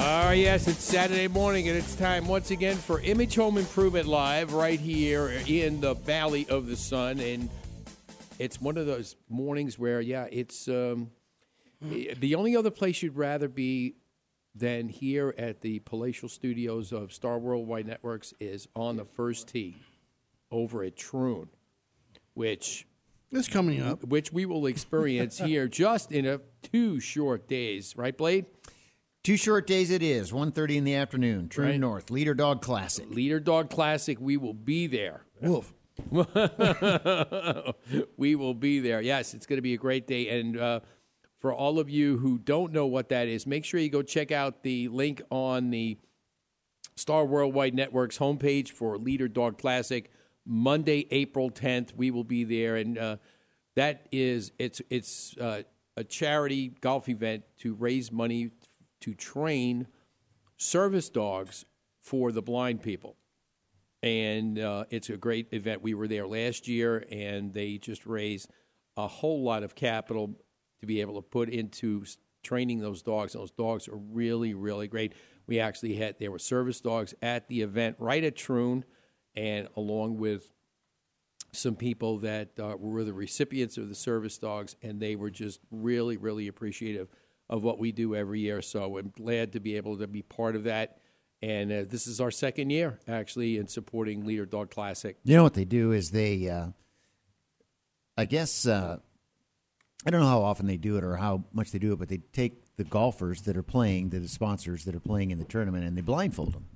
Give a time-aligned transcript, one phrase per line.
[0.00, 4.52] Ah, yes, it's Saturday morning, and it's time once again for Image Home Improvement Live
[4.52, 7.18] right here in the Valley of the Sun.
[7.18, 7.50] And
[8.38, 11.10] it's one of those mornings where, yeah, it's um,
[11.80, 13.96] the only other place you'd rather be
[14.54, 19.78] than here at the palatial studios of Star Worldwide Networks is on the first tee
[20.52, 21.48] over at Troon,
[22.34, 22.86] which
[23.32, 24.04] is coming up.
[24.04, 28.46] which we will experience here just in a two short days, right, Blade?
[29.28, 30.32] Two short days it is.
[30.32, 31.50] 1.30 in the afternoon.
[31.50, 31.78] Troon Right.
[31.78, 32.10] North.
[32.10, 33.10] Leader Dog Classic.
[33.10, 35.20] Leader Dog Classic, we will be there.
[35.42, 35.74] Wolf.
[38.16, 39.02] we will be there.
[39.02, 40.40] Yes, it's going to be a great day.
[40.40, 40.80] And uh,
[41.36, 44.32] for all of you who don't know what that is, make sure you go check
[44.32, 45.98] out the link on the
[46.96, 50.10] Star Worldwide Network's homepage for Leader Dog Classic.
[50.46, 52.76] Monday, April 10th, we will be there.
[52.76, 53.16] And uh,
[53.76, 55.64] that is, it's, it's uh,
[55.98, 58.52] a charity golf event to raise money
[59.00, 59.86] to train
[60.56, 61.64] service dogs
[62.00, 63.16] for the blind people
[64.02, 65.82] and uh, it's a great event.
[65.82, 68.50] We were there last year, and they just raised
[68.96, 70.38] a whole lot of capital
[70.80, 72.04] to be able to put into
[72.44, 73.32] training those dogs.
[73.32, 75.14] Those dogs are really, really great.
[75.46, 78.84] We actually had there were service dogs at the event right at Troon,
[79.34, 80.52] and along with
[81.52, 85.60] some people that uh, were the recipients of the service dogs, and they were just
[85.70, 87.08] really, really appreciative
[87.50, 88.62] of what we do every year.
[88.62, 90.98] So I'm glad to be able to be part of that.
[91.40, 95.16] And uh, this is our second year, actually, in supporting Leader Dog Classic.
[95.24, 96.68] You know what they do is they, uh,
[98.16, 98.98] I guess, uh,
[100.04, 102.08] I don't know how often they do it or how much they do it, but
[102.08, 105.84] they take the golfers that are playing, the sponsors that are playing in the tournament,
[105.84, 106.66] and they blindfold them,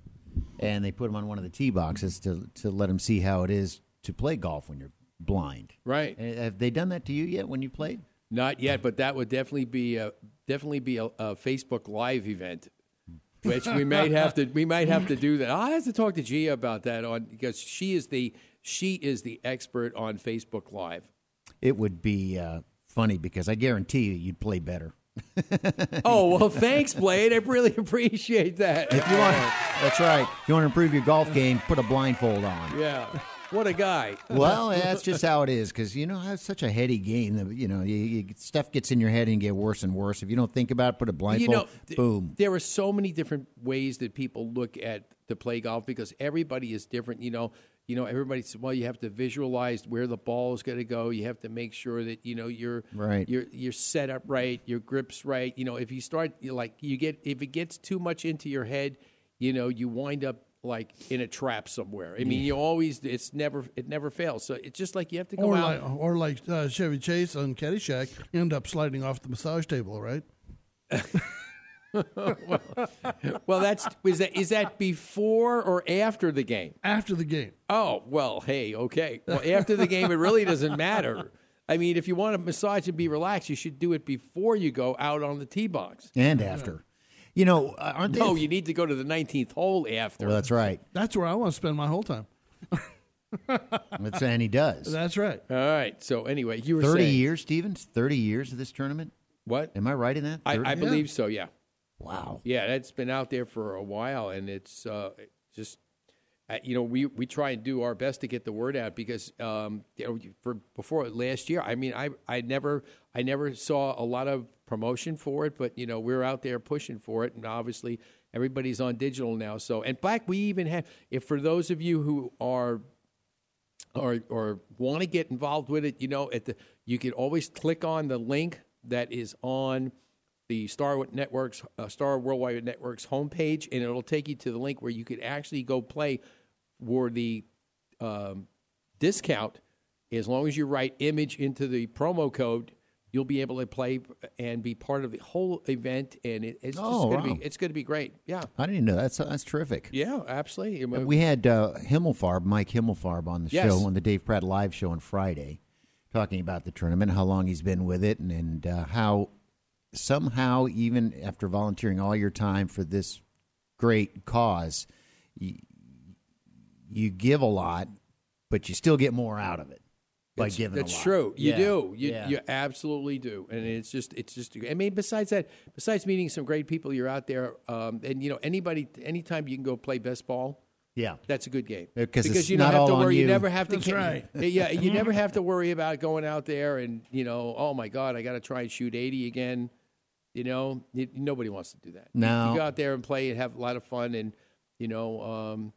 [0.61, 3.21] and they put them on one of the tee boxes to to let them see
[3.21, 5.73] how it is to play golf when you're blind.
[5.85, 6.17] Right.
[6.19, 8.01] Uh, Have they done that to you yet when you played?
[8.31, 10.13] Not yet, but that would definitely be a,
[10.53, 12.69] definitely be a, a Facebook Live event,
[13.43, 15.51] which we might have to we might have to do that.
[15.51, 19.23] I'll have to talk to Gia about that on because she is the she is
[19.23, 21.05] the expert on Facebook Live.
[21.63, 24.95] It would be uh, funny because I guarantee you you'd play better.
[26.05, 27.33] Oh well, thanks, Blade.
[27.33, 28.93] I really appreciate that.
[28.93, 29.37] If you want,
[29.81, 30.23] that's right.
[30.43, 32.79] If you want to improve your golf game, put a blindfold on.
[32.79, 33.07] Yeah,
[33.53, 34.17] what a guy.
[34.31, 37.55] Well, that's just how it is because you know it's such a heady game that
[37.55, 40.23] you know you, you, stuff gets in your head and get worse and worse.
[40.23, 41.51] If you don't think about it, put a blindfold.
[41.51, 42.35] you know, th- boom.
[42.37, 46.73] There are so many different ways that people look at to play golf because everybody
[46.73, 47.23] is different.
[47.23, 47.53] You know,
[47.87, 50.85] you know, everybody says, well, you have to visualize where the ball is going to
[50.85, 51.11] go.
[51.11, 53.29] You have to make sure that you know you're Right.
[53.29, 54.61] You're you're set up right.
[54.65, 55.53] Your grips right.
[55.57, 58.65] You know, if you start like you get if it gets too much into your
[58.65, 58.97] head,
[59.39, 62.17] you know, you wind up like in a trap somewhere.
[62.19, 64.45] I mean, you always it's never it never fails.
[64.45, 65.83] So it's just like you have to go Or out.
[65.83, 69.67] like, or like uh, Chevy Chase on Caddyshack, you end up sliding off the massage
[69.67, 70.23] table, right?
[71.93, 72.61] well,
[73.47, 76.75] well, that's is that is that before or after the game?
[76.83, 77.53] After the game.
[77.69, 79.21] Oh, well, hey, okay.
[79.27, 81.33] Well, after the game, it really doesn't matter.
[81.69, 84.57] I mean, if you want to massage and be relaxed, you should do it before
[84.57, 86.11] you go out on the tee box.
[86.17, 86.85] And after,
[87.35, 88.21] you know, uh, aren't they?
[88.21, 90.27] No, you need to go to the 19th hole after.
[90.27, 90.81] well, that's right.
[90.93, 92.27] That's where I want to spend my whole time.
[93.99, 94.93] That's and he does.
[94.93, 95.41] That's right.
[95.51, 96.03] All right.
[96.05, 97.15] So, anyway, you were Thirty saying.
[97.15, 97.89] years, Stevens.
[97.95, 99.13] Thirty years of this tournament.
[99.45, 99.73] What?
[99.75, 100.41] Am I right in that?
[100.45, 101.47] I, I believe so, yeah.
[101.99, 102.41] Wow.
[102.45, 105.11] Yeah, that's been out there for a while, and it's uh,
[105.55, 105.79] just
[106.63, 109.33] you know we we try and do our best to get the word out because
[109.41, 112.85] um, you know for before last year, I mean I I never
[113.15, 116.59] I never saw a lot of promotion for it, but you know we're out there
[116.59, 118.01] pushing for it, and obviously
[118.35, 119.59] everybody's on digital now.
[119.59, 122.81] So and back we even have if for those of you who are
[123.95, 127.49] or or want to get involved with it, you know, at the you can always
[127.49, 129.93] click on the link that is on
[130.49, 134.83] the Star Networks, uh, Star Worldwide Networks homepage, and it'll take you to the link
[134.83, 136.21] where you could actually go play
[136.87, 137.45] for the
[138.01, 138.47] um,
[138.99, 139.61] discount.
[140.11, 142.73] As long as you write image into the promo code,
[143.13, 144.01] you'll be able to play
[144.39, 147.35] and be part of the whole event, and it, it's just Oh, going to wow.
[147.37, 148.15] be it's going to be great.
[148.27, 149.89] Yeah, I didn't know that's that's terrific.
[149.93, 150.85] yeah, absolutely.
[151.05, 153.65] We had uh, Himmelfarb, Mike Himmelfarb, on the Yes.
[153.67, 155.61] show on the Dave Pratt live show on Friday,
[156.13, 159.31] talking about the tournament, how long he's been with it, and, and uh, how
[159.95, 163.21] somehow, even after volunteering all your time for this
[163.79, 164.87] great cause,
[165.39, 165.57] you,
[166.93, 167.89] you give a lot,
[168.51, 169.81] but you still get more out of it
[170.37, 170.77] by That's- giving.
[170.77, 171.03] That's a lot.
[171.03, 171.35] true.
[171.37, 171.57] You Yeah.
[171.59, 171.95] do.
[171.97, 172.29] You, Yeah.
[172.29, 173.47] you absolutely do.
[173.51, 174.57] And it's just, it's just.
[174.69, 178.31] I mean, besides that, besides meeting some great people, you're out there, um, and you
[178.31, 180.63] know, anybody, anytime you can go play best ball,
[180.95, 181.17] yeah.
[181.27, 183.17] that's a good game Because it's you don't not have to all on worry.
[183.17, 183.23] You.
[183.23, 183.27] you.
[183.27, 183.77] never have to.
[183.77, 184.27] That's right.
[184.35, 187.89] Yeah, you never have to worry about going out there and you know, oh my
[187.89, 189.71] God, I got to try and shoot eighty again.
[190.35, 192.09] You know, you, nobody wants to do that.
[192.15, 192.53] You- No.
[192.53, 194.33] you, go out there and play and have a lot of fun, and
[194.79, 195.73] you know, um,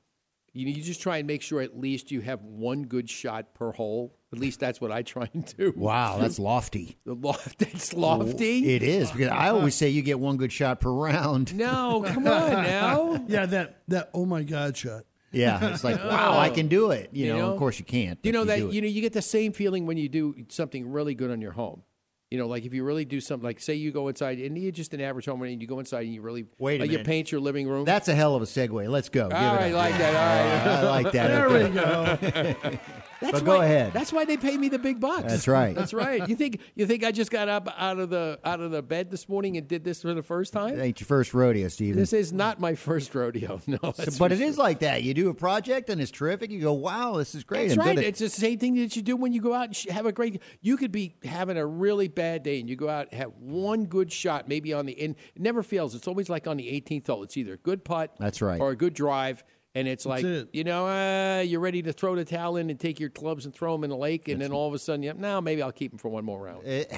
[0.56, 3.72] you, you just try and make sure at least you have one good shot per
[3.72, 4.16] hole.
[4.34, 5.74] At least that's what I try and do.
[5.75, 6.98] Wow, that's lofty.
[7.06, 8.63] The loft, it's lofty.
[8.66, 11.56] Oh, it is because I always say you get one good shot per round.
[11.56, 13.24] no, come on now.
[13.28, 15.04] Yeah, that that oh my god shot.
[15.31, 17.10] Yeah, it's like wow, I can do it.
[17.12, 17.52] You, You know, know?
[17.54, 18.19] of course you can't.
[18.24, 20.90] You but know that you know you get the same feeling when you do something
[20.92, 21.84] really good on your home.
[22.31, 24.72] You know, like if you really do something, like say you go inside and you're
[24.72, 27.31] just an average home and you go inside and you really Wait like you paint
[27.31, 27.86] your living room.
[27.86, 28.89] That's a hell of a segue.
[28.89, 29.27] Let's go.
[29.30, 29.77] Give all it ah, right, up.
[29.77, 30.16] like that.
[30.16, 30.77] All right.
[30.77, 31.30] I like that.
[31.36, 32.54] There Okay.
[32.63, 32.77] we go.
[33.21, 33.94] That's But go why- ahead.
[33.94, 35.23] That's why they pay me the big bucks.
[35.31, 35.73] That's right.
[35.73, 36.27] That's right.
[36.27, 39.09] You think you think I just got up out of the out of the bed
[39.09, 40.79] this morning and did this for the first It time?
[40.79, 41.97] ain't your first rodeo, Steven.
[41.97, 43.62] This is not my first rodeo.
[43.67, 45.03] No, that's but it is like that.
[45.03, 46.51] You do a project and it's terrific.
[46.51, 47.69] You go, wow, this is great.
[47.69, 47.97] That's right.
[47.97, 50.11] It's the same thing that you do when you go out and sh- have a
[50.11, 50.41] great.
[50.61, 53.85] You could be having a really bad day, and you go out and have one
[53.85, 55.00] good shot, maybe on the.
[55.00, 55.15] end.
[55.35, 55.95] it never fails.
[55.95, 57.23] It's always like on the 18th hole.
[57.23, 58.59] It's either a good putt, That's right.
[58.61, 59.44] or a good drive,
[59.75, 60.50] and it's like it.
[60.54, 63.54] you know uh, you're ready to throw the towel in and take your clubs and
[63.54, 65.72] throw them in the lake, and then all of a sudden, you now maybe I'll
[65.72, 66.66] keep them for one more round.
[66.66, 66.92] It-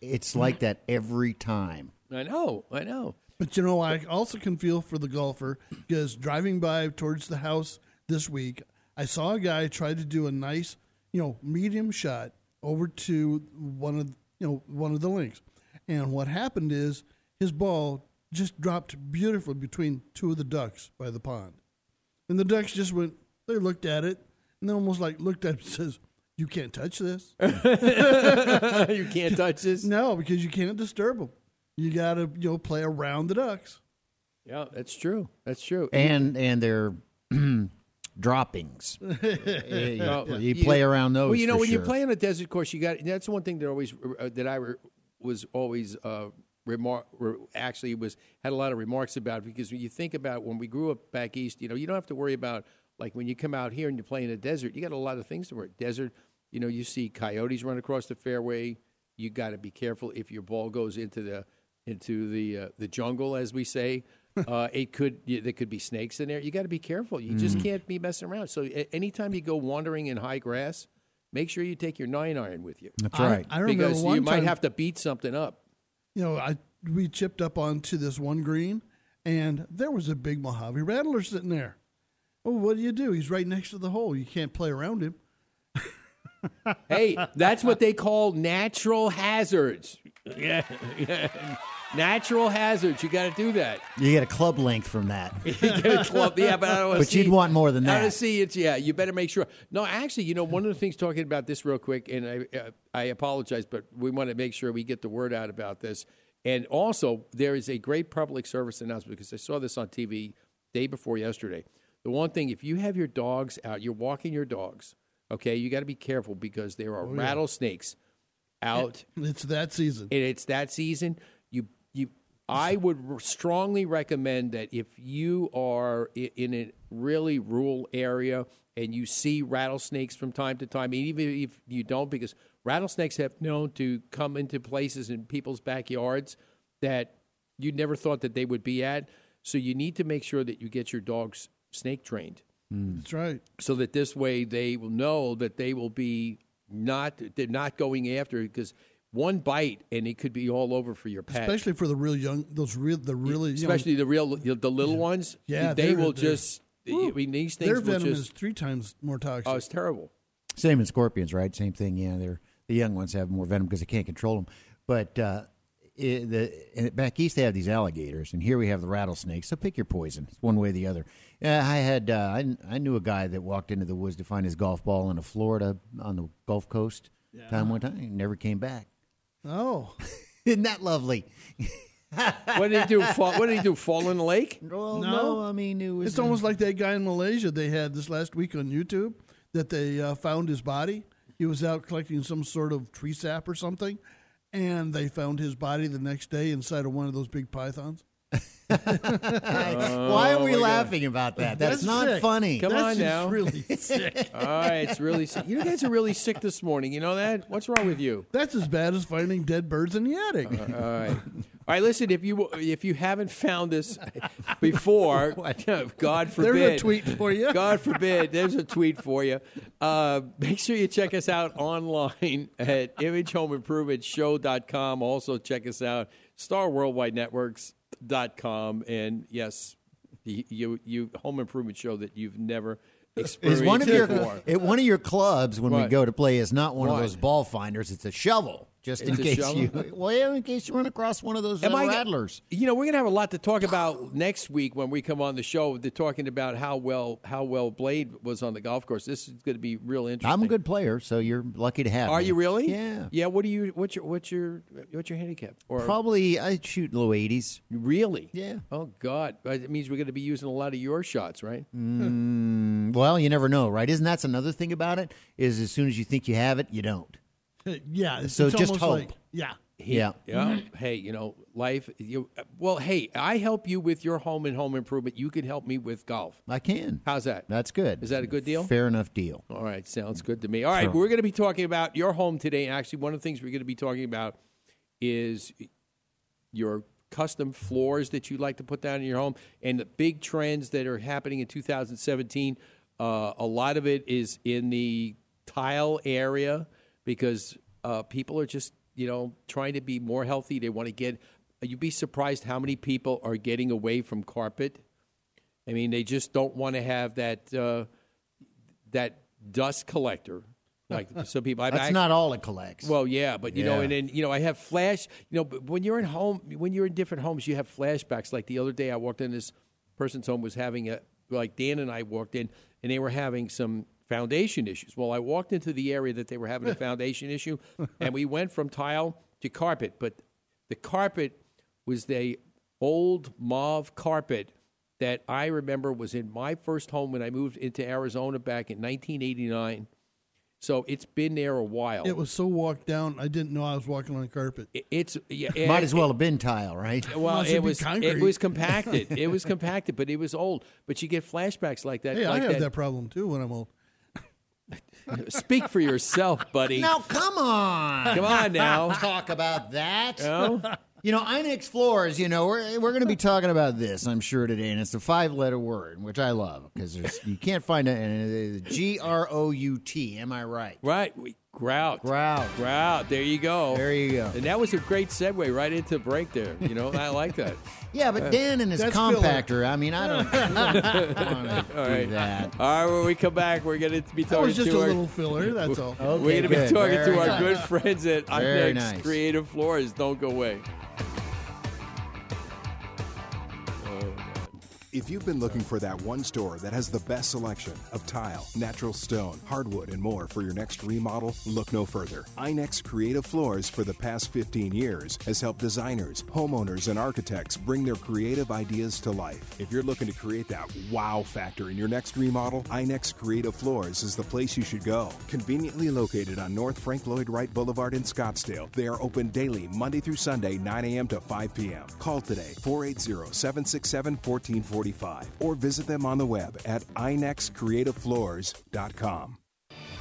[0.00, 1.92] it's like that every time.
[2.10, 3.14] I know, I know.
[3.38, 7.36] But you know, I also can feel for the golfer because driving by towards the
[7.36, 7.78] house
[8.08, 8.62] this week,
[8.96, 10.76] I saw a guy try to do a nice,
[11.12, 12.32] you know, medium shot
[12.62, 14.08] over to one of
[14.40, 15.42] you know one of the links,
[15.86, 17.04] and what happened is
[17.38, 21.52] his ball just dropped beautifully between two of the ducks by the pond,
[22.28, 23.14] and the ducks just went.
[23.46, 24.18] They looked at it
[24.60, 25.98] and they almost like looked at it and says,
[26.36, 29.84] "You can't touch this." you can't touch this.
[29.84, 31.30] no, because you can't disturb them.
[31.76, 33.80] You got to you know play around the ducks.
[34.44, 35.28] Yeah, that's true.
[35.44, 35.88] That's true.
[35.92, 36.94] And and their
[38.18, 38.98] droppings.
[39.00, 41.30] you, Well, you play around those.
[41.30, 43.42] Well, you know, for when you play on a desert course, you got that's one
[43.42, 44.74] thing that always uh, that I re,
[45.20, 46.26] was always uh,
[46.66, 50.42] remark re, actually was had a lot of remarks about because when you think about
[50.42, 52.64] when we grew up back east, you know, you don't have to worry about
[52.98, 54.96] like when you come out here and you play in a desert, you got a
[54.96, 55.70] lot of things to worry.
[55.78, 56.12] Desert,
[56.50, 58.76] you know, you see coyotes run across the fairway.
[59.16, 61.44] You got to be careful if your ball goes into the
[61.86, 64.04] into the uh, the jungle, as we say.
[64.46, 66.38] Uh, it could yeah, there could be snakes in there.
[66.40, 67.18] You got to be careful.
[67.18, 67.38] You Mm.
[67.38, 68.48] just can't be messing around.
[68.48, 70.88] So a- anytime you go wandering in high grass,
[71.32, 73.46] make sure you take your nine iron with you That's right.
[73.48, 75.62] I, remember because one you might time, have to beat something up.
[76.16, 76.56] You know, I
[76.90, 78.82] we chipped up onto this one green,
[79.24, 81.76] and there was a big Mojave Rattler sitting there.
[82.42, 83.12] Oh, what do you do?
[83.12, 84.16] He's right next to the hole.
[84.16, 85.14] You can't play around him.
[86.88, 89.98] Hey, that's what they call natural hazards.
[90.36, 90.64] Yeah,
[90.98, 91.56] yeah.
[91.94, 93.02] Natural hazards.
[93.02, 93.80] You got to do that.
[93.98, 95.34] you get a club length from that.
[95.44, 96.38] You get a club.
[96.38, 97.98] Yeah, but I don't wanna But see- you'd want more than that.
[97.98, 98.76] I don't see it's yeah.
[98.76, 99.46] You better make sure.
[99.70, 102.56] No, actually, you know, one of the things talking about this real quick, and I
[102.58, 105.80] uh, I apologize, but we want to make sure we get the word out about
[105.80, 106.06] this.
[106.44, 110.32] And also, there is a great public service announcement because I saw this on TV
[110.72, 111.64] day before yesterday.
[112.04, 114.94] The one thing, if you have your dogs out, you're walking your dogs.
[115.30, 117.96] Okay, you got to be careful because there are rattlesnakes
[118.62, 120.08] out It's that season.
[120.12, 121.35] and it's that season, you you
[122.48, 128.94] I would r- strongly recommend that if you are in a really rural area and
[128.94, 132.34] you see rattlesnakes from time to time, even if you don't, because
[132.64, 136.36] rattlesnakes have known to come into places in people's backyards
[136.82, 137.16] that
[137.58, 139.08] you never thought that they would be at.
[139.42, 142.96] So you need to make sure that you get your dogs snake trained mm.
[142.98, 143.40] That's right.
[143.60, 146.38] so that this way they will know that they will be
[146.68, 148.74] not they're not going after because
[149.16, 151.42] one bite and it could be all over for your pet.
[151.42, 154.70] Especially for the real young, those real, the really, you know, Especially the real the
[154.70, 155.36] little ones.
[155.46, 156.62] Yeah, they will they're- just.
[156.88, 158.20] I mean, these things their will venom just.
[158.20, 159.48] is three times more toxic.
[159.48, 160.12] oh, it's terrible.
[160.54, 161.52] Same in scorpions, right?
[161.54, 161.96] Same thing.
[161.96, 164.46] Yeah, they're the young ones have more venom because they can't control them.
[164.86, 165.42] But uh,
[165.96, 169.48] it, the back east they have these alligators, and here we have the rattlesnakes.
[169.48, 170.28] So pick your poison.
[170.30, 171.06] It's one way or the other.
[171.40, 174.24] Yeah, I had uh, I, I knew a guy that walked into the woods to
[174.24, 177.10] find his golf ball in a Florida on the Gulf Coast.
[177.50, 178.88] Time one time, he never came back.
[179.46, 179.94] Oh,
[180.44, 181.26] Isn't that lovely?
[182.56, 183.02] What did he do?
[183.02, 183.74] Fall, what did he do?
[183.74, 184.58] Fall in the lake?
[184.62, 185.42] Well, No.
[185.42, 186.08] I mean it was.
[186.08, 189.14] it's almost like that guy in Malaysia they had this last week on YouTube
[189.52, 191.02] that they uh, found his body
[191.38, 193.98] He was out collecting some sort of tree sap or something,
[194.52, 198.04] and they found his body the next day inside of one of those big pythons.
[198.68, 201.56] Why are we laughing about that?
[201.58, 202.20] That's, That's not sick.
[202.22, 202.58] funny.
[202.58, 203.28] Come That's on just now.
[203.28, 204.28] really sick.
[204.34, 205.46] All right, it's really sick.
[205.46, 206.92] You guys are really sick this morning.
[206.92, 207.48] You know that?
[207.48, 208.26] What's wrong with you?
[208.32, 210.48] That's as bad as finding dead birds in the attic.
[210.50, 211.16] All right.
[211.68, 213.98] All right, listen, if you if you haven't found this
[214.60, 215.32] before,
[215.98, 216.54] God forbid.
[216.54, 217.52] There's a tweet for you.
[217.52, 218.30] God forbid.
[218.32, 219.40] There's a tweet for you.
[219.80, 225.02] Uh, make sure you check us out online at imagehomeimprovementshow.com.
[225.02, 226.08] Also, check us out,
[228.06, 228.84] starworldwidenetworks.com.
[228.88, 229.76] And yes,
[230.24, 232.78] you, you, you home improvement show that you've never
[233.16, 234.42] experienced Is one of your before.
[234.46, 236.96] Eh, one of your clubs when we go to play is not one What?
[236.96, 237.90] of those ball finders.
[237.90, 241.36] It's a shovel, just in case you well, yeah, in case you run across one
[241.36, 242.40] of those Am uh, I- rattlers.
[242.50, 245.20] You know, we're gonna have a lot to talk about next week when we come
[245.20, 245.76] on the show.
[245.76, 249.04] They're talking about how well how well Blade was on the golf course.
[249.04, 250.32] This is going to be real interesting.
[250.32, 252.26] I'm a good player, so you're lucky to have Are me.
[252.26, 252.70] you really?
[252.70, 253.08] Yeah.
[253.10, 253.26] Yeah.
[253.26, 253.72] What do you?
[253.74, 254.04] What's your?
[254.04, 254.62] What's your?
[254.92, 255.56] What's your handicap?
[255.68, 257.60] Or Probably I shoot low 80s.
[257.70, 258.30] really?
[258.32, 258.60] Yeah.
[258.70, 261.64] Oh God, it means we're going to be using a lot of your shots, right?
[261.76, 263.90] Mm, well, you never know, right?
[263.90, 265.12] Isn't that another thing about it?
[265.36, 267.16] Is as soon as you think you have it, you don't.
[267.92, 268.90] Yeah, it's, So it's just hope.
[268.90, 269.52] like yeah.
[269.78, 270.12] Yeah.
[270.26, 270.58] Yeah.
[270.74, 271.90] Hey, you know, life.
[271.98, 272.78] You well.
[272.78, 275.18] Hey, I help you with your home and home improvement.
[275.18, 276.40] You can help me with golf.
[276.48, 277.02] I can.
[277.04, 277.44] How's that?
[277.48, 278.02] That's good.
[278.02, 278.64] Is that a good deal?
[278.64, 279.44] Fair enough deal.
[279.50, 280.64] All right, sounds good to me.
[280.64, 280.92] All right, Sure.
[280.92, 282.68] we're going to be talking about your home today.
[282.68, 284.36] Actually, one of the things we're going to be talking about
[285.00, 285.52] is
[286.52, 290.22] your custom floors that you'd like to put down in your home and the big
[290.22, 292.56] trends that are happening in 2017.
[292.98, 295.14] Uh, a lot of it is in the
[295.46, 296.66] tile area
[297.06, 300.58] because uh, people are just, you know, trying to be more healthy.
[300.58, 301.18] They want to get.
[301.62, 304.78] You'd be surprised how many people are getting away from carpet.
[305.66, 307.54] I mean, they just don't want to have that.
[307.54, 307.86] Uh,
[308.92, 310.42] that dust collector.
[310.88, 312.88] Like some people, I, That's not all it collects.
[312.88, 315.08] Well, yeah, but you know, and then you know, I have flash.
[315.30, 318.32] You know, but when you're in home, when you're in different homes, you have flashbacks.
[318.32, 319.52] Like the other day, I walked in this
[319.96, 322.48] person's home was having a like Dan and I walked in,
[322.82, 324.96] and they were having some foundation issues.
[324.96, 327.58] Well, I walked into the area that they were having a foundation issue,
[328.00, 330.14] and we went from tile to carpet, but
[330.68, 331.40] the carpet
[331.86, 332.38] was the
[332.80, 334.52] old mauve carpet
[334.98, 338.78] that I remember was in my first home when I moved into Arizona back in
[338.78, 339.86] 1989.
[340.58, 342.04] So it's been there a while.
[342.04, 344.68] It was so walked down, I didn't know I was walking on carpet.
[344.72, 347.04] It- It's yeah, Might as well have been tile, right?
[347.14, 349.08] Well, Must have it was it was compacted.
[349.18, 350.64] it was compacted, but it was old.
[350.86, 352.16] But you get flashbacks like that.
[352.16, 352.72] Hey, like I have that.
[352.72, 353.68] problem too when I'm old.
[355.28, 356.80] Speak for yourself, buddy.
[356.80, 358.14] Now, come on.
[358.14, 358.90] Come on now.
[358.92, 360.18] Talk about that.
[360.18, 360.60] No?
[361.02, 364.18] You know, Inex floors, you know, we're, we're going to be talking about this, I'm
[364.18, 364.70] sure, today.
[364.70, 367.96] And it's a five letter word, which I love because you can't find it.
[367.96, 370.18] And is uh, G R O U T.
[370.18, 370.78] Am I right?
[370.82, 371.16] Right.
[371.16, 372.02] We, grout.
[372.02, 372.46] Grout.
[372.56, 373.08] Grout.
[373.08, 373.76] There you go.
[373.76, 374.30] There you go.
[374.34, 376.54] And that was a great segue right into the break there.
[376.60, 377.56] You know, I like that.
[377.92, 379.14] Yeah, but uh, Dan and his That's filler.
[379.14, 382.10] compactor, I mean, I don't, I don't want do right.
[382.10, 382.52] that.
[382.60, 384.76] All right, when we come back, we're going to be That talking was just to
[384.76, 385.52] a our, little filler.
[385.54, 385.96] That's all.
[386.00, 386.74] Okay, we're going to be good.
[386.74, 387.40] talking Very to our nice.
[387.40, 389.00] good friends at Very Inex nice.
[389.02, 389.92] Creative Floors.
[389.92, 390.60] Don't go away.
[394.96, 398.48] If you've been looking for that one store that has the best selection of tile,
[398.56, 402.24] natural stone, hardwood, and more for your next remodel, look no further.
[402.38, 407.84] Inex Creative Floors for the past 15 years has helped designers, homeowners, and architects bring
[407.84, 409.60] their creative ideas to life.
[409.60, 414.02] If you're looking to create that wow factor in your next remodel, Inex Creative Floors
[414.02, 415.10] is the place you should go.
[415.28, 420.00] Conveniently located on North Frank Lloyd Wright Boulevard in Scottsdale, they are open daily, Monday
[420.00, 421.06] through Sunday, 9 a.m.
[421.08, 421.84] to 5 p.m.
[421.98, 424.16] Call today, 480 767
[424.92, 429.38] 1445, or visit them on the web at inexcreativefloors.com.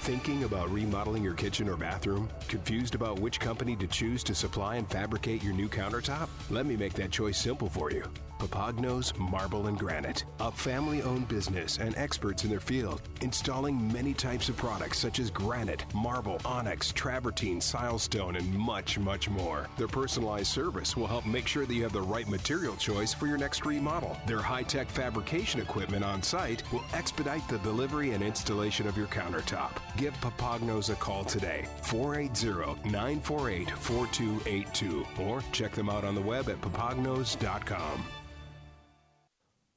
[0.02, 2.30] Thinking about remodeling your kitchen or bathroom?
[2.48, 6.30] Confused about which company to choose to supply and fabricate your new countertop?
[6.52, 8.04] Let me make that choice simple for you.
[8.46, 14.14] Papagnos Marble and Granite, a family owned business and experts in their field, installing many
[14.14, 19.68] types of products such as granite, marble, onyx, travertine, silestone, and much, much more.
[19.78, 23.26] Their personalized service will help make sure that you have the right material choice for
[23.26, 24.16] your next remodel.
[24.28, 29.08] Their high tech fabrication equipment on site will expedite the delivery and installation of your
[29.08, 29.72] countertop.
[29.98, 36.50] Give Papagnos a call today, 480 948 4282, or check them out on the web
[36.50, 38.06] at papagnos.com.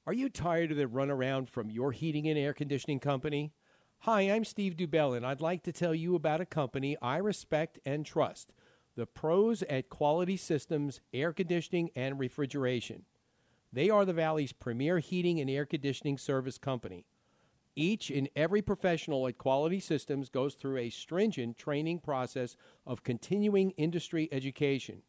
[0.08, 3.52] Are you tired of the runaround from your heating and air conditioning company?
[3.98, 7.78] Hi, I'm Steve Dubell, and I'd like to tell you about a company I respect
[7.84, 8.54] and trust
[8.96, 13.02] the pros at Quality Systems Air Conditioning and Refrigeration.
[13.70, 17.04] They are the Valley's premier heating and air conditioning service company.
[17.76, 23.72] Each and every professional at Quality Systems goes through a stringent training process of continuing
[23.72, 25.02] industry education.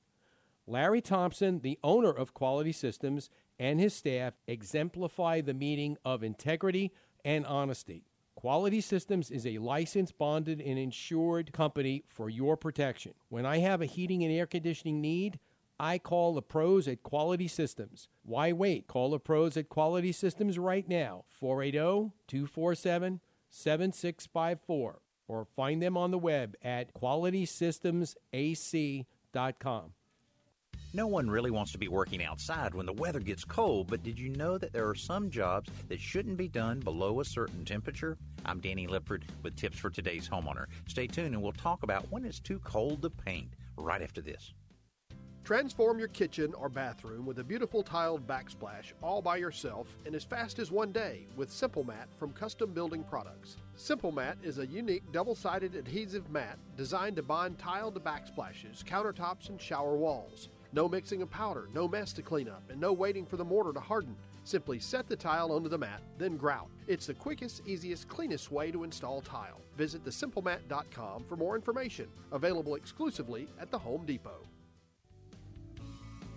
[0.67, 3.29] Larry Thompson, the owner of Quality Systems,
[3.59, 6.93] and his staff exemplify the meaning of integrity
[7.25, 8.05] and honesty.
[8.35, 13.13] Quality Systems is a licensed, bonded, and insured company for your protection.
[13.27, 15.39] When I have a heating and air conditioning need,
[15.77, 18.07] I call the pros at Quality Systems.
[18.23, 18.87] Why wait?
[18.87, 26.11] Call the pros at Quality Systems right now, 480 247 7654, or find them on
[26.11, 29.93] the web at qualitysystemsac.com.
[30.91, 34.17] No one really wants to be working outside when the weather gets cold, but did
[34.17, 38.17] you know that there are some jobs that shouldn't be done below a certain temperature?
[38.43, 40.65] I'm Danny Lipford with tips for today's homeowner.
[40.87, 44.51] Stay tuned and we'll talk about when it's too cold to paint right after this.
[45.43, 50.23] Transform your kitchen or bathroom with a beautiful tiled backsplash all by yourself in as
[50.23, 53.57] fast as one day with Simple Mat from Custom Building Products.
[53.75, 58.83] Simple Mat is a unique double sided adhesive mat designed to bond tile to backsplashes,
[58.83, 60.49] countertops, and shower walls.
[60.71, 63.73] No mixing of powder, no mess to clean up, and no waiting for the mortar
[63.73, 64.15] to harden.
[64.43, 66.67] Simply set the tile onto the mat, then grout.
[66.87, 69.61] It's the quickest, easiest, cleanest way to install tile.
[69.77, 72.07] Visit thesimplemat.com for more information.
[72.31, 74.43] Available exclusively at the Home Depot.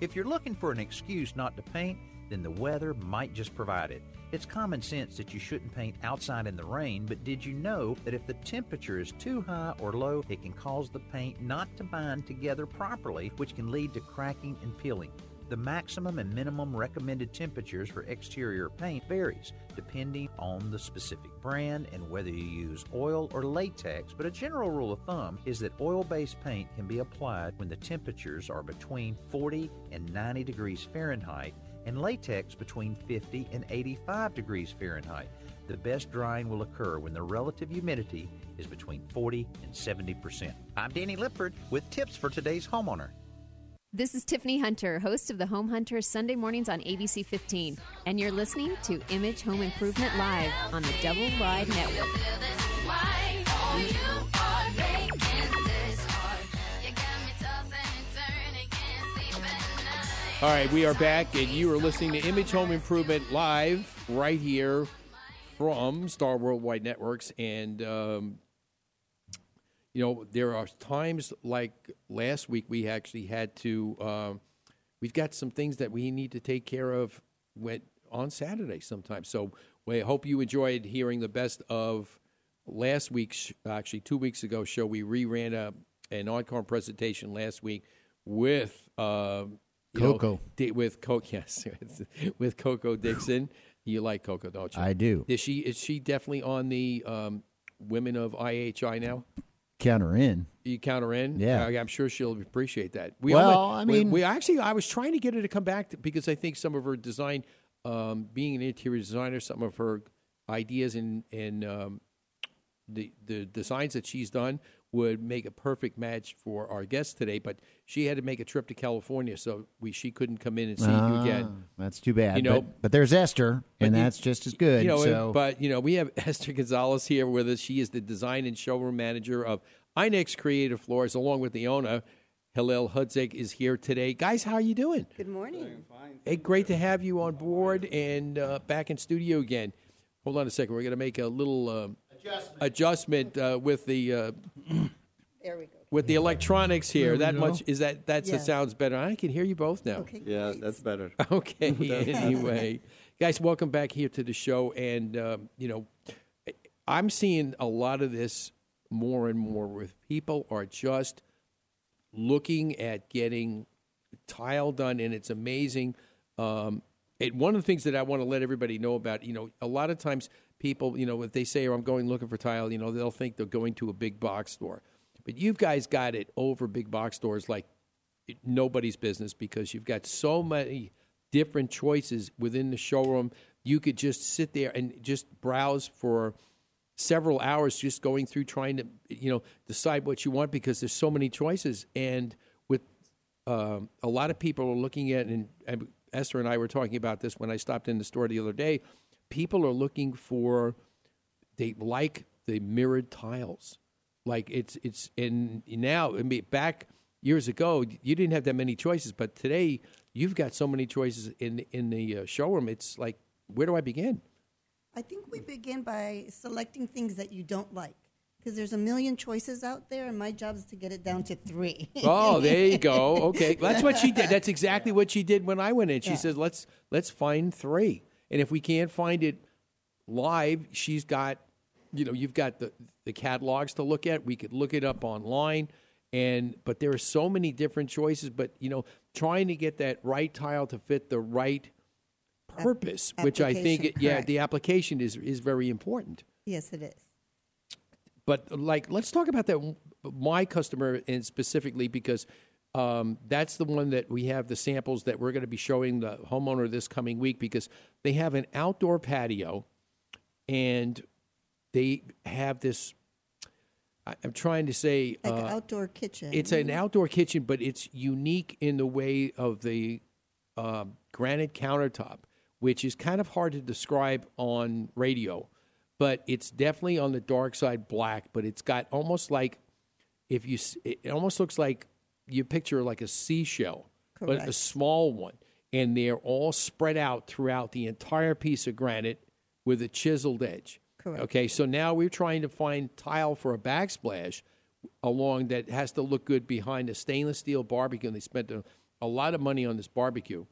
[0.00, 1.98] If you're looking for an excuse not to paint,
[2.32, 4.02] then the weather might just provide it.
[4.32, 7.94] It's common sense that you shouldn't paint outside in the rain, but did you know
[8.06, 11.68] that if the temperature is too high or low, it can cause the paint not
[11.76, 15.12] to bind together properly, which can lead to cracking and peeling?
[15.50, 21.88] The maximum and minimum recommended temperatures for exterior paint varies depending on the specific brand
[21.92, 25.72] and whether you use oil or latex, but a general rule of thumb is that
[25.78, 31.54] oil-based paint can be applied when the temperatures are between 40 and 90 degrees Fahrenheit
[31.86, 35.28] and latex between 50 and 85 degrees Fahrenheit.
[35.68, 38.28] The best drying will occur when the relative humidity
[38.58, 40.52] is between 40 and 70%.
[40.76, 43.10] I'm Danny Lipford with tips for today's homeowner.
[43.94, 48.18] This is Tiffany Hunter, host of the Home Hunter Sunday mornings on ABC 15, and
[48.18, 52.71] you're listening to Image Home Improvement Live on the Double Wide Network.
[60.42, 64.40] All right, we are back, and you are listening to Image Home Improvement live right
[64.40, 64.88] here
[65.56, 67.32] from Star Worldwide Networks.
[67.38, 68.38] And, um,
[69.94, 74.40] you know, there are times like last week we actually had to, um,
[75.00, 77.20] we've got some things that we need to take care of
[77.54, 79.28] when, on Saturday sometimes.
[79.28, 79.52] So
[79.86, 82.18] we hope you enjoyed hearing the best of
[82.66, 84.86] last week's, actually two weeks ago show.
[84.86, 85.72] We reran a,
[86.12, 87.84] an encore presentation last week
[88.24, 88.88] with.
[88.98, 89.44] Uh,
[89.94, 90.40] know, Coco.
[90.74, 91.66] with Coco, yes,
[92.38, 93.48] with Coco Dixon.
[93.84, 94.82] You like Coco, don't you?
[94.82, 95.24] I do.
[95.28, 97.42] Is she is she definitely on the um,
[97.80, 99.24] Women of IHI now?
[99.80, 100.46] Count her in.
[100.64, 101.40] You count her in?
[101.40, 101.66] Yeah.
[101.66, 103.16] I, am sure she'll appreciate that.
[103.20, 105.64] We Well, I we- mean- we, actually, I was trying to get her to come
[105.64, 107.44] back to, because I think some of her design,
[107.84, 110.02] um, being an interior designer, some of her
[110.48, 112.00] ideas and and um,
[112.88, 114.60] the the designs that she's done
[114.92, 117.38] would make a perfect match for our guest today.
[117.38, 120.68] But she had to make a trip to California, so we she couldn't come in
[120.68, 121.64] and see you Ah, again.
[121.78, 122.36] That's too bad.
[122.36, 124.82] You know- but, but there's Esther, and But you- that's just as good.
[124.82, 127.58] You know, so but you know, we have Esther Gonzalez here with us.
[127.58, 129.60] She is the design and showroom manager of
[129.96, 132.02] Inex Creative Floors, along with the owner.
[132.54, 134.12] Hillel Hudzik is here today.
[134.12, 135.06] Guys, how are you doing?
[135.16, 135.84] Good morning.
[136.26, 139.72] Hey, great to have you on board and uh, back in studio again.
[140.24, 140.74] Hold on a second.
[140.74, 141.88] We're going to make a little uh,
[142.60, 144.32] adjustment, uh, with the uh,
[145.42, 145.72] There we go.
[145.90, 147.18] with the electronics here.
[147.18, 147.40] That go.
[147.40, 148.46] much is that that Yes.
[148.46, 148.96] sounds better.
[148.96, 149.98] I can hear you both now.
[149.98, 150.22] Okay.
[150.24, 150.60] Yeah, great.
[150.60, 151.12] that's better.
[151.32, 151.68] Okay.
[152.12, 152.80] anyway,
[153.18, 154.72] guys, welcome back here to the show.
[154.72, 155.86] And um, you know,
[156.86, 158.52] I'm seeing a lot of this
[158.90, 161.22] more and more with people are just
[162.12, 163.66] looking at getting
[164.26, 165.96] tile done, and it's amazing.
[166.38, 166.82] Um,
[167.20, 169.50] and one of the things that I want to let everybody know about, you know,
[169.60, 170.28] a lot of times
[170.62, 173.10] people, you know, if they say, "Oh, I'm going looking for tile," you know, they'll
[173.10, 174.80] think they're going to a big box store.
[175.24, 177.66] But you guys got it over big box stores like
[178.44, 180.92] nobody's business because you've got so many
[181.32, 183.32] different choices within the showroom.
[183.64, 186.34] You could just sit there and just browse for
[186.96, 190.92] several hours, just going through trying to you know decide what you want because there's
[190.92, 191.86] so many choices.
[191.96, 192.36] And
[192.68, 192.82] with
[193.46, 196.96] um, a lot of people are looking at, and, and Esther and I were talking
[196.96, 198.80] about this when I stopped in the store the other day.
[199.32, 200.76] People are looking for
[201.56, 203.78] they like the mirrored tiles.
[204.26, 206.88] Like it's it's and now I mean back
[207.22, 209.80] years ago you didn't have that many choices, but today
[210.12, 212.68] you've got so many choices in in the uh, showroom.
[212.68, 213.16] It's like
[213.54, 214.20] where do I begin?
[214.94, 217.94] I think we begin by selecting things that you don't like.
[218.38, 221.22] Because there's a million choices out there, and my job is to get it down
[221.24, 221.88] to three.
[222.02, 223.16] Oh, there you go.
[223.28, 224.28] Okay, that's what she did.
[224.28, 226.00] That's exactly what she did when I went in.
[226.02, 226.16] She Yeah.
[226.16, 229.44] says, "Let's let's find three, and if we can't find it
[230.08, 231.38] live, she's got,
[231.92, 232.72] you know, you've got the
[233.04, 234.24] the catalogs to look at.
[234.24, 235.68] We could look it up online,
[236.12, 238.30] and but there are so many different choices.
[238.30, 241.70] But you know, trying to get that right tile to fit the right
[242.56, 246.94] purpose, which I think, application, yeah, the application is is very important yes, it is.
[248.26, 252.26] but like let's talk about that my customer and specifically because
[252.74, 256.00] um, that's the one that we have the samples that we're going to be showing
[256.00, 257.68] the homeowner this coming week because
[258.02, 259.64] they have an outdoor patio
[260.48, 261.02] and
[261.72, 262.94] they have this
[264.06, 266.30] I- i'm trying to say Like uh, outdoor kitchen.
[266.32, 270.00] it's an outdoor kitchen, but it's unique in the way of the
[270.56, 272.18] uh, granite countertop,
[272.58, 275.48] which is kind of hard to describe on radio.
[275.98, 279.60] But it's definitely on the dark side black, but it's got almost like
[280.28, 281.86] if you s- it almost looks like
[282.32, 283.90] you picture like a seashell,
[284.20, 285.34] but a small one,
[285.72, 289.22] and they're all spread out throughout the entire piece of granite
[289.64, 290.80] with a chiseled edge.
[290.98, 291.22] Correct.
[291.24, 294.42] Okay, so now we're trying to find tile for a backsplash
[295.02, 298.08] along that has to look good behind a stainless steel barbecue.
[298.08, 298.62] And they spent a,
[299.00, 300.46] a lot of money on this barbecue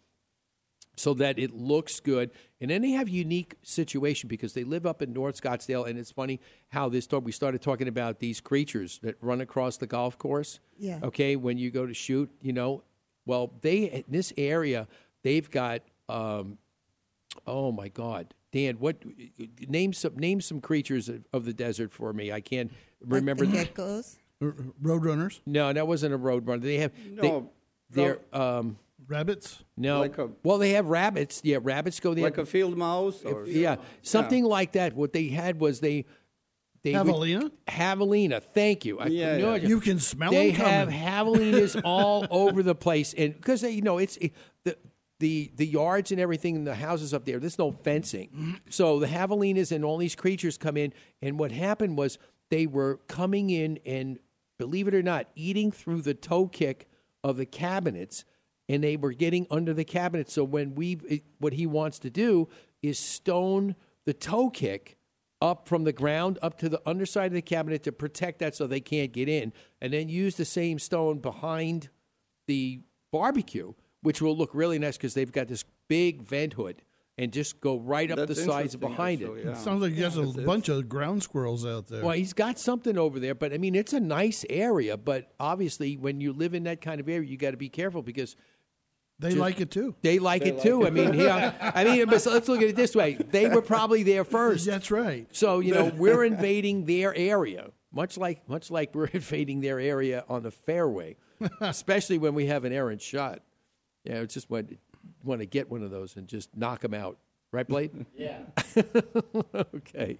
[1.00, 2.30] so that it looks good.
[2.60, 6.10] And then they have unique situation because they live up in North Scottsdale, and it's
[6.10, 10.18] funny how this talk, we started talking about these creatures that run across the golf
[10.18, 10.60] course.
[10.78, 11.00] Yeah.
[11.02, 12.82] Okay, when you go to shoot, you know,
[13.24, 14.86] well, they in this area
[15.22, 15.82] they've got.
[16.08, 16.58] Um,
[17.46, 18.96] oh my God, Dan, what
[19.68, 22.32] name some name some creatures of, of the desert for me?
[22.32, 23.46] I can't remember.
[23.46, 24.16] Like the geckos.
[24.42, 26.62] R- Roadrunners, no, that wasn't a road runner.
[26.62, 27.50] They have No,
[27.90, 28.78] they, they're um,
[29.10, 29.62] rabbits.
[29.76, 30.00] no.
[30.00, 31.40] Like a- well, they have rabbits.
[31.44, 32.24] Yeah, rabbits go there.
[32.24, 34.94] like a field mouse or yeah, something like that.
[34.94, 36.06] What they had was they
[36.82, 37.50] they would- Javelina?
[37.68, 38.42] Javelina.
[38.42, 38.98] Thank you.
[39.00, 39.54] I Yeah, knew yeah.
[39.56, 39.62] it.
[39.64, 41.02] You can smell They them have coming.
[41.52, 44.32] javelinas all over the place, and because you know it's it,
[44.64, 44.76] the
[45.18, 47.38] the the yards and everything in the houses up there.
[47.38, 50.94] There's no fencing, so the javelinas and all these creatures come in.
[51.20, 52.18] And what happened was
[52.48, 54.18] they were coming in and,
[54.58, 56.88] believe it or not, eating through the toe kick
[57.22, 58.24] of the cabinets,
[58.70, 60.30] and they were getting under the cabinet.
[60.30, 62.48] So when we, what he wants to do
[62.82, 63.74] is stone
[64.06, 64.96] the toe kick
[65.42, 68.66] up from the ground up to the underside of the cabinet to protect that so
[68.66, 71.88] they can't get in, and then use the same stone behind
[72.46, 72.80] the
[73.10, 76.82] barbecue, which will look really nice because they've got this big vent hood
[77.18, 79.46] and just go right up That's the sides behind actually, it.
[79.46, 79.54] yeah.
[79.54, 82.02] Sounds like he has a It's- it's- bunch of ground squirrels out there.
[82.02, 84.96] Well, he's got something over there, but I mean, it's a nice area.
[84.96, 88.02] But obviously, when you live in that kind of area, you got to be careful
[88.02, 88.36] because
[89.20, 89.94] they just- like it too.
[90.02, 90.86] they like it too.
[90.86, 93.62] I mean, yeah, I mean, but so let's look at it this way: they were
[93.62, 94.66] probably there first.
[94.66, 95.26] That's right.
[95.32, 100.24] So you know, we're invading their area, much like much like we're invading their area
[100.28, 101.16] on the fairway,
[101.60, 103.40] especially when we have an errant shot.
[104.04, 104.76] Yeah, it's just want
[105.22, 107.18] want to get one of those and just knock them out,
[107.52, 108.06] right, Blade?
[108.16, 108.38] yeah.
[109.74, 110.18] okay,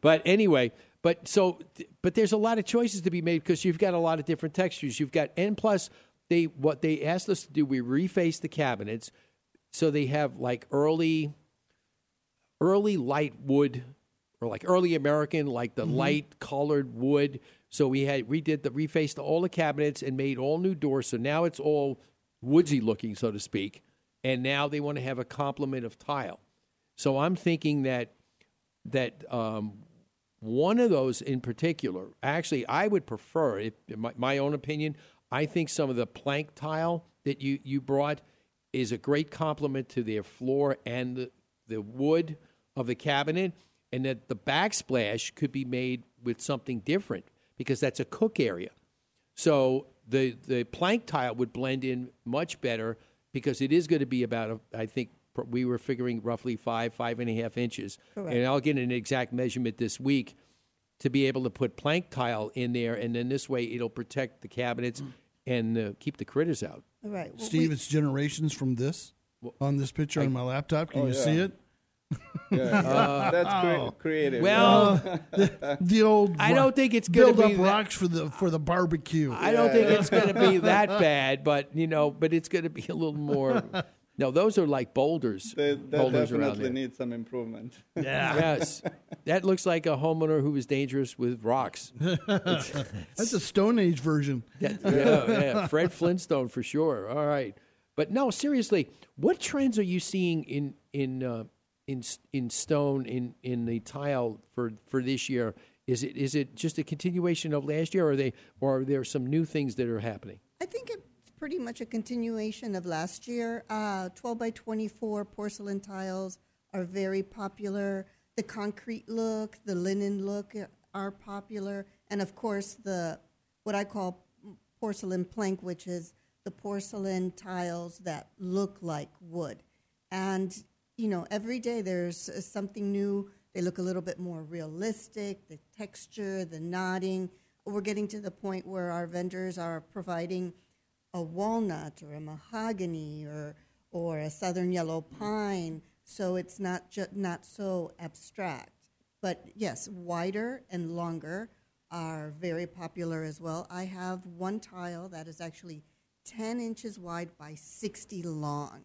[0.00, 1.58] but anyway, but so
[2.02, 4.24] but there's a lot of choices to be made because you've got a lot of
[4.24, 4.98] different textures.
[4.98, 5.90] You've got N plus
[6.28, 9.10] they what they asked us to do, we reface the cabinets
[9.72, 11.34] so they have like early
[12.60, 13.84] early light wood
[14.40, 17.40] or like early American, like the light colored wood.
[17.70, 21.08] So we had we did the refaced all the cabinets and made all new doors.
[21.08, 22.00] So now it's all
[22.40, 23.82] woodsy looking, so to speak.
[24.22, 26.40] And now they want to have a complement of tile.
[26.96, 28.12] So I'm thinking that
[28.84, 29.78] that um,
[30.40, 34.96] one of those in particular, actually, I would prefer, if, in my, my own opinion,
[35.34, 38.20] I think some of the plank tile that you, you brought
[38.72, 41.30] is a great complement to their floor and the,
[41.66, 42.36] the wood
[42.76, 43.52] of the cabinet,
[43.90, 47.24] and that the backsplash could be made with something different
[47.58, 48.70] because that's a cook area.
[49.34, 52.96] So the the plank tile would blend in much better
[53.32, 55.10] because it is going to be about a, I think
[55.50, 58.36] we were figuring roughly five five and a half inches, Correct.
[58.36, 60.36] and I'll get an exact measurement this week
[61.00, 64.42] to be able to put plank tile in there, and then this way it'll protect
[64.42, 65.10] the cabinets mm.
[65.46, 66.82] And uh, keep the critters out.
[67.04, 67.34] All right.
[67.36, 69.12] well, Steve, we- it's generations from this
[69.60, 70.90] on this picture on my laptop.
[70.90, 71.20] Can Oh, you yeah.
[71.24, 71.52] see it?
[72.50, 74.42] Yeah, that's cre- creative.
[74.42, 74.96] Well,
[75.80, 78.50] The old I don't think it's gonna build be up that- rocks for the for
[78.50, 79.32] the barbecue.
[79.32, 82.64] I don't think it's going to be that bad, but you know, but it's going
[82.64, 83.62] to be a little more.
[84.16, 85.54] No, those are like boulders.
[85.56, 87.74] They, that boulders definitely need some improvement.
[87.96, 88.36] Yeah.
[88.36, 88.82] Yes,
[89.24, 91.92] that looks like a homeowner who is dangerous with rocks.
[92.26, 94.44] That's a Stone Age version.
[94.60, 97.08] That- yeah, yeah, Fred Flintstone for sure.
[97.08, 97.56] All right,
[97.96, 101.44] but no, seriously, what trends are you seeing in in uh,
[101.86, 105.54] in in stone in in the tile for for this year?
[105.86, 108.84] Is it is it just a continuation of last year, or are they or are
[108.84, 110.38] there some new things that are happening?
[110.62, 111.03] I think it's
[111.44, 113.64] pretty much a continuation of last year.
[113.68, 116.38] Uh, 12 by 24 porcelain tiles
[116.72, 118.06] are very popular.
[118.38, 120.54] The concrete look, the linen look
[120.94, 123.20] are popular, and of course the
[123.64, 124.24] what I call
[124.80, 129.62] porcelain plank, which is the porcelain tiles that look like wood.
[130.10, 130.56] And
[130.96, 133.30] you know, every day there's uh, something new.
[133.52, 135.46] They look a little bit more realistic.
[135.48, 137.28] The texture, the knotting.
[137.66, 140.54] We're getting to the point where our vendors are providing
[141.14, 143.54] a walnut or a mahogany or
[143.92, 148.88] or a southern yellow pine, so it's not ju- not so abstract.
[149.22, 151.48] But yes, wider and longer
[151.92, 153.68] are very popular as well.
[153.70, 155.84] I have one tile that is actually
[156.26, 158.82] 10 inches wide by 60 long.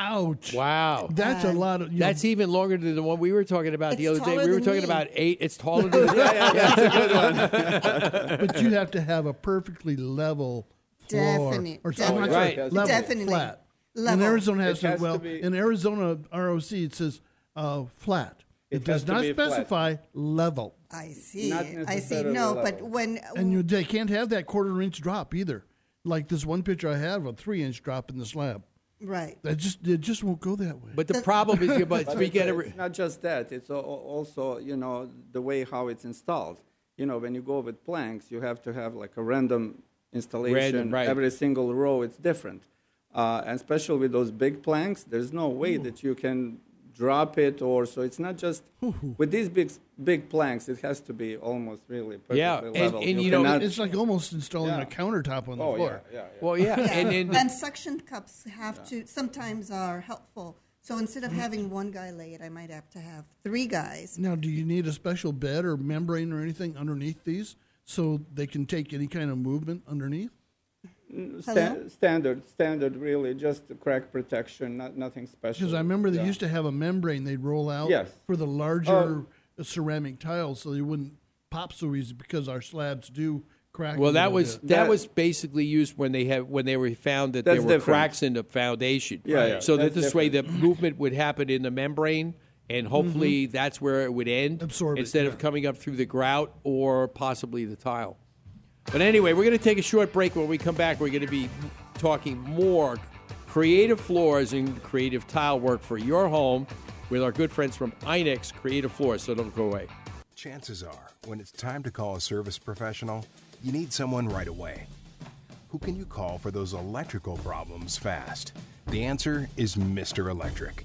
[0.00, 0.52] Ouch.
[0.52, 1.92] Wow, That's a lot of.
[1.92, 4.30] You know, That's even longer than the one we were talking about the It's other
[4.30, 4.34] day.
[4.36, 4.84] taller We were than talking me.
[4.86, 5.38] about eight.
[5.40, 8.46] It's taller than yeah, yeah, that's a good one.
[8.48, 10.66] but you have to have a perfectly level
[11.08, 12.30] floor Definite- or definitely.
[12.30, 12.72] something Right.
[12.72, 13.24] level, Definitely.
[13.26, 13.60] flat.
[13.96, 14.20] Level.
[14.20, 17.20] In Arizona It has, to, has to well be- in Arizona ROC it says
[17.56, 18.42] uh, flat.
[18.70, 19.50] It, It does not be flat.
[19.52, 21.52] specify level, I see.
[21.52, 21.76] I see.
[21.76, 25.64] necessarily No, but when and you they can't have that quarter inch drop either.
[26.04, 28.64] Like this one picture I have, a three inch drop in the slab.
[29.00, 29.38] right.
[29.44, 30.90] That just it just won't go that way.
[30.94, 33.52] But the problem is, but But we get a, it's not just that.
[33.52, 36.60] It's al- al- also, you know, the way how it's installed.
[36.96, 39.82] You know, when you go with planks, you have to have like a random
[40.14, 40.54] installation.
[40.76, 41.08] Random, right.
[41.08, 42.62] Every single row, it's different.
[43.14, 46.58] Uh, and especially with those big planks, there's no way that you can
[46.94, 48.02] drop it or so.
[48.02, 48.62] It's not just
[49.18, 49.70] with these big
[50.02, 50.68] big planks.
[50.68, 53.00] It has to be almost really perfectly Yeah, and- level.
[53.02, 54.82] and you know, it's like almost installing Yeah.
[54.82, 56.02] a countertop on the oh floor.
[56.12, 56.38] yeah, yeah, yeah.
[56.40, 60.56] well, yeah, and then and suction cups have to sometimes are helpful.
[60.82, 64.18] So instead of having one guy lay it, I might have to have three guys.
[64.18, 68.46] Now, do you need a special bed or membrane or anything underneath these so they
[68.46, 70.30] can take any kind of movement underneath?
[71.14, 71.88] Mm, sta- Hello?
[71.88, 75.60] standard, standard, really, just crack protection, not nothing special.
[75.60, 76.24] Because I remember they Yeah.
[76.26, 78.10] used to have a membrane they'd roll out Yes.
[78.26, 79.26] for the larger Oh.
[79.62, 81.14] ceramic tiles so they wouldn't
[81.50, 83.98] pop so easy because our slabs do crack.
[83.98, 87.34] well, that was that, That- was basically used when they have when they were found
[87.34, 87.82] that there were different.
[87.84, 89.20] cracks in the foundation.
[89.24, 92.34] Yeah, yeah, So that that's this way the movement would happen in the membrane,
[92.70, 93.52] and hopefully mm-hmm.
[93.52, 97.08] that's where it would end, Absorb it, instead of coming up through the grout or
[97.08, 98.16] possibly the tile.
[98.92, 100.36] But anyway, we're going to take a short break.
[100.36, 101.48] When we come back, we're going to be
[101.98, 102.98] talking more
[103.48, 106.66] creative floors and creative tile work for your home
[107.10, 109.22] with our good friends from Inex Creative Floors.
[109.22, 109.86] So don't go away.
[110.34, 113.24] Chances are, when it's time to call a service professional,
[113.62, 114.86] you need someone right away.
[115.68, 118.52] Who can you call for those electrical problems fast?
[118.88, 120.30] The answer is Mr.
[120.30, 120.84] Electric,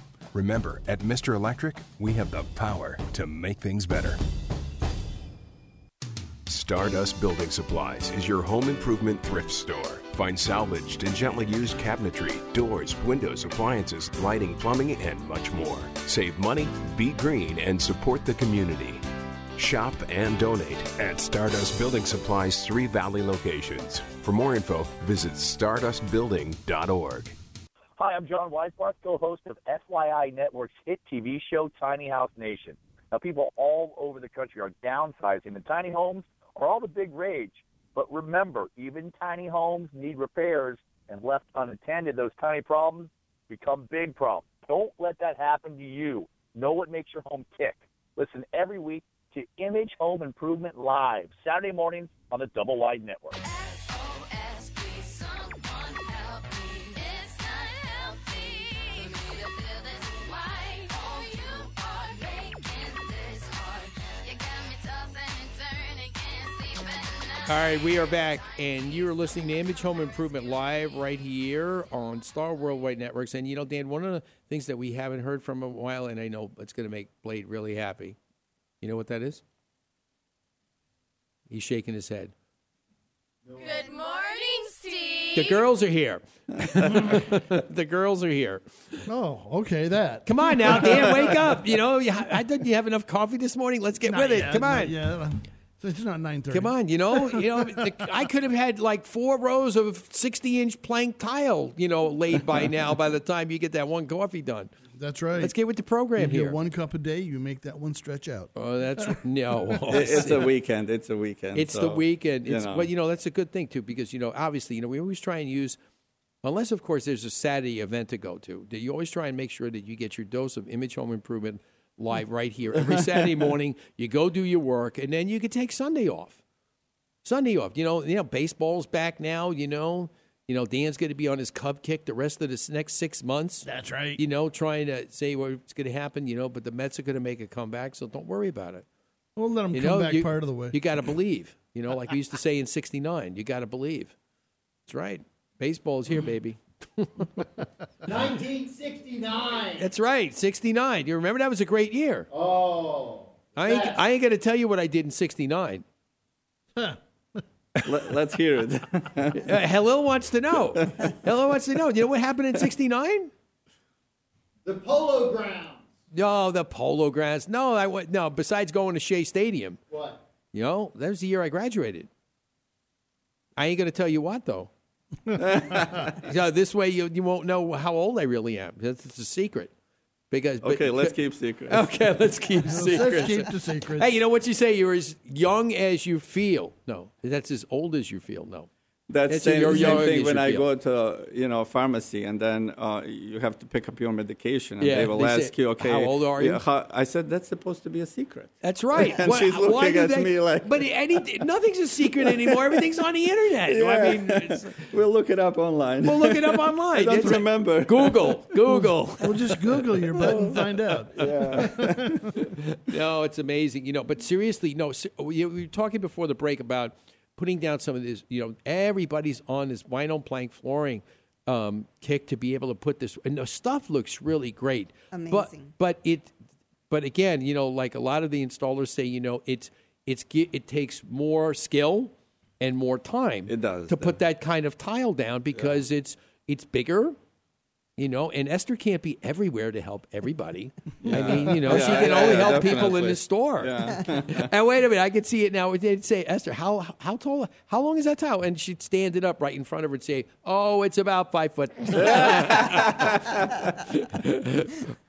[0.33, 1.35] Remember, at Mr.
[1.35, 4.17] Electric, we have the power to make things better.
[6.47, 9.99] Stardust Building Supplies is your home improvement thrift store.
[10.13, 15.79] Find salvaged and gently used cabinetry, doors, windows, appliances, lighting, plumbing, and much more.
[16.07, 19.01] Save money, be green, and support the community.
[19.57, 23.99] Shop and donate at Stardust Building Supplies' three valley locations.
[24.21, 27.29] For more info, visit stardustbuilding.org.
[28.03, 32.75] Hi, I'm John Weisbarth, co-host of FYI Network's hit TV show Tiny House Nation.
[33.11, 35.55] Now, people all over the country are downsizing.
[35.55, 36.23] and tiny homes
[36.55, 37.51] are all the big rage.
[37.93, 43.11] But remember, even tiny homes need repairs, and left unattended, those tiny problems
[43.49, 44.47] become big problems.
[44.67, 46.27] Don't let that happen to you.
[46.55, 47.75] Know what makes your home tick.
[48.15, 49.03] Listen every week
[49.35, 53.35] to Image Home Improvement Live, Saturday mornings on the Double Wide Network.
[67.51, 71.85] All right, we are back, and you're listening to Image Home Improvement Live right here
[71.91, 73.33] on Star Worldwide Networks.
[73.33, 76.05] And you know, Dan, one of the things that we haven't heard from a while,
[76.05, 78.15] and I know it's going to make Blade really happy.
[78.79, 79.43] You know what that is?
[81.49, 82.31] He's shaking his head.
[83.45, 85.35] Good morning, Steve.
[85.35, 86.21] The girls are here.
[86.47, 88.61] the girls are here.
[89.09, 90.25] Oh, okay, that.
[90.25, 91.67] Come on now, Dan, wake up.
[91.67, 93.81] You know, you, I didn't you have enough coffee this morning?
[93.81, 94.53] Let's get Not with it.
[94.53, 94.89] Come on.
[94.89, 95.29] yet.
[95.81, 96.59] So it's not nine thirty.
[96.59, 100.07] Come on, you know, you know, the, I could have had like four rows of
[100.11, 102.93] sixty-inch plank tile, you know, laid by now.
[102.93, 105.41] By the time you get that one coffee done, That's right.
[105.41, 106.43] let's get with the program you here.
[106.45, 107.19] get one cup a day.
[107.21, 108.51] You make that one stretch out.
[108.55, 109.77] Oh, that's no.
[109.81, 110.91] It's a weekend.
[110.91, 111.57] It's a weekend.
[111.57, 112.45] It's the so, weekend.
[112.45, 112.75] you It's know.
[112.75, 114.99] well, you know, that's a good thing too, because you know, obviously, you know, we
[114.99, 115.77] always try and use,
[116.43, 118.67] unless of course there's a Saturday event to go to.
[118.69, 121.11] That you always try and make sure that you get your dose of image home
[121.11, 121.59] improvement
[122.01, 123.75] live right here every Saturday morning.
[123.97, 126.41] You go do your work, and then you can take Sunday off.
[127.23, 127.77] Sunday off.
[127.77, 129.51] You know, you know, baseball's back now.
[129.51, 130.09] You know,
[130.47, 132.95] you know, Dan's going to be on his Cub kick the rest of this next
[132.95, 133.63] six months.
[133.63, 134.19] That's right.
[134.19, 136.27] You know, trying to say what's going to happen.
[136.27, 138.75] You know, but the Mets are going to make a comeback, so don't worry about
[138.75, 138.85] it.
[139.35, 140.71] We'll let them You come know, back you, part of the way.
[140.73, 141.55] You got to believe.
[141.73, 144.15] You know, like we used to say in '69, you got to believe.
[144.85, 145.21] That's right.
[145.57, 146.57] Baseball's here, baby.
[146.95, 149.77] 1969.
[149.79, 150.33] That's right.
[150.33, 151.07] '69.
[151.07, 152.27] You remember that was a great year.
[152.33, 153.27] Oh.
[153.55, 155.83] I ain't, I ain't going to tell you what I did in '69.
[156.75, 156.97] Let,
[157.85, 158.81] us hear it.
[159.17, 160.73] Uh, Halil wants to know.
[161.23, 161.89] Halil wants to know.
[161.89, 163.31] You know what happened in '69?
[164.65, 165.67] The Polo Grounds.
[166.13, 167.47] No, the Polo Grounds.
[167.47, 168.11] No, I went.
[168.11, 169.77] No, besides going to Shea Stadium.
[169.89, 170.21] What?
[170.53, 172.09] You know, that was the year I graduated.
[173.55, 174.69] I ain't going to tell you what though.
[176.33, 178.73] so this way you you won't know how old I really am.
[178.77, 179.71] That's it's a secret.
[180.29, 181.73] Because but- Okay, let's keep secrets.
[181.73, 182.99] Okay, let's keep secrets.
[183.13, 184.03] Let's keep the secrets.
[184.03, 184.73] Hey, you know what you say?
[184.73, 186.73] You're as young as you feel.
[186.87, 188.45] No, that's as old as you feel.
[188.45, 188.69] No.
[189.11, 192.39] That's That's same, your same young thing when I go to you know pharmacy and
[192.39, 195.43] then uh, you have to pick up your medication and Yeah, they will they say,
[195.45, 197.99] ask you, okay, "How old are you?" yeah, how- I said that's supposed to be
[198.01, 198.49] a secret.
[198.61, 199.13] That's right.
[199.19, 202.27] And Why- she's why looking do at they- me like, But any, nothing's a secret
[202.37, 202.65] anymore.
[202.65, 203.69] Everything's on the internet.
[203.69, 204.11] I Yeah.
[204.11, 206.05] mean, it's, we'll look it up online.
[206.05, 206.99] we'll look it up online.
[206.99, 207.83] I don't It's- remember.
[207.85, 209.15] Google, Google.
[209.21, 211.07] We'll just Google your butt and find out.
[211.17, 211.67] Yeah.
[212.87, 213.85] no, it's amazing.
[213.85, 214.91] You know, but seriously, no.
[214.91, 216.93] se- We we were talking before the break about
[217.41, 218.23] putting down some of this.
[218.29, 221.01] You know, everybody's on this vinyl plank flooring
[221.47, 224.93] um, kick to be able to put this, and the stuff looks really great.
[225.09, 225.73] But Amazing.
[225.79, 226.31] but it,
[226.91, 229.71] but again, you know, like a lot of the installers say, you know, it's
[230.05, 232.11] it's it takes more skill
[232.59, 233.47] and more time.
[233.49, 237.15] It does, to put that kind of tile down because it's it's bigger.
[238.01, 240.71] You know, and Esther can't be everywhere to help everybody.
[241.05, 243.63] I mean, you know, she can yeah, only yeah, help people in the store.
[243.63, 244.01] Yeah.
[244.51, 245.77] and wait a minute, I could see it now.
[245.77, 248.41] They'd say, Esther, how how tall, how long is that towel?
[248.41, 251.31] And she'd stand it up right in front of her and say, Oh, it's about
[251.31, 251.69] five foot.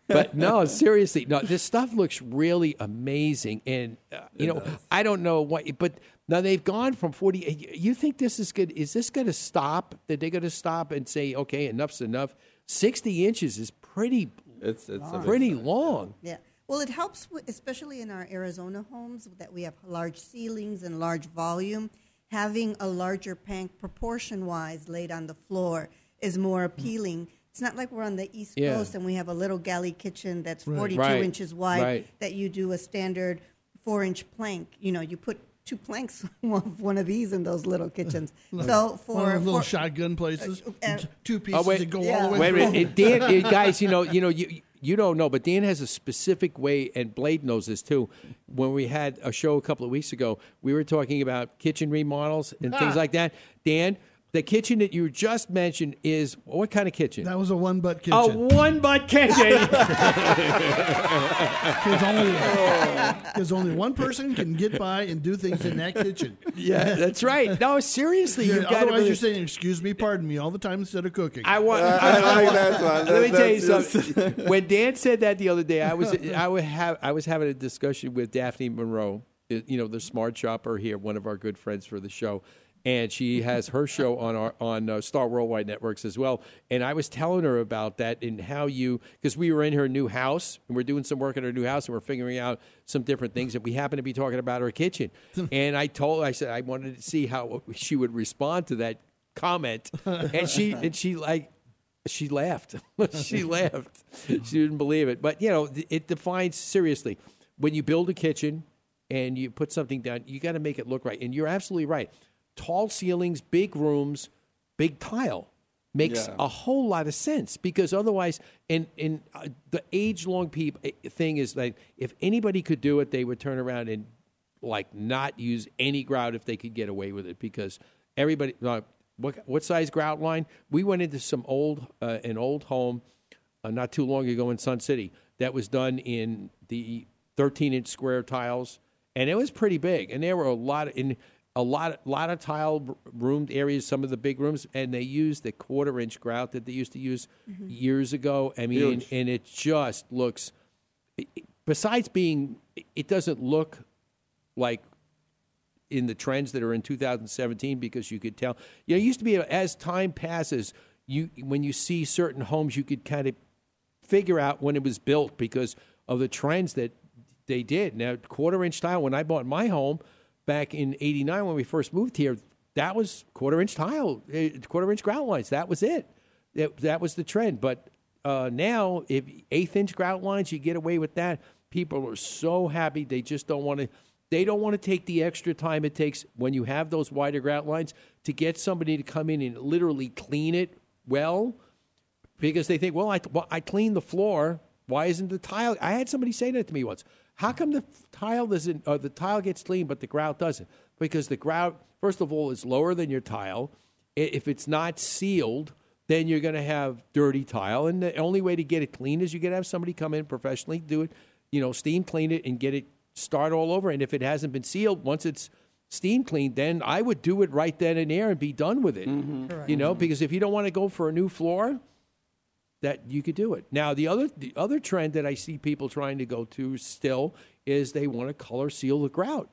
[0.07, 3.63] but no, seriously, no, this stuff looks really amazing.
[3.67, 5.95] And uh, you know, I don't know what, but
[6.29, 7.71] now they've gone from forty.
[7.73, 8.71] You think this is good?
[8.73, 9.95] Is this going to stop?
[10.09, 12.37] That they're going to stop and say, okay, enough's enough?
[12.73, 14.33] Sixty inches is pretty,
[14.63, 16.15] It's it's a big pretty long.
[16.23, 16.39] Yeah.
[16.67, 20.99] Well, it helps, with, especially in our Arizona homes that we have large ceilings and
[20.99, 21.91] large volume.
[22.31, 25.91] Having a larger pank proportion wise laid on the floor
[26.23, 26.65] is more mm.
[26.65, 27.29] appealing.
[27.51, 28.73] It's not like we're on the East Yeah.
[28.75, 30.79] Coast and we have a little galley kitchen that's Right.
[30.79, 31.23] 42 Right.
[31.23, 32.21] inches wide Right.
[32.21, 33.43] that you do a standard
[33.83, 34.69] four inch plank.
[34.81, 38.33] You know, you put two planks of one of these in those little kitchens.
[38.63, 41.79] so for, One of little for- shotgun places, uh, t- two pieces Oh, wait.
[41.79, 43.81] that go all the way Wait a minute, It- Dan, it- guys.
[43.81, 47.15] You know, you know, you you don't know, but Dan has a specific way, and
[47.15, 48.11] Blade knows this too.
[48.47, 51.89] When we had a show a couple of weeks ago, we were talking about kitchen
[51.89, 53.33] remodels and things like that.
[53.65, 53.97] Dan,
[54.33, 57.25] the kitchen that you just mentioned is what kind of kitchen?
[57.25, 58.13] That was a one butt kitchen.
[58.19, 59.69] A one butt kitchen.
[61.83, 62.33] Because only,
[63.35, 66.39] 'cause only one person can get by and do things in that kitchen.
[66.55, 67.59] yeah, that's right.
[67.61, 68.77] No, seriously, Yeah, you've got to.
[68.79, 71.43] otherwise, you're saying, "Excuse me, pardon me," all the time instead of cooking.
[71.45, 71.83] I want.
[71.85, 73.07] I like that one.
[73.07, 74.47] Let me tell you just- something.
[74.47, 77.49] when Dan said that the other day, I was I would have I was having
[77.49, 81.59] a discussion with Daphne Monroe, you know, the smart shopper here, one of our good
[81.59, 82.43] friends for the show,
[82.85, 86.43] and she has her show on our on uh, Star Worldwide Networks as well.
[86.71, 89.89] And I was telling her about that and how you because we were in her
[89.89, 92.61] new house and we're doing some work in her new house and we're figuring out
[92.85, 95.11] some different things and we happen to be talking about her kitchen.
[95.53, 99.01] and I told I said I wanted to see how she would respond to that
[99.35, 101.53] comment, and she and she like
[102.07, 102.75] she laughed.
[103.15, 104.05] she laughed.
[104.27, 105.23] She didn't believe it.
[105.23, 107.19] But you know, it defines seriously
[107.59, 108.65] when you build a kitchen
[109.11, 111.21] and you put something down, you got to make it look right.
[111.21, 112.11] And you're absolutely right.
[112.57, 114.29] Tall ceilings, big rooms,
[114.77, 115.49] big tile
[115.95, 116.37] makes Yeah.
[116.39, 118.41] a whole lot of sense because otherwise,
[118.71, 123.01] and and uh, the age long peop uh, thing is like if anybody could do
[123.01, 124.07] it, they would turn around and
[124.63, 127.79] like not use any grout if they could get away with it because
[128.17, 128.55] everybody.
[128.65, 128.81] Uh,
[129.17, 130.47] what what size grout line?
[130.71, 133.03] We went into some old uh, an old home
[133.63, 137.89] uh, not too long ago in Sun City that was done in the 13 inch
[137.89, 138.79] square tiles,
[139.15, 140.11] and it was pretty big.
[140.11, 141.17] And there were a lot of, in
[141.55, 145.43] a lot lot of tile roomed areas, some of the big rooms, and they used
[145.43, 147.67] the quarter inch grout that they used to use mm-hmm.
[147.69, 148.55] years ago.
[148.57, 149.07] I mean, Huge.
[149.11, 150.53] and it just looks.
[151.67, 152.57] Besides being,
[152.97, 153.79] it doesn't look
[154.57, 154.83] like
[155.91, 158.57] in the trends that are in 2017 because you could tell.
[158.87, 160.73] You know, it used to be as time passes,
[161.07, 163.35] you when you see certain homes, you could kind of
[164.03, 165.77] figure out when it was built because
[166.09, 166.97] of the trends that
[167.47, 167.95] they did.
[167.95, 169.03] Now, quarter inch tile.
[169.03, 169.99] When I bought my home
[170.47, 172.37] back in '89 when we first moved here,
[172.75, 175.51] that was quarter inch tile, eh, quarter inch grout lines.
[175.51, 176.09] That was it.
[176.55, 177.61] That, that was the trend.
[177.61, 177.89] But
[178.25, 181.41] uh, now, if eighth inch grout lines, you get away with that.
[181.71, 183.05] People are so happy.
[183.05, 183.89] They just don't want to.
[184.31, 187.41] They don't want to take the extra time it takes when you have those wider
[187.41, 187.93] grout lines
[188.25, 191.55] to get somebody to come in and literally clean it well,
[192.39, 194.61] because they think, well, I well, I cleaned the floor.
[194.87, 195.77] Why isn't the tile?
[195.81, 197.05] I had somebody say that to me once.
[197.43, 197.83] How come the
[198.13, 198.87] tile doesn't?
[198.87, 200.69] Uh, the tile gets clean, but the grout doesn't?
[201.01, 203.73] Because the grout, first of all, is lower than your tile.
[204.15, 205.73] If it's not sealed,
[206.07, 209.21] then you're going to have dirty tile, and the only way to get it clean
[209.21, 211.11] is you got to have somebody come in professionally, do it,
[211.51, 213.91] you know, steam clean it, and get it start all over.
[213.91, 215.51] And if it hasn't been sealed, once it's
[215.89, 218.97] steam cleaned, then I would do it right then and there and be done with
[218.97, 219.09] it.
[219.67, 221.81] You know, because if you don't want to go for a new floor,
[222.83, 223.65] that you could do it.
[223.73, 227.35] Now, the other the other trend that I see people trying to go to still
[227.65, 229.49] is they want to color seal the grout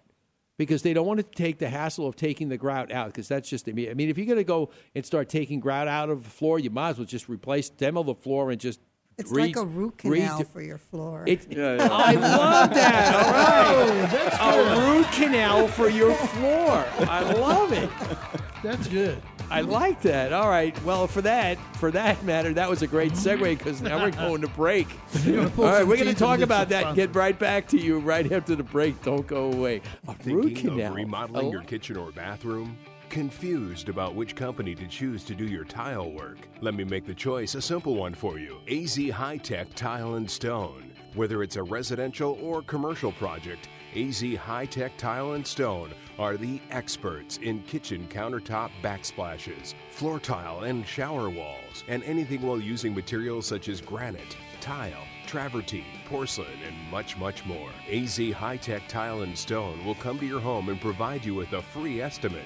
[0.57, 3.47] because they don't want to take the hassle of taking the grout out because that's
[3.47, 6.09] just I mean, I mean if you're going to go and start taking grout out
[6.09, 8.79] of the floor, you might as well just replace demo the floor and just
[9.17, 11.23] It's re- like a root re- canal for your floor.
[11.27, 11.87] It, Yeah, yeah.
[11.91, 14.39] I love that.
[14.41, 16.85] All right, oh, a root canal for your floor.
[17.07, 17.89] I love it.
[18.63, 19.21] That's good.
[19.51, 20.31] I like that.
[20.31, 20.79] All right.
[20.83, 24.41] Well, for that, for that matter, that was a great segue because now we're going
[24.41, 24.87] to break.
[25.27, 26.81] All pull right, some we're going to talk about that.
[26.81, 27.07] sponsors.
[27.07, 29.01] Get right back to you right after the break.
[29.03, 29.81] Don't go away.
[30.07, 30.89] A root Thinking canal.
[30.91, 32.77] of remodeling I your kitchen or bathroom?
[33.09, 36.37] Confused about which company to choose to do your tile work?
[36.61, 40.29] Let me make the choice a simple one for you AZ High Tech Tile and
[40.29, 40.91] Stone.
[41.15, 46.61] Whether it's a residential or commercial project, AZ High Tech Tile and Stone are the
[46.69, 53.47] experts in kitchen countertop backsplashes, floor tile and shower walls, and anything while using materials
[53.47, 57.71] such as granite, tile, travertine, porcelain, and much, much more.
[57.91, 61.53] AZ High Tech Tile and Stone will come to your home and provide you with
[61.53, 62.45] a free estimate.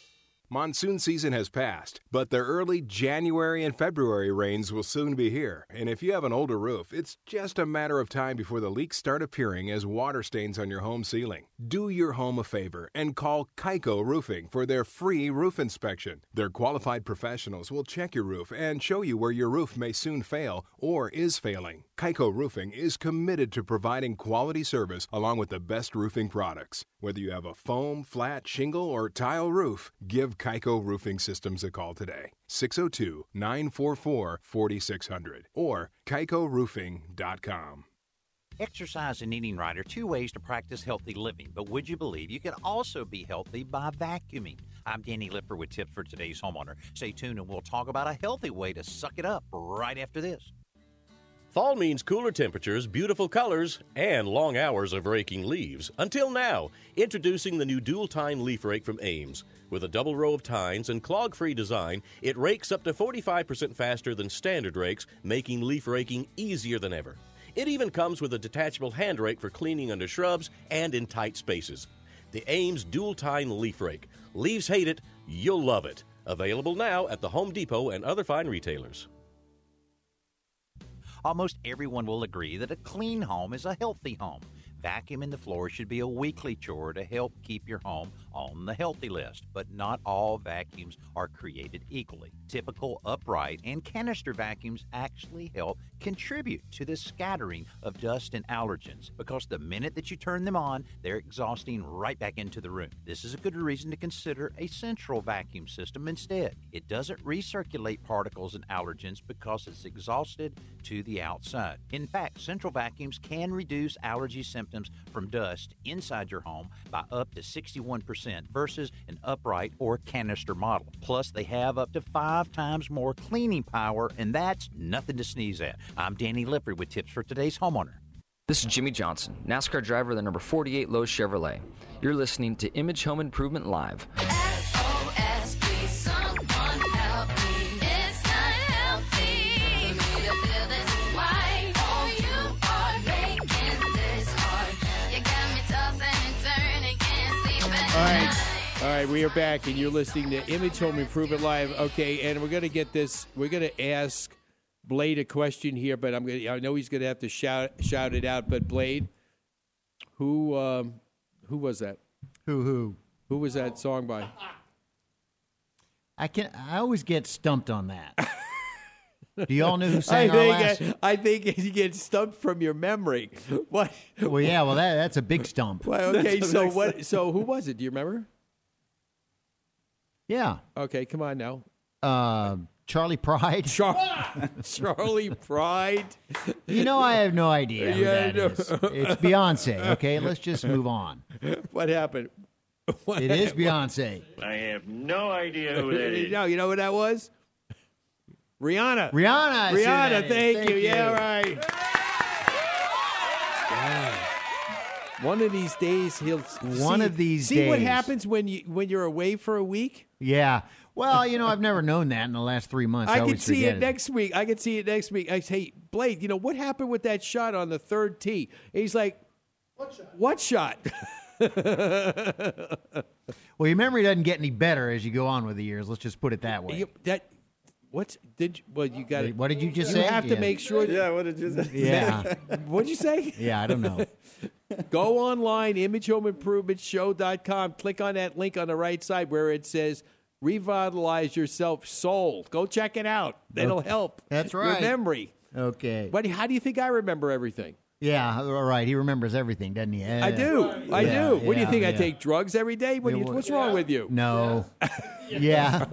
[0.53, 5.65] Monsoon season has passed, but the early January and February rains will soon be here.
[5.69, 8.69] And if you have an older roof, it's just a matter of time before the
[8.69, 11.45] leaks start appearing as water stains on your home ceiling.
[11.65, 16.19] Do your home a favor and call Kaiko Roofing for their free roof inspection.
[16.33, 20.21] Their qualified professionals will check your roof and show you where your roof may soon
[20.21, 21.85] fail or is failing.
[22.01, 26.83] Kaiko Roofing is committed to providing quality service along with the best roofing products.
[26.99, 31.69] Whether you have a foam, flat, shingle, or tile roof, give Kaiko Roofing Systems a
[31.69, 32.31] call today.
[32.47, 37.83] 602 944 4600 or kaikoroofing.com.
[38.59, 42.31] Exercise and eating right are two ways to practice healthy living, but would you believe
[42.31, 44.57] you can also be healthy by vacuuming?
[44.87, 46.73] I'm Danny Lipford with tips for today's homeowner.
[46.95, 50.19] Stay tuned and we'll talk about a healthy way to suck it up right after
[50.19, 50.51] this.
[51.51, 55.91] Fall means cooler temperatures, beautiful colors, and long hours of raking leaves.
[55.97, 59.43] Until now, introducing the new dual tine leaf rake from Ames.
[59.69, 63.75] With a double row of tines and clog free design, it rakes up to 45%
[63.75, 67.17] faster than standard rakes, making leaf raking easier than ever.
[67.57, 71.35] It even comes with a detachable hand rake for cleaning under shrubs and in tight
[71.35, 71.87] spaces.
[72.31, 74.07] The Ames dual tine leaf rake.
[74.33, 76.05] Leaves hate it, you'll love it.
[76.27, 79.09] Available now at the Home Depot and other fine retailers.
[81.23, 84.41] Almost everyone will agree that a clean home is a healthy home.
[84.83, 88.73] Vacuuming the floor should be a weekly chore to help keep your home on the
[88.73, 92.31] healthy list, but not all vacuums are created equally.
[92.47, 99.11] Typical upright and canister vacuums actually help contribute to the scattering of dust and allergens
[99.17, 102.89] because the minute that you turn them on, they're exhausting right back into the room.
[103.05, 106.55] This is a good reason to consider a central vacuum system instead.
[106.71, 110.53] It doesn't recirculate particles and allergens because it's exhausted
[110.83, 111.77] to the outside.
[111.91, 117.33] In fact, central vacuums can reduce allergy symptoms from dust inside your home by up
[117.35, 118.20] to 61%
[118.51, 120.87] versus an upright or canister model.
[121.01, 125.61] Plus, they have up to five times more cleaning power, and that's nothing to sneeze
[125.61, 125.77] at.
[125.97, 127.93] I'm Danny Lipford with tips for today's homeowner.
[128.47, 131.59] This is Jimmie Johnson, NASCAR driver of the number 48 Lowe's Chevrolet.
[132.01, 134.07] You're listening to Image Home Improvement Live.
[148.03, 148.81] Right.
[148.81, 151.71] All right, we are back, and you're listening to Image Home Improvement Live.
[151.71, 153.27] Okay, and we're going to get this.
[153.35, 154.33] We're going to ask
[154.83, 156.39] Blade a question here, but I'm going.
[156.39, 158.49] to I know he's going to have to shout shout it out.
[158.49, 159.07] But Blade,
[160.15, 160.95] who um,
[161.47, 161.99] who was that?
[162.47, 162.95] Who who
[163.29, 164.27] who was that song by?
[166.17, 166.49] I can.
[166.55, 168.17] I always get stumped on that.
[169.47, 170.97] Do you all know who I sang our think last?
[171.03, 173.31] I think you get stumped from your memory.
[173.69, 173.91] What?
[174.21, 174.61] Well, yeah.
[174.63, 175.85] Well, that that's a big stump.
[175.85, 177.05] Well, okay, so what?
[177.05, 177.77] So who was it?
[177.77, 178.25] Do you remember?
[180.27, 180.57] Yeah.
[180.77, 181.63] Okay, come on now.
[182.01, 183.65] Uh, Charley Pride.
[183.67, 186.05] Char- Charley Pride.
[186.67, 188.45] You know, I have no idea who Yeah, that know.
[188.47, 188.59] is.
[188.59, 189.79] It's Beyonce.
[189.91, 191.21] Okay, let's just move on.
[191.71, 192.29] What happened?
[193.05, 193.59] What It is happened?
[193.65, 194.23] Beyonce.
[194.43, 196.31] I have no idea who that is.
[196.31, 197.29] No, you know what that was?
[198.61, 199.11] Rihanna.
[199.11, 199.25] Rihanna.
[199.25, 200.75] I see who Rihanna, thank, Thank you.
[200.77, 201.15] Yeah, you.
[201.15, 201.65] right.
[203.71, 204.15] Yeah.
[205.23, 208.89] One of these days he'll One see- of these See what happens when you when
[208.89, 210.07] you're away for a week?
[210.19, 210.61] Yeah.
[210.93, 213.11] Well, you know, I've never known that in the last three months.
[213.13, 214.35] I, I could see forget it next week.
[214.35, 215.31] I could see it next week.
[215.31, 218.49] I say, hey, Blade, you know what happened with that shot on the third tee?
[218.73, 219.19] And he's like,
[219.75, 220.07] what shot?
[220.17, 220.77] What shot?
[223.57, 225.87] Well, your memory doesn't get any better as you go on with the years.
[225.87, 226.79] Let's just put it that way.
[226.79, 227.29] You- that
[227.91, 230.03] what's did you, well you got What did you just you say?
[230.05, 230.39] You have to Yeah.
[230.39, 230.85] make sure.
[230.85, 231.69] Yeah, what did you say?
[231.73, 232.23] Yeah.
[232.67, 233.33] What'd you say?
[233.37, 234.05] Yeah, I don't know.
[234.89, 237.73] Go online, imagehomeimprovement.show.com.
[237.73, 240.03] Click on that link on the right side where it says
[240.41, 242.45] revitalize yourself soul.
[242.49, 243.37] Go check it out.
[243.53, 243.89] That'll Okay.
[243.89, 244.21] help.
[244.29, 244.81] That's right.
[244.81, 245.33] Your memory.
[245.55, 246.07] Okay.
[246.09, 247.75] What, how do you think I remember everything?
[247.99, 248.87] Yeah, all right.
[248.87, 250.03] He remembers everything, doesn't he?
[250.03, 250.31] I Yeah.
[250.31, 250.71] do.
[250.91, 251.35] I Yeah, do.
[251.35, 251.85] What do you yeah, think?
[251.85, 252.99] I take drugs every day?
[252.99, 254.07] What do you, Yeah, what's wrong with you?
[254.09, 254.65] No.
[255.29, 255.85] yeah.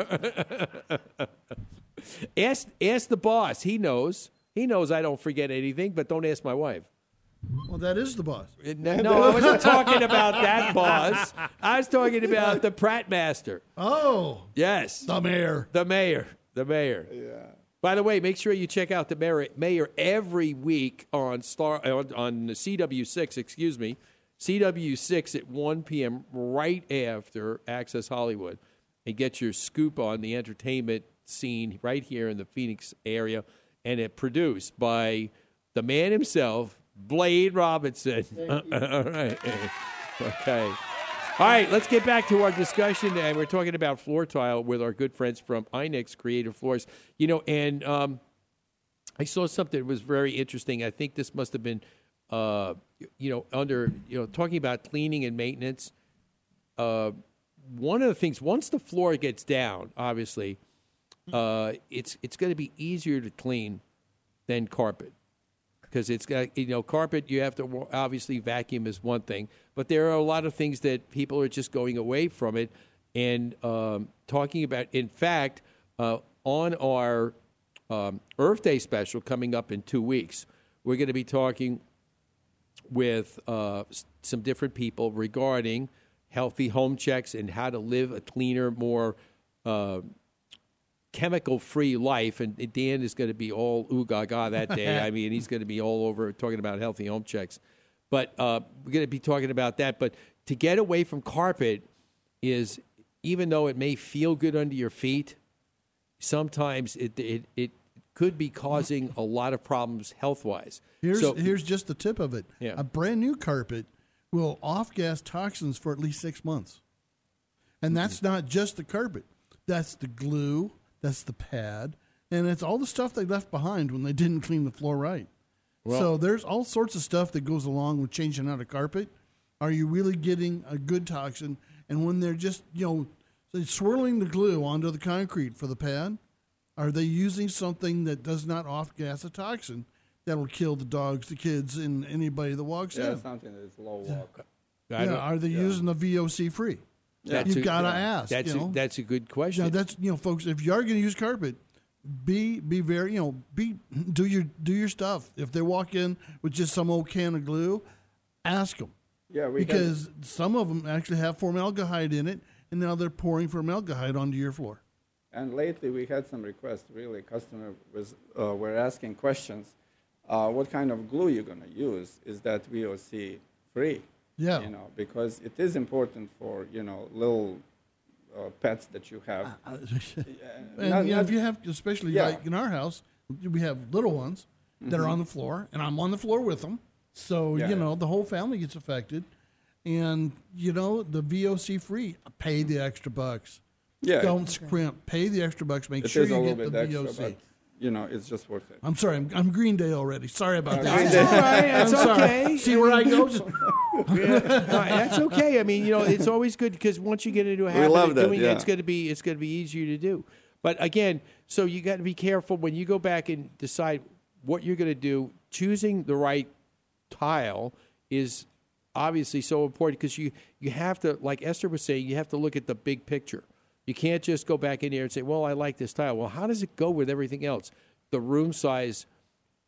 [2.36, 3.62] Ask ask the boss.
[3.62, 4.30] He knows.
[4.54, 6.82] He knows I don't forget anything, but don't ask my wife.
[7.68, 8.46] Well, that is the boss.
[8.64, 11.32] No, no, I wasn't talking about that boss.
[11.62, 13.62] I was talking about the Pratt Master.
[13.76, 15.02] Oh, Yes.
[15.02, 15.68] the mayor.
[15.72, 16.26] The mayor.
[16.54, 17.06] The mayor.
[17.12, 17.52] Yeah.
[17.80, 21.80] By the way, make sure you check out the mayor, mayor every week on Star
[21.86, 23.38] on, on the CW6.
[23.38, 23.96] Excuse me,
[24.40, 26.24] CW6 at 1 p.m.
[26.32, 28.58] right after Access Hollywood,
[29.06, 33.44] and get your scoop on the entertainment scene right here in the Phoenix area,
[33.84, 35.30] and it produced by
[35.74, 38.24] the man himself, Blade Robinson.
[38.50, 39.38] All right.
[40.20, 40.72] Okay.
[41.40, 44.82] All right, let's get back to our discussion, and we're talking about floor tile with
[44.82, 46.84] our good friends from Inex Creative Floors.
[47.16, 48.18] You know, and um,
[49.20, 50.82] I saw something that was very interesting.
[50.82, 51.80] I think this must have been,
[52.30, 52.74] uh,
[53.18, 55.92] you know, under you know talking about cleaning and maintenance.
[56.76, 57.12] Uh,
[57.76, 60.58] one of the things once the floor gets down, obviously,
[61.32, 63.80] uh, it's it's going to be easier to clean
[64.46, 65.12] than carpet.
[65.82, 69.88] Because it's got you know carpet you have to obviously vacuum is one thing but
[69.88, 72.70] there are a lot of things that people are just going away from it.
[73.14, 75.62] And um, talking about in fact
[75.98, 77.32] uh, on our
[77.88, 80.44] um, earth day special coming up in two weeks
[80.84, 81.80] we're going to be talking
[82.90, 83.84] with uh,
[84.22, 85.88] some different people regarding
[86.28, 89.16] healthy home checks and how to live a cleaner more
[89.64, 90.00] uh,
[91.18, 92.38] chemical free life.
[92.38, 95.00] And Dan is going to be all ooh gaga that day.
[95.04, 97.58] I mean, he's going to be all over talking about healthy home checks.
[98.08, 99.98] But uh, we're going to be talking about that.
[99.98, 100.14] But
[100.46, 101.90] to get away from carpet
[102.40, 102.80] is,
[103.24, 105.34] even though it may feel good under your feet,
[106.20, 107.72] sometimes it, it, it
[108.14, 110.80] could be causing a lot of problems health wise.
[111.02, 112.46] Here's so, here's just the tip of it.
[112.60, 112.74] Yeah.
[112.76, 113.86] A brand new carpet
[114.32, 116.80] will off gas toxins for at least six months,
[117.82, 119.24] and that's not just the carpet.
[119.66, 120.72] That's the glue.
[121.00, 121.96] That's the pad,
[122.30, 125.26] and it's all the stuff they left behind when they didn't clean the floor right.
[125.84, 129.08] Well- so there's all sorts of stuff that goes along with changing out a carpet.
[129.60, 131.56] Are you really getting a good toxin?
[131.88, 133.06] And when they're just you know
[133.54, 136.18] say, swirling the glue onto the concrete for the pad,
[136.76, 139.84] are they using something that does not off gas a toxin?
[140.26, 143.10] that'll kill the dogs, the kids, and anybody that walks Yeah, in.
[143.16, 144.44] Yeah, something that is low walk.
[144.90, 145.60] I Yeah, are they yeah.
[145.60, 146.76] using the VOC free?
[147.24, 148.20] That's You've got to yeah.
[148.20, 148.28] ask.
[148.30, 149.64] That's you a- that's a good question.
[149.64, 150.46] Now, that's you know, folks.
[150.46, 151.56] If you are going to use carpet,
[152.24, 153.76] be be very you know be
[154.12, 155.30] do your do your stuff.
[155.36, 157.82] If they walk in with just some old can of glue,
[158.44, 158.92] ask them.
[159.30, 162.40] Yeah, we had- because some of them actually have formaldehyde in it,
[162.70, 164.80] and now they're pouring formaldehyde onto your floor.
[165.32, 166.84] And lately, we had some requests.
[166.92, 169.74] Really, customer was uh, were asking questions.
[170.26, 172.18] Uh, what kind of glue you're going to use?
[172.24, 173.38] Is that VOC
[173.74, 174.02] free?
[174.38, 174.60] Yeah.
[174.60, 177.58] You know, because it is important for you know little
[178.36, 179.46] uh, pets that you have.
[179.66, 182.26] And Not- you know, if you have, especially Yeah.
[182.28, 183.02] like in our house,
[183.42, 184.46] we have little ones
[184.80, 185.10] that are Mhm.
[185.14, 186.78] on the floor, and I'm on the floor with them.
[187.12, 187.68] So Yeah.
[187.70, 189.24] you know the whole family gets affected,
[189.84, 192.16] and you know the VOC free.
[192.38, 193.60] Pay the extra bucks.
[194.02, 194.20] Yeah.
[194.22, 195.04] Don't scrimp.
[195.06, 195.90] Pay the extra bucks.
[195.90, 197.18] Make It sure you get the bit extra, VOC.
[197.18, 197.34] but
[197.80, 198.78] you know, it's just worth it.
[198.82, 200.28] I'm sorry, I'm, I'm Green Day already.
[200.28, 200.96] Sorry about Uh, that.
[200.96, 201.14] Green Day.
[201.24, 202.22] That's all right, that's I'm sorry.
[202.44, 202.56] okay.
[202.58, 203.26] See where I go?
[204.08, 205.58] Yeah, no, that's okay.
[205.60, 208.14] I mean, you know, it's always good because once you get into a habit of
[208.14, 210.24] that, doing it, it's going to be it's going to be easier to do.
[210.62, 214.02] But again, so you got to be careful when you go back and decide
[214.42, 215.30] what you're going to do.
[215.50, 216.48] Choosing the right
[217.10, 217.74] tile
[218.10, 218.46] is
[218.94, 222.36] obviously so important because you you have to, like Esther was saying, you have to
[222.36, 223.44] look at the big picture.
[223.86, 226.28] You can't just go back in here and say, "Well, I like this tile." Well,
[226.28, 227.70] how does it go with everything else?
[228.10, 229.06] The room size,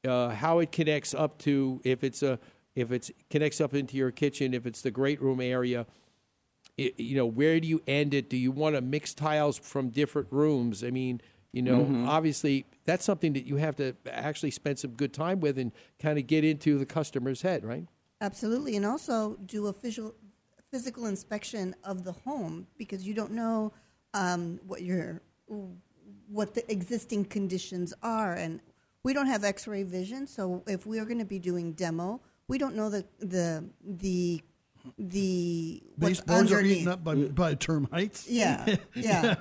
[0.06, 2.38] uh, how it connects up to if it's a
[2.74, 5.86] if it connects up into your kitchen, if it's the great room area.
[6.76, 8.30] It, you know, where do you end it?
[8.30, 10.84] Do you want to mix tiles from different rooms?
[10.84, 11.20] I mean,
[11.52, 12.06] you know, Mhm.
[12.06, 16.18] obviously that's something that you have to actually spend some good time with and kind
[16.18, 17.86] of get into the customer's head, right?
[18.20, 20.14] Absolutely, and also do a visual,
[20.70, 23.72] physical inspection of the home because you don't know
[24.14, 25.20] um, what your
[26.28, 28.60] what the existing conditions are, and
[29.02, 30.26] we don't have X-ray vision.
[30.26, 32.20] So if we are going to be doing demo,
[32.50, 34.42] we don't know the the the
[34.98, 36.76] the what's Baseboards are underneath.
[36.78, 38.28] eaten up by, by termites.
[38.28, 39.36] Yeah, yeah.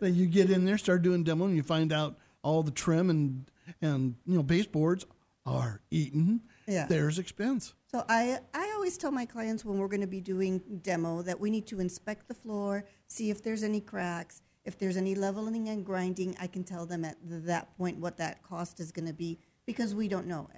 [0.00, 3.10] then you get in there, start doing demo, and you find out all the trim
[3.10, 3.50] and
[3.80, 5.06] and you know baseboards
[5.46, 6.42] are eaten.
[6.66, 6.86] Yeah.
[6.86, 7.74] There's expense.
[7.90, 11.40] So I, I always tell my clients when we're going to be doing demo that
[11.40, 15.68] we need to inspect the floor, see if there's any cracks, if there's any leveling
[15.68, 16.36] and grinding.
[16.38, 19.94] I can tell them at that point what that cost is going to be because
[19.94, 20.48] we don't know.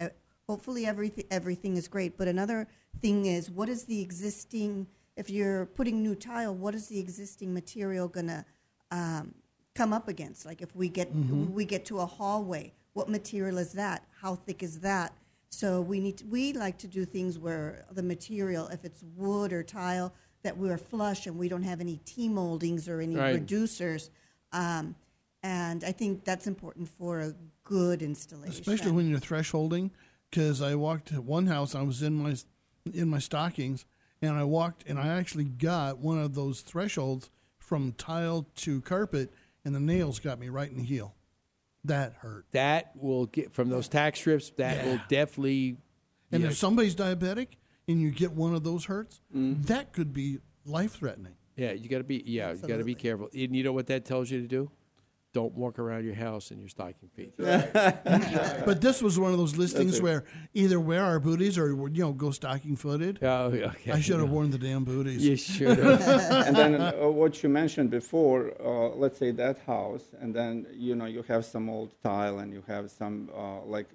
[0.48, 2.66] Hopefully everything everything is great, but another
[3.00, 4.86] thing is what is the existing?
[5.16, 8.44] If you're putting new tile, what is the existing material going to
[8.90, 9.34] um,
[9.74, 10.44] come up against?
[10.44, 11.50] Like if we get Mhm.
[11.52, 14.06] we get to a hallway, what material is that?
[14.20, 15.16] How thick is that?
[15.48, 19.52] So we need to, we like to do things where the material, if it's wood
[19.52, 20.12] or tile,
[20.42, 23.46] that we're flush and we don't have any T moldings or any Right.
[23.46, 24.08] reducers.
[24.52, 24.96] Um,
[25.44, 27.34] and I think that's important for a
[27.64, 28.60] good installation.
[28.60, 29.90] especially when you're thresholding.
[30.32, 32.34] Because I walked to one house, I was in my
[32.94, 33.84] in my stockings,
[34.22, 37.28] and I walked, and I actually got one of those thresholds
[37.58, 39.30] from tile to carpet,
[39.64, 41.14] and the nails got me right in the heel.
[41.84, 42.46] That hurt.
[42.52, 44.50] That will get from those tack strips.
[44.56, 45.76] That will definitely.
[46.32, 47.48] And yeah, if somebody's diabetic
[47.86, 49.64] and you get one of those hurts, Mm-hmm.
[49.64, 51.34] that could be life threatening.
[51.56, 52.22] yeah, you got to be.
[52.24, 53.28] Yeah, you got to be careful.
[53.34, 54.70] And you know what that tells you to do?
[55.32, 57.32] Don't walk around your house in your stocking feet.
[57.38, 62.12] but this was one of those listings where either wear our booties or you know
[62.12, 63.18] go stocking footed.
[63.22, 63.92] Oh, okay.
[63.92, 65.24] I should have worn the damn booties.
[65.24, 66.00] You should have.
[66.46, 70.94] and then uh, what you mentioned before, uh, let's say that house, and then you
[70.94, 73.86] know you have some old tile, and you have some uh, like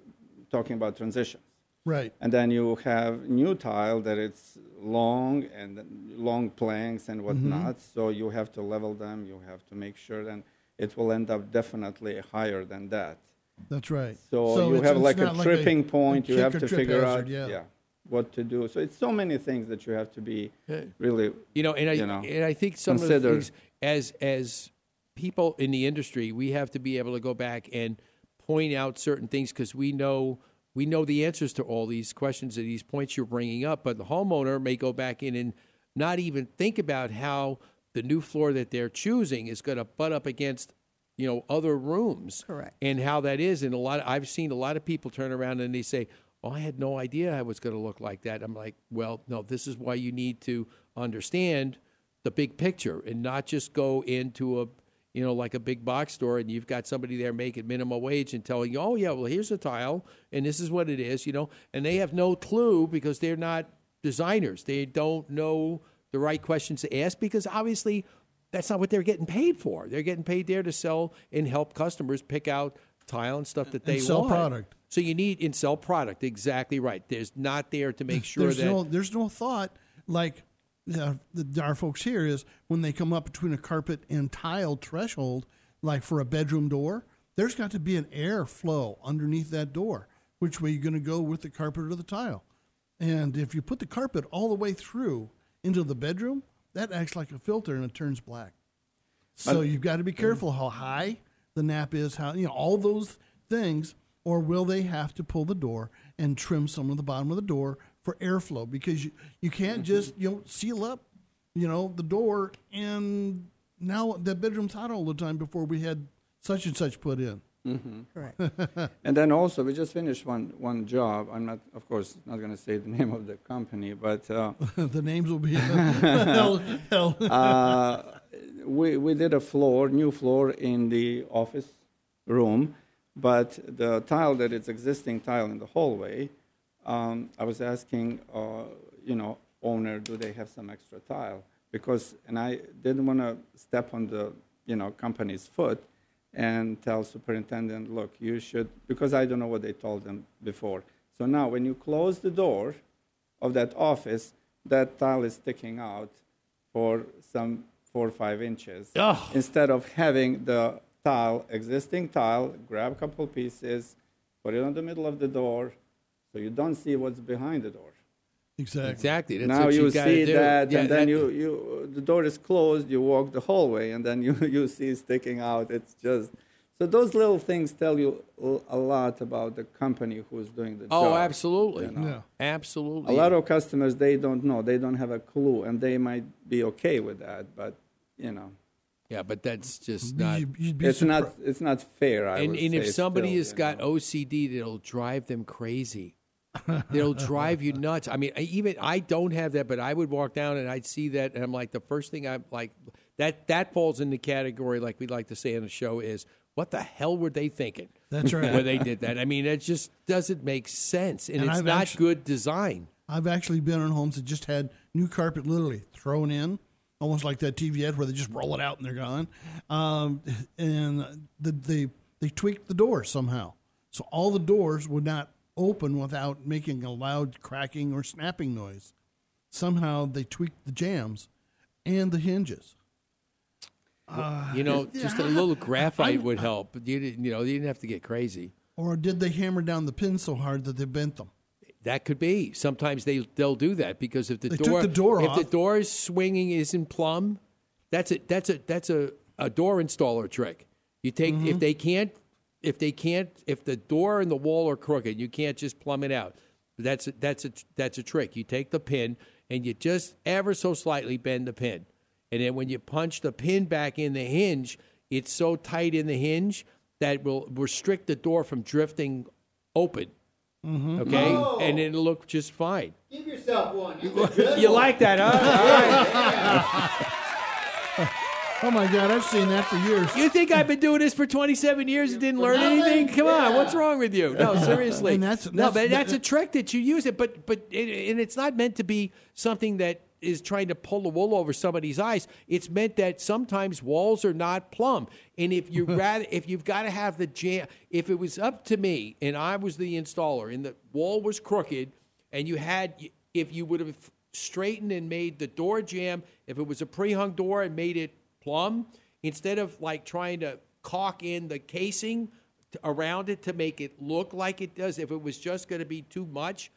[0.50, 1.44] talking about transitions,
[1.84, 2.12] Right.
[2.20, 5.84] and then you have new tile that it's long and
[6.16, 7.80] long planks and whatnot.
[7.80, 9.24] So you have to level them.
[9.24, 10.42] You have to make sure, then
[10.78, 13.18] it will end up definitely higher than that.
[13.68, 14.16] That's right.
[14.30, 16.28] So, you have like a not tripping point.
[16.28, 17.62] a you have to figure hazard, out, yeah.
[18.08, 18.68] what to do.
[18.68, 20.52] So it's so many things that you have to be
[20.98, 23.16] really, You know, and I you know, and I think some consider.
[23.16, 23.52] of the things
[23.82, 24.70] as as
[25.16, 28.00] people in the industry, we have to be able to go back and
[28.38, 30.38] point out certain things because we know
[30.74, 33.82] we know the answers to all these questions and these points you're bringing up.
[33.82, 35.52] But the homeowner may go back in and
[35.96, 37.58] not even think about how
[37.98, 40.72] the new floor that they're choosing is going to butt up against
[41.16, 42.44] you know other rooms.
[42.46, 42.76] Correct.
[42.80, 45.60] and how that is and a lot i've seen a lot of people turn around
[45.60, 46.06] and they say
[46.44, 48.40] oh i had no idea i was going to look like that.
[48.44, 51.78] I'm like well no this is why you need to understand
[52.22, 54.66] the big picture and not just go into a
[55.12, 58.32] you know like a big box store and you've got somebody there making minimum wage
[58.32, 61.26] and telling you oh yeah well here's a tile and this is what it is
[61.26, 61.50] you know?
[61.74, 63.68] And they have no clue because they're not
[64.04, 64.62] designers.
[64.64, 65.82] They don't know
[66.12, 68.04] the right questions to ask because obviously
[68.50, 71.74] that's not what they're getting paid for they're getting paid there to sell and help
[71.74, 72.76] customers pick out
[73.08, 74.74] tile and stuff that they and sell want product.
[74.88, 76.22] So you need in sell product.
[76.22, 77.02] Exactly right.
[77.08, 80.44] There's not there to make sure there's that no there's no thought like
[80.94, 84.76] uh, the, our folks here is when they come up between a carpet and tile
[84.76, 85.46] threshold,
[85.82, 87.04] like for a bedroom door,
[87.36, 90.08] there's got to be an air flow underneath that door.
[90.38, 92.44] Which way you're going to go with the carpet or the tile?
[93.00, 95.30] And if you put the carpet all the way through
[95.64, 96.42] into the bedroom,
[96.74, 98.52] that acts like a filter and it turns black.
[99.34, 101.18] So But- you've got to be careful how high
[101.54, 103.94] the nap is, how you know all those things,
[104.24, 107.36] or will they have to pull the door and trim some of the bottom of
[107.36, 108.68] the door for airflow?
[108.68, 109.82] Because you you can't mm-hmm.
[109.84, 111.04] just you know seal up,
[111.54, 113.48] you know, the door and
[113.80, 116.06] now the bedroom's hot all the time before we had
[116.40, 117.40] such and such put in.
[117.66, 118.00] Mm-hmm.
[118.14, 118.92] Correct.
[119.04, 121.28] and then also, we just finished one, one job.
[121.32, 124.52] I'm not, of course, not going to say the name of the company, but uh,
[124.76, 126.58] the names will be hell.
[126.90, 127.16] hell.
[127.20, 128.02] uh,
[128.64, 131.74] we, we did a floor, new floor in the office
[132.26, 132.74] room,
[133.16, 136.30] but the tile that is existing tile in the hallway,
[136.86, 138.62] um, I was asking, uh,
[139.04, 141.42] you know, owner, do they have some extra tile?
[141.70, 144.32] Because, and I didn't want to step on the,
[144.64, 145.82] you know, company's foot
[146.38, 150.84] and tell superintendent, look, you should, because I don't know what they told them before.
[151.18, 152.76] So now, when you close the door
[153.42, 154.34] of that office,
[154.64, 156.10] that tile is sticking out
[156.72, 158.92] for some four or five inches.
[159.34, 163.96] Instead of having the tile, existing tile, grab a couple pieces,
[164.44, 165.72] put it on the middle of the door,
[166.30, 167.87] so you don't see what's behind the door.
[168.58, 168.90] Exactly.
[168.90, 169.38] Exactly.
[169.38, 170.32] That's now you, you see do.
[170.34, 172.90] that, Yeah, and then that- you, you the door is closed.
[172.90, 175.70] You walk the hallway, and then you you see sticking out.
[175.70, 176.32] It's just
[176.78, 178.22] so those little things tell you
[178.68, 181.12] a lot about the company who's doing the Oh, job.
[181.12, 181.86] Oh, absolutely.
[181.86, 182.22] you know.
[182.38, 183.14] Absolutely.
[183.14, 184.62] A lot of customers they don't know.
[184.62, 187.74] They don't have a clue, and they might be okay with that, but
[188.16, 188.50] you know.
[189.08, 190.40] Yeah, but that's just not.
[190.58, 191.32] it's not.
[191.42, 192.28] It's not fair.
[192.28, 193.92] I and would and if somebody still, has got know.
[193.94, 196.14] OCD, it'll drive them crazy.
[196.92, 198.08] It'll drive you nuts.
[198.08, 201.10] I mean, even I don't have that, but I would walk down and I'd see
[201.10, 202.72] that, and I'm like, the first thing I'm like,
[203.18, 206.26] that that falls in the category, like we like to say on the show, is
[206.54, 207.88] what the hell were they thinking?
[208.10, 208.52] That's right.
[208.52, 209.18] when they did that.
[209.18, 212.88] I mean, it just doesn't make sense, and, And it's I've not actu- good design.
[213.08, 216.58] I've actually been in homes that just had new carpet literally thrown in,
[217.00, 219.28] almost like that TV ad where they just roll it out and they're gone.
[219.70, 220.20] Um,
[220.58, 221.88] and the, they
[222.20, 223.54] they tweaked the door somehow,
[223.90, 228.94] so all the doors would not open without making a loud cracking or snapping noise.
[229.50, 231.28] Somehow they tweaked the jambs
[231.84, 232.76] and the hinges.
[234.06, 236.76] Uh, You know, yeah, just a little graphite would help.
[236.84, 238.52] You didn't, you know, you didn't have to get crazy.
[238.76, 241.30] Or did they hammer down the pins so hard that they bent them?
[241.82, 242.52] That could be.
[242.52, 245.78] Sometimes they they'll do that because if the They door the door if the door
[245.78, 247.38] is swinging isn't plumb,
[247.90, 250.66] that's a that's a that's a, a door installer trick.
[251.02, 251.46] You take Mm-hmm.
[251.48, 252.12] if they can't
[252.62, 256.02] if they can't if the door and the wall are crooked, you can't just plumb
[256.04, 256.36] it out.
[256.78, 258.36] That's a, that's a that's a trick.
[258.36, 259.16] You take the pin
[259.50, 261.86] and you just ever so slightly bend the pin,
[262.30, 264.78] and then when you punch the pin back in the hinge,
[265.10, 266.64] it's so tight in the hinge
[267.00, 269.26] that will restrict the door from drifting
[269.74, 270.06] open.
[270.66, 271.00] Mm-hmm.
[271.02, 271.58] Okay, Oh.
[271.60, 272.92] and it'll look just fine.
[273.10, 273.98] Give yourself one.
[274.58, 276.98] you like that, huh?
[278.60, 280.14] Oh my God, I've seen that for years.
[280.16, 283.06] You think I've been doing this for 27 years and didn't learn anything?
[283.08, 284.34] Come on, what's wrong with you?
[284.34, 285.14] No, seriously.
[285.14, 288.18] And that's- no, but that's a trick that you use it, but but it, and
[288.18, 292.00] it's not meant to be something that is trying to pull the wool over somebody's
[292.00, 292.26] eyes.
[292.48, 295.06] It's meant that sometimes walls are not plumb,
[295.36, 298.64] and if you rather if you've got to have the jamb, if it was up
[298.66, 301.92] to me and I was the installer and the wall was crooked,
[302.32, 303.96] and you had if you would have
[304.32, 308.17] straightened and made the door jamb, if it was a pre-hung door and made it
[308.48, 308.86] plumb
[309.22, 312.28] instead of like trying to caulk in the casing
[312.72, 315.80] t- around it to make it look like it does if it was just going
[315.80, 316.70] to be too much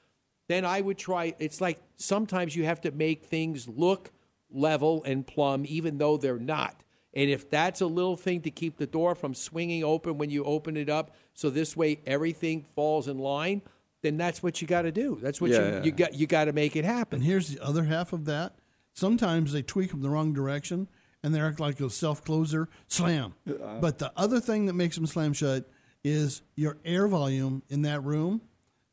[0.49, 4.11] then i would try it's like sometimes you have to make things look
[4.51, 8.77] level and plumb even though they're not and if that's a little thing to keep
[8.77, 13.07] the door from swinging open when you open it up so this way everything falls
[13.07, 13.61] in line
[14.01, 15.83] then that's what you got to do that's what Yeah, you, yeah.
[15.83, 18.55] you got you got to make it happen And here's the other half of that.
[18.93, 20.89] Sometimes they tweak them the wrong direction
[21.23, 23.33] and they act like a self closer, slam.
[23.45, 25.69] But the other thing that makes them slam shut
[26.03, 28.41] is your air volume in that room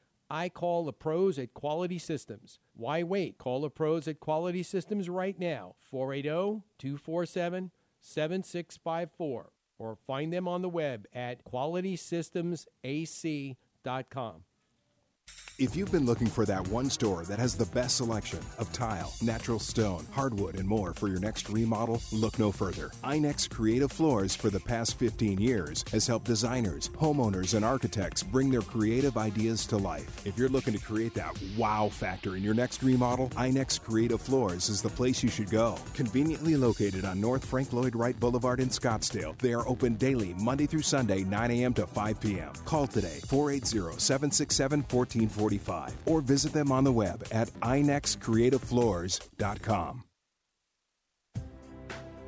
[0.33, 2.59] I call the pros at Quality Systems.
[2.73, 3.37] Why wait?
[3.37, 10.47] Call the pros at Quality Systems right now, oh, 480 247 7654, or find them
[10.47, 14.43] on the web at qualitysystemsac.com.
[15.61, 19.13] If you've been looking for that one store that has the best selection of tile,
[19.21, 22.89] natural stone, hardwood, and more for your next remodel, look no further.
[23.03, 28.49] INEX Creative Floors for the past 15 years has helped designers, homeowners, and architects bring
[28.49, 30.25] their creative ideas to life.
[30.25, 34.67] If you're looking to create that wow factor in your next remodel, INEX Creative Floors
[34.67, 35.77] is the place you should go.
[35.93, 40.65] Conveniently located on North Frank Lloyd Wright Boulevard in Scottsdale, they are open daily, Monday
[40.65, 41.73] through Sunday, 9 a.m.
[41.75, 42.51] to 5 p.m.
[42.65, 44.81] Call today, 480 767
[45.29, 50.03] 1445, or visit them on the web at inexcreativefloors.com.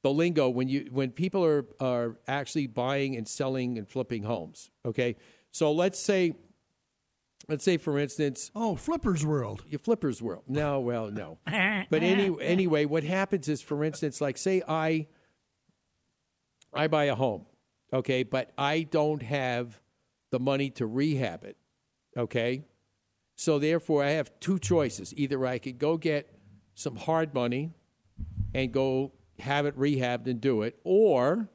[0.04, 4.70] the lingo when you when people are are actually buying and selling and flipping homes.
[4.86, 5.16] Okay,
[5.50, 6.34] so let's say,
[7.48, 9.64] let's say for instance, Oh, Flipper's World.
[9.68, 10.44] your flippers world.
[10.46, 11.38] No, well, no.
[11.90, 15.08] But any anyway, what happens is, for instance, like say I
[16.72, 17.46] I buy a home,
[17.92, 19.80] okay, but I don't have
[20.34, 21.56] the money to rehab it,
[22.16, 22.64] okay.
[23.36, 25.14] So therefore, I have two choices.
[25.16, 26.36] Either I could go get
[26.74, 27.70] some hard money
[28.52, 31.48] and go have it rehabbed and do it, or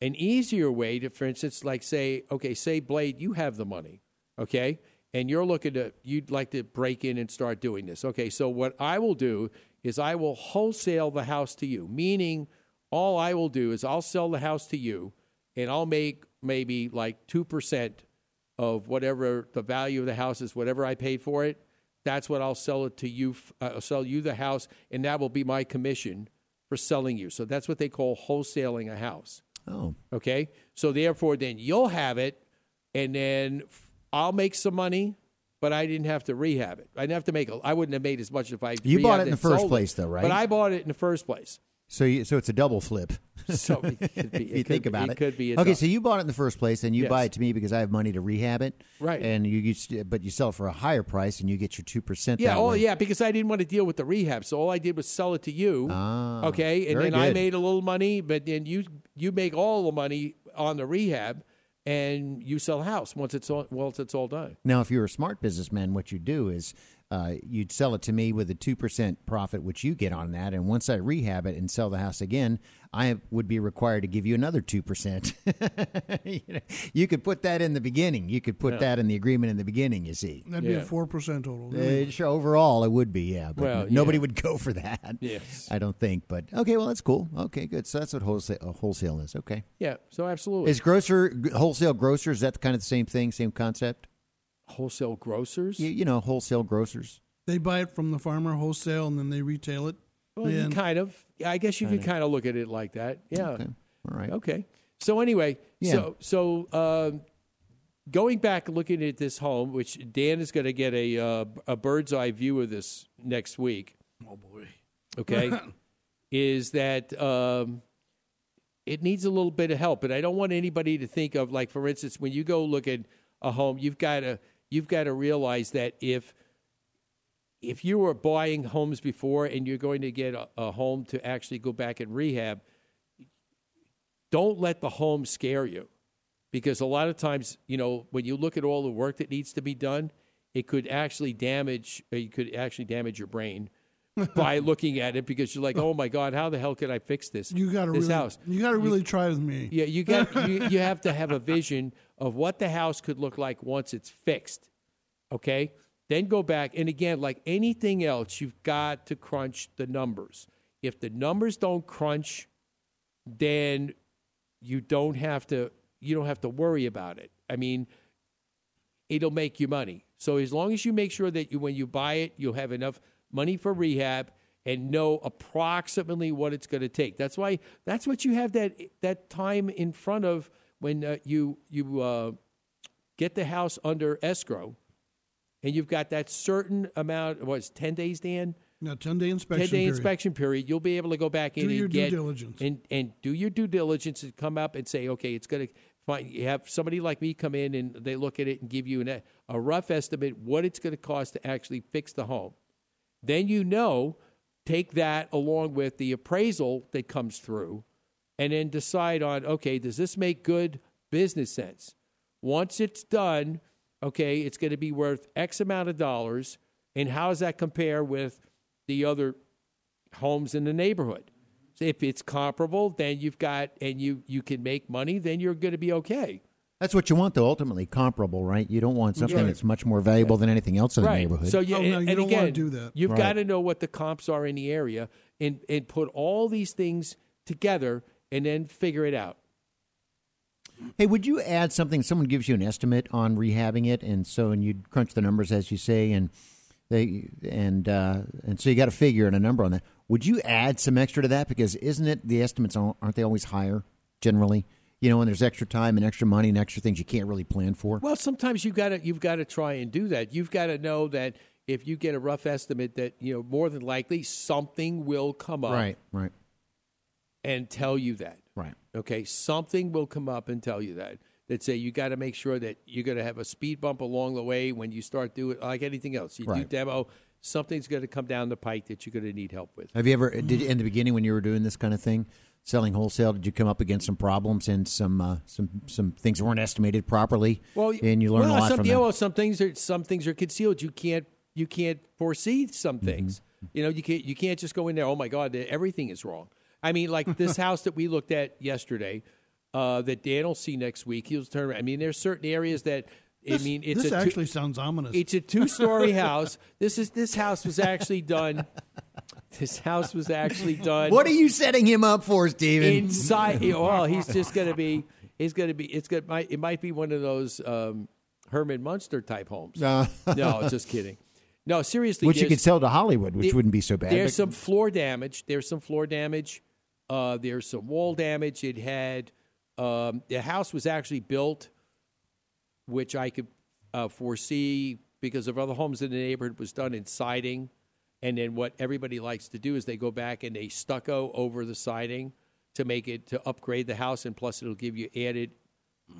[0.00, 4.00] an easier way to, for instance, like say, okay, say Blade, you have the money,
[4.38, 4.80] okay,
[5.12, 8.02] and you're looking to, you'd like to break in and start doing this.
[8.02, 9.50] Okay, so what I will do
[9.82, 12.48] is I will wholesale the house to you, meaning
[12.90, 15.12] all I will do is I'll sell the house to you
[15.54, 17.92] and I'll make maybe like 2%
[18.58, 21.60] of whatever the value of the house is, whatever I paid for it.
[22.04, 25.18] That's what I'll sell it to you, I'll uh, sell you the house, and that
[25.18, 26.28] will be my commission
[26.68, 27.30] for selling you.
[27.30, 29.42] So that's what they call wholesaling a house.
[29.68, 29.94] Oh.
[30.12, 30.50] Okay.
[30.74, 32.42] So therefore, then you'll have it,
[32.94, 33.62] and then
[34.12, 35.16] I'll make some money,
[35.60, 36.88] but I didn't have to rehab it.
[36.96, 37.50] I didn't have to make.
[37.50, 38.76] A, I wouldn't have made as much if I.
[38.84, 40.22] You bought it in the first place, though, right?
[40.22, 41.58] But I bought it in the first place.
[41.88, 43.12] So, you, so it's a double flip.
[43.48, 45.74] So it could be- if you think be- about it it, could be okay, double.
[45.76, 47.10] so you bought it in the first place, and you Yes.
[47.10, 49.22] buy it to me because I have money to rehab it, Right.
[49.22, 51.84] And you, you but you sell it for a higher price, and you get your
[51.84, 52.40] two percent.
[52.40, 52.78] Yeah, oh way.
[52.78, 55.08] yeah, because I didn't want to deal with the rehab, so all I did was
[55.08, 55.86] sell it to you.
[55.92, 58.82] Ah, okay, and then I made a little money, but then you
[59.14, 61.44] you make all the money on the rehab,
[61.84, 64.56] and you sell a house once it's all once it's all done.
[64.64, 66.74] Now, if you're a smart businessman, what you do is
[67.10, 70.32] uh, you'd sell it to me with a two percent profit, which you get on
[70.32, 72.58] that, and once I rehab it and sell the house again,
[72.92, 75.32] I would be required to give you another two percent.
[76.24, 76.60] you, know,
[76.92, 78.28] you could put that in the beginning.
[78.28, 78.78] You could put Yeah.
[78.80, 80.04] that in the agreement in the beginning.
[80.04, 81.72] You see, That'd be a four percent total.
[81.76, 83.52] Uh, sure, overall, it would be, yeah.
[83.54, 84.22] But Well, n- nobody yeah.
[84.22, 85.16] would go for that.
[85.20, 85.68] Yes.
[85.70, 86.24] I don't think.
[86.26, 87.28] But okay, well, that's cool.
[87.36, 87.86] Okay, good.
[87.86, 89.36] So that's what wholesale, uh, wholesale is.
[89.36, 89.62] Okay.
[89.78, 90.70] Yeah, so absolutely.
[90.72, 94.08] Is grocer, g- wholesale grocer, is that kind of the same thing, same concept?
[94.68, 95.78] Wholesale grocers?
[95.80, 97.20] You, you know, wholesale grocers.
[97.46, 99.96] They buy it from the farmer wholesale and then they retail it.
[100.36, 101.16] Well, you And- kind of.
[101.38, 102.12] Yeah, I guess you could Kinda.
[102.12, 103.20] kind of look at it like that.
[103.30, 103.50] Yeah.
[103.50, 103.66] Okay.
[104.10, 104.30] All right.
[104.30, 104.66] Okay.
[105.00, 105.92] So anyway, Yeah.
[105.92, 107.20] so so um,
[108.10, 111.76] going back looking at this home, which Dan is going to get a uh, a
[111.76, 113.96] bird's eye view of this next week.
[114.26, 114.66] Oh boy.
[115.18, 115.50] Okay,
[116.30, 117.82] is that um,
[118.86, 121.52] it needs a little bit of help, and I don't want anybody to think of
[121.52, 123.00] like, for instance, when you go look at
[123.42, 124.38] a home, you've got to
[124.70, 126.34] you've got to realize that if
[127.62, 131.26] if you were buying homes before and you're going to get a, a home to
[131.26, 132.60] actually go back and rehab,
[134.30, 135.88] don't let the home scare you
[136.52, 139.30] because a lot of times, you know, when you look at all the work that
[139.30, 140.10] needs to be done,
[140.54, 142.02] it could actually damage.
[142.12, 143.68] uh, You could actually damage your brain
[144.34, 146.98] by looking at it because you're like, oh my god, how the hell could I
[146.98, 147.52] fix this?
[147.52, 148.38] You got to this really, house.
[148.46, 149.68] you got to really try with me.
[149.72, 153.18] Yeah, you got you, you have to have a vision of what the house could
[153.18, 154.68] look like once it's fixed.
[155.30, 155.72] Okay?
[156.08, 160.46] Then go back and again, like anything else, you've got to crunch the numbers.
[160.82, 162.48] If the numbers don't crunch,
[163.26, 163.92] then
[164.60, 167.32] you don't have to you don't have to worry about it.
[167.50, 167.86] I mean,
[169.08, 170.04] it'll make you money.
[170.18, 172.72] So as long as you make sure that you when you buy it, you'll have
[172.72, 173.00] enough
[173.32, 174.30] money for rehab
[174.64, 177.16] and know approximately what it's going to take.
[177.16, 181.58] That's why that's what you have that that time in front of when uh, you
[181.68, 182.32] you uh,
[183.16, 184.76] get the house under escrow,
[185.62, 187.44] and you've got that certain amount.
[187.44, 188.54] What's ten days, Dan?
[188.80, 189.66] No, ten day inspection.
[189.66, 189.94] Ten day period.
[189.94, 190.68] inspection period.
[190.68, 192.60] You'll be able to go back in Do and your due get diligence.
[192.60, 195.72] and and do your due diligence and come up and say, okay, it's going to
[196.06, 196.28] fine.
[196.28, 199.00] You have somebody like me come in and they look at it and give you
[199.00, 202.52] an, a rough estimate what it's going to cost to actually fix the home.
[203.22, 204.18] Then you know,
[204.66, 207.82] take that along with the appraisal that comes through,
[208.38, 210.80] and then decide on okay, does this make good
[211.10, 211.94] business sense?
[212.42, 213.60] Once it's done,
[214.02, 216.58] okay, it's going to be worth X amount of dollars,
[216.94, 218.40] and how does that compare with
[218.88, 219.34] the other
[220.16, 221.30] homes in the neighborhood?
[221.74, 225.54] So if it's comparable, then you've got and you you can make money, then you're
[225.54, 226.42] going to be okay.
[226.80, 227.46] That's what you want, though.
[227.46, 228.68] Ultimately, comparable, right?
[228.68, 229.46] You don't want something Right.
[229.46, 231.48] that's much more valuable than anything else in the neighborhood.
[231.48, 232.92] So you, Oh, no, and, you and don't wanna again, do that.
[232.94, 233.18] You've Right.
[233.18, 235.08] got to know what the comps are in the area
[235.40, 239.36] and and put all these things together and then figure it out.
[240.98, 242.02] Hey, would you add something?
[242.02, 245.50] Someone gives you an estimate on rehabbing it, and so and you crunch the numbers
[245.50, 246.30] as you say, and
[246.90, 249.82] they and uh, and so you got a figure and a number on that.
[250.08, 253.24] Would you add some extra to that because isn't it the estimates aren't aren't they
[253.24, 253.84] always higher
[254.20, 254.66] generally?
[255.00, 257.44] You know, when there's extra time and extra money and extra things you can't really
[257.44, 257.98] plan for.
[257.98, 260.34] Well, sometimes you've got to you've got to try and do that.
[260.34, 261.36] You've got to know that
[261.66, 265.64] if you get a rough estimate, that you know more than likely something will come
[265.64, 266.32] up Right, right,
[267.46, 268.38] and tell you that.
[268.54, 268.74] right.
[268.94, 271.18] Okay, something will come up and tell you that.
[271.48, 274.00] That say you got to make sure that you're going to have a speed bump
[274.00, 276.38] along the way when you start doing like anything else.
[276.40, 277.06] You do demo,
[277.40, 279.90] something's going to come down the pike that you're going to need help with.
[279.94, 282.26] Have you ever did in the beginning when you were doing this kind of thing,
[282.64, 283.32] selling wholesale?
[283.34, 287.06] Did you come up against some problems and some uh, some some things weren't estimated
[287.06, 287.62] properly?
[287.76, 289.00] Well, and you learn well, a lot some, from that.
[289.00, 290.82] well, some things are some things are concealed.
[290.82, 293.06] You can't you can't foresee some Mm-hmm.
[293.06, 293.40] things.
[293.72, 295.04] You know, you can't you can't just go in there.
[295.06, 296.48] Oh my God, everything is wrong.
[296.82, 299.22] I mean, like this house that we looked at yesterday,
[299.74, 301.28] uh, that Dan will see next week.
[301.28, 301.70] He'll turn.
[301.70, 301.78] around.
[301.78, 303.06] I mean, there's certain areas that.
[303.42, 305.14] This, I mean, it's this a two- actually sounds ominous.
[305.14, 306.58] it's a two-story house.
[306.80, 308.66] This is this house was actually done.
[309.60, 311.12] This house was actually done.
[311.12, 312.92] What are you setting him up for, Steven?
[312.92, 313.62] inside?
[313.62, 315.04] Well, he's just going to be.
[315.38, 315.84] He's going to be.
[315.86, 316.26] It's going.
[316.26, 318.08] Might it might be one of those um,
[318.50, 319.80] Herman Munster type homes.
[319.80, 320.06] Uh.
[320.36, 321.16] no, just kidding.
[321.66, 322.28] No, seriously.
[322.28, 324.12] which you could sell to Hollywood, which there- wouldn't be so bad.
[324.12, 325.44] There's but- some floor damage.
[325.46, 326.62] There's some floor damage.
[327.10, 328.64] Uh, there's some wall damage.
[328.64, 329.32] It had
[329.78, 331.68] um, the house was actually built,
[332.86, 333.46] which I could
[333.92, 337.70] uh, foresee because of other homes in the neighborhood was done in siding,
[338.22, 341.64] and then what everybody likes to do is they go back and they stucco over
[341.64, 342.32] the siding
[342.74, 345.52] to make it to upgrade the house, and plus it'll give you added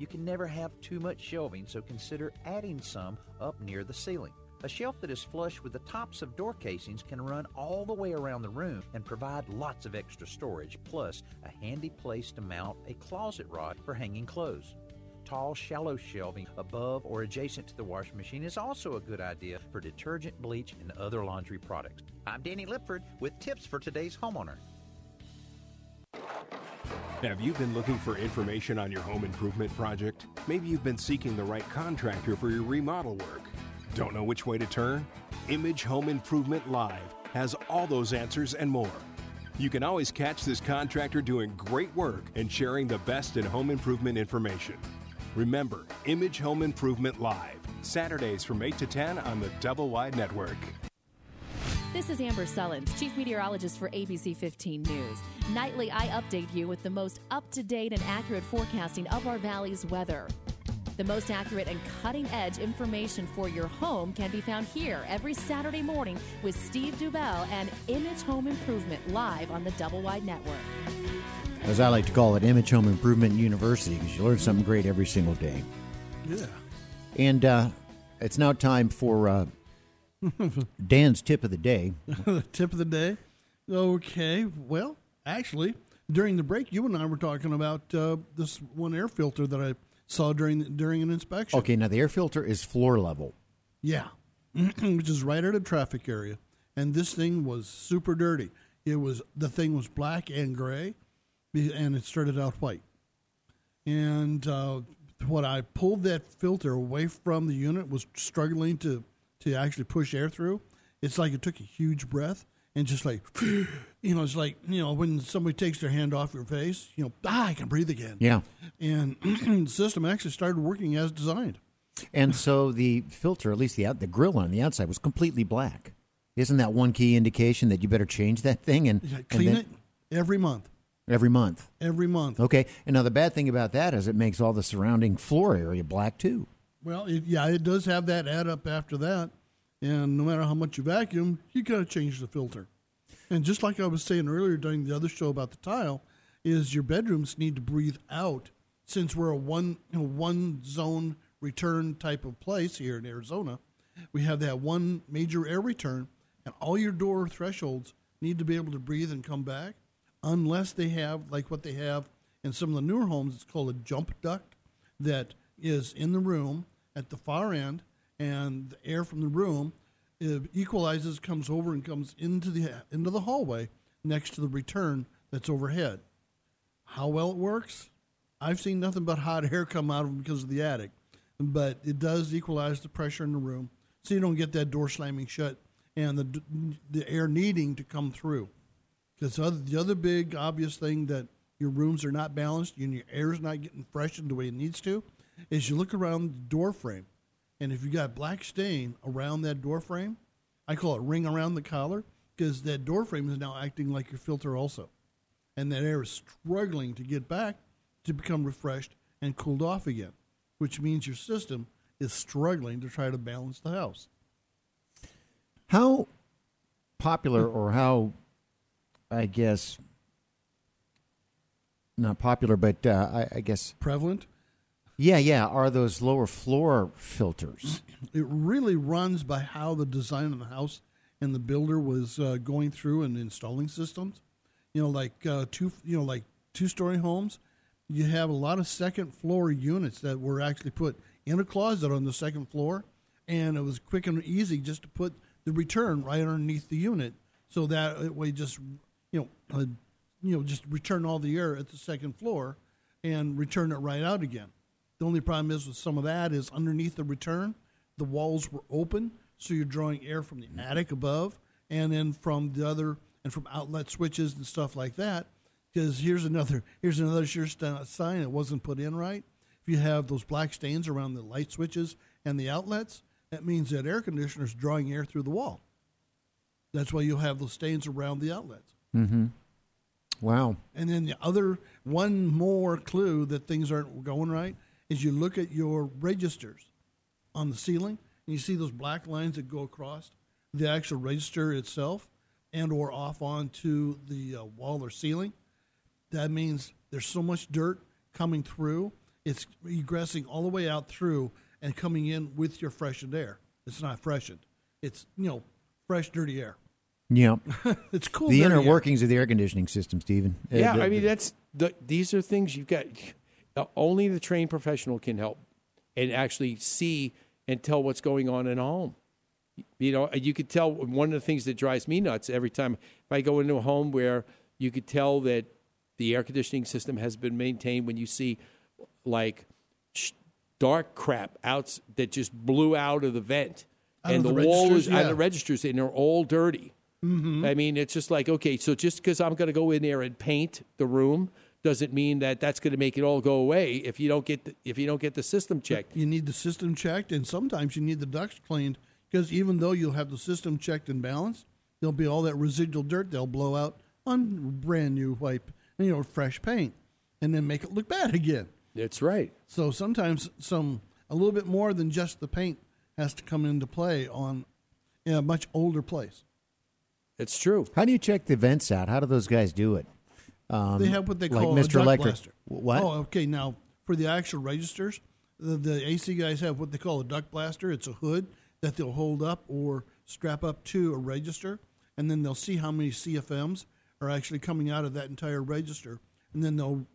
[0.00, 4.32] You can never have too much shelving, so consider adding some up near the ceiling.
[4.62, 7.92] A shelf that is flush with the tops of door casings can run all the
[7.92, 12.40] way around the room and provide lots of extra storage, plus a handy place to
[12.40, 14.74] mount a closet rod for hanging clothes.
[15.26, 19.58] Tall, shallow shelving above or adjacent to the washing machine is also a good idea
[19.70, 22.02] for detergent, bleach, and other laundry products.
[22.26, 24.56] I'm Danny Lipford with tips for today's homeowner.
[27.22, 30.26] Have you been looking for information on your home improvement project?
[30.46, 33.42] Maybe you've been seeking the right contractor for your remodel work.
[33.96, 35.06] Don't know which way to turn?
[35.48, 38.90] Image Home Improvement Live has all those answers and more.
[39.58, 43.70] You can always catch this contractor doing great work and sharing the best in home
[43.70, 44.76] improvement information.
[45.34, 50.58] Remember, Image Home Improvement Live, Saturdays from 8 to 10 on the Double Wide Network.
[51.94, 55.18] This is Amber Sullins, Chief Meteorologist for ABC 15 News.
[55.54, 59.38] Nightly, I update you with the most up to date and accurate forecasting of our
[59.38, 60.28] valley's weather.
[60.96, 65.34] The most accurate and cutting edge information for your home can be found here every
[65.34, 70.56] Saturday morning with Steve Dubell and Image Home Improvement live on the Double Wide Network.
[71.64, 74.86] As I like to call it, Image Home Improvement University, because you learn something great
[74.86, 75.62] every single day.
[76.26, 76.46] Yeah.
[77.16, 77.68] And uh,
[78.22, 79.46] it's now time for uh,
[80.86, 81.92] Dan's tip of the day.
[82.52, 83.18] Tip of the day.
[83.70, 84.46] Okay.
[84.46, 84.96] Well,
[85.26, 85.74] actually,
[86.10, 89.60] during the break, you and I were talking about uh, this one air filter that
[89.60, 89.74] I
[90.06, 91.58] saw during during an inspection.
[91.58, 93.34] Okay, now the air filter is floor level.
[93.82, 94.08] Yeah,
[94.54, 96.38] which is right at a traffic area,
[96.76, 98.50] and this thing was super dirty.
[98.84, 100.94] It was the thing was black and gray,
[101.54, 102.82] and it started out white.
[103.84, 104.80] And uh,
[105.26, 109.04] when I pulled that filter away from the unit, was struggling to
[109.40, 110.60] to actually push air through.
[111.02, 112.46] It's like it took a huge breath
[112.76, 116.32] and just like, you know, it's like you know when somebody takes their hand off
[116.32, 118.18] your face, you know, ah, I can breathe again.
[118.20, 118.42] Yeah.
[118.80, 121.58] And the system actually started working as designed.
[122.12, 125.42] And so the filter, at least the out, the grill on the outside, was completely
[125.44, 125.92] black.
[126.36, 129.46] Isn't that one key indication that you better change that thing and, Yeah, and clean
[129.46, 129.66] then- it
[130.12, 130.68] every month.
[131.08, 131.70] every month?
[131.80, 132.38] Every month.
[132.38, 132.66] Okay.
[132.84, 135.82] And now the bad thing about that is it makes all the surrounding floor area
[135.82, 136.46] black too.
[136.84, 139.30] Well, it, yeah, it does have that add up after that,
[139.82, 142.68] and no matter how much you vacuum, you got to change the filter.
[143.30, 146.02] And just like I was saying earlier during the other show about the tile,
[146.44, 148.50] is your bedrooms need to breathe out
[148.84, 153.58] since we're a one you know, one zone return type of place here in Arizona.
[154.12, 156.08] We have that one major air return,
[156.44, 159.74] and all your door thresholds need to be able to breathe and come back,
[160.22, 162.08] unless they have like what they have
[162.44, 163.34] in some of the newer homes.
[163.34, 164.54] It's called a jump duct
[165.00, 167.82] that is in the room at the far end,
[168.18, 169.72] and the air from the room
[170.22, 173.68] uh, it equalizes, comes over, and comes into the into the hallway
[174.04, 176.00] next to the return that's overhead.
[176.84, 177.90] How well it works,
[178.40, 180.90] I've seen nothing but hot air come out of them because of the attic,
[181.38, 183.70] but it does equalize the pressure in the room,
[184.04, 185.58] so you don't get that door slamming shut
[185.96, 186.42] and the
[186.90, 188.48] the air needing to come through.
[189.18, 191.26] Because the other big obvious thing that
[191.58, 194.54] your rooms are not balanced and your air is not getting freshened the way it
[194.54, 195.02] needs to
[195.48, 197.06] is you look around the door frame,
[197.60, 200.16] and if you got black stain around that door frame,
[200.68, 202.04] I call it ring around the collar
[202.36, 204.90] because that door frame is now acting like your filter also,
[205.56, 207.56] and that air is struggling to get back
[208.04, 210.12] to become refreshed and cooled off again,
[210.58, 211.66] which means your system
[211.98, 214.08] is struggling to try to balance the house.
[215.68, 216.08] How
[216.98, 218.12] popular or how,
[219.10, 219.78] I guess,
[221.96, 224.26] not popular, but uh, I, I guess prevalent.
[224.96, 225.46] Yeah, yeah.
[225.46, 227.82] Are those lower floor filters?
[228.14, 230.80] It really runs by how the design of the house
[231.20, 234.22] and the builder was uh, going through and installing systems.
[234.72, 236.24] You know, like uh, two, you know, like
[236.54, 237.38] two-story homes.
[237.88, 241.92] You have a lot of second floor units that were actually put in a closet
[241.92, 242.84] on the second floor,
[243.28, 245.14] and it was quick and easy just to put
[245.44, 247.14] the return right underneath the unit,
[247.48, 248.58] so that way just
[249.12, 249.66] you know, uh,
[250.20, 252.58] you know, just return all the air at the second floor
[253.04, 254.48] and return it right out again.
[254.98, 257.54] The only problem is with some of that is underneath the return,
[257.98, 262.52] the walls were open, so you're drawing air from the attic above, and then from
[262.52, 265.26] the other and from outlet switches and stuff like that.
[265.72, 269.24] Because here's another here's another sure sign it wasn't put in right.
[269.62, 273.70] If you have those black stains around the light switches and the outlets, that means
[273.70, 275.60] that air conditioner's drawing air through the wall.
[276.72, 278.72] That's why you'll have those stains around the outlets.
[278.94, 279.26] Mm-hmm.
[280.20, 280.56] Wow.
[280.74, 284.56] And then the other one more clue that things aren't going right
[284.88, 286.62] is you look at your registers
[287.34, 290.10] on the ceiling and you see those black lines that go across
[290.54, 292.08] the actual register itself
[292.52, 295.32] and or off onto the uh, wall or ceiling.
[296.12, 297.80] That means there's so much dirt
[298.14, 298.92] coming through.
[299.24, 303.38] It's egressing all the way out through and coming in with your freshened air.
[303.66, 304.38] It's not freshened.
[304.82, 305.42] It's, you know,
[305.88, 306.56] fresh, dirty air.
[307.10, 307.36] Yeah.
[307.92, 308.28] it's cool.
[308.28, 308.66] The inner air.
[308.68, 310.36] workings of the air conditioning system, Stephen.
[310.52, 312.86] Uh, Yeah, the- I mean the- that's the, these are things you've got.
[313.76, 315.38] Only the trained professional can help
[315.96, 317.14] and actually see
[317.48, 318.94] and tell what's going on in a home.
[319.78, 322.74] You know, you could tell one of the things that drives me nuts every time
[322.74, 324.24] if I go into a home where
[324.58, 325.46] you could tell that
[325.96, 328.38] the air conditioning system has been maintained when you see
[329.06, 329.46] like
[330.58, 333.64] dark crap out that just blew out of the vent
[334.04, 336.72] Out and the, the wall is out of the registers and they're all dirty.
[337.04, 337.46] Mhm.
[337.46, 340.02] I mean, it's just like okay, so just because I'm going to go in there
[340.02, 341.30] and paint the room
[341.66, 344.44] doesn't mean that that's going to make it all go away if you don't get
[344.44, 345.96] the, if you don't get the system checked.
[345.96, 348.78] You need the system checked, and sometimes you need the ducts cleaned
[349.10, 351.44] because even though you'll have the system checked and balanced,
[351.80, 355.42] there'll be all that residual dirt they'll blow out on brand new white,
[355.76, 356.72] you know, fresh paint,
[357.20, 358.48] and then make it look bad again.
[358.76, 359.32] That's right.
[359.48, 362.60] So sometimes some a little bit more than just the paint
[362.96, 364.44] has to come into play on
[365.04, 366.22] a much older place.
[367.18, 367.66] It's true.
[367.74, 368.88] How do you check the vents out?
[368.88, 369.86] How do those guys do it?
[370.48, 371.58] Um, they have what they like call Mr.
[371.58, 372.04] a duct Electric.
[372.04, 372.34] blaster.
[372.44, 372.82] What?
[372.82, 373.26] Oh, okay.
[373.26, 375.00] Now for the actual registers,
[375.38, 377.70] the, the AC guys have what they call a duct blaster.
[377.70, 378.26] It's a hood
[378.60, 381.60] that they'll hold up or strap up to a register,
[381.96, 383.66] and then they'll see how many CFMs
[384.00, 386.00] are actually coming out of that entire register,
[386.32, 386.86] and then they'll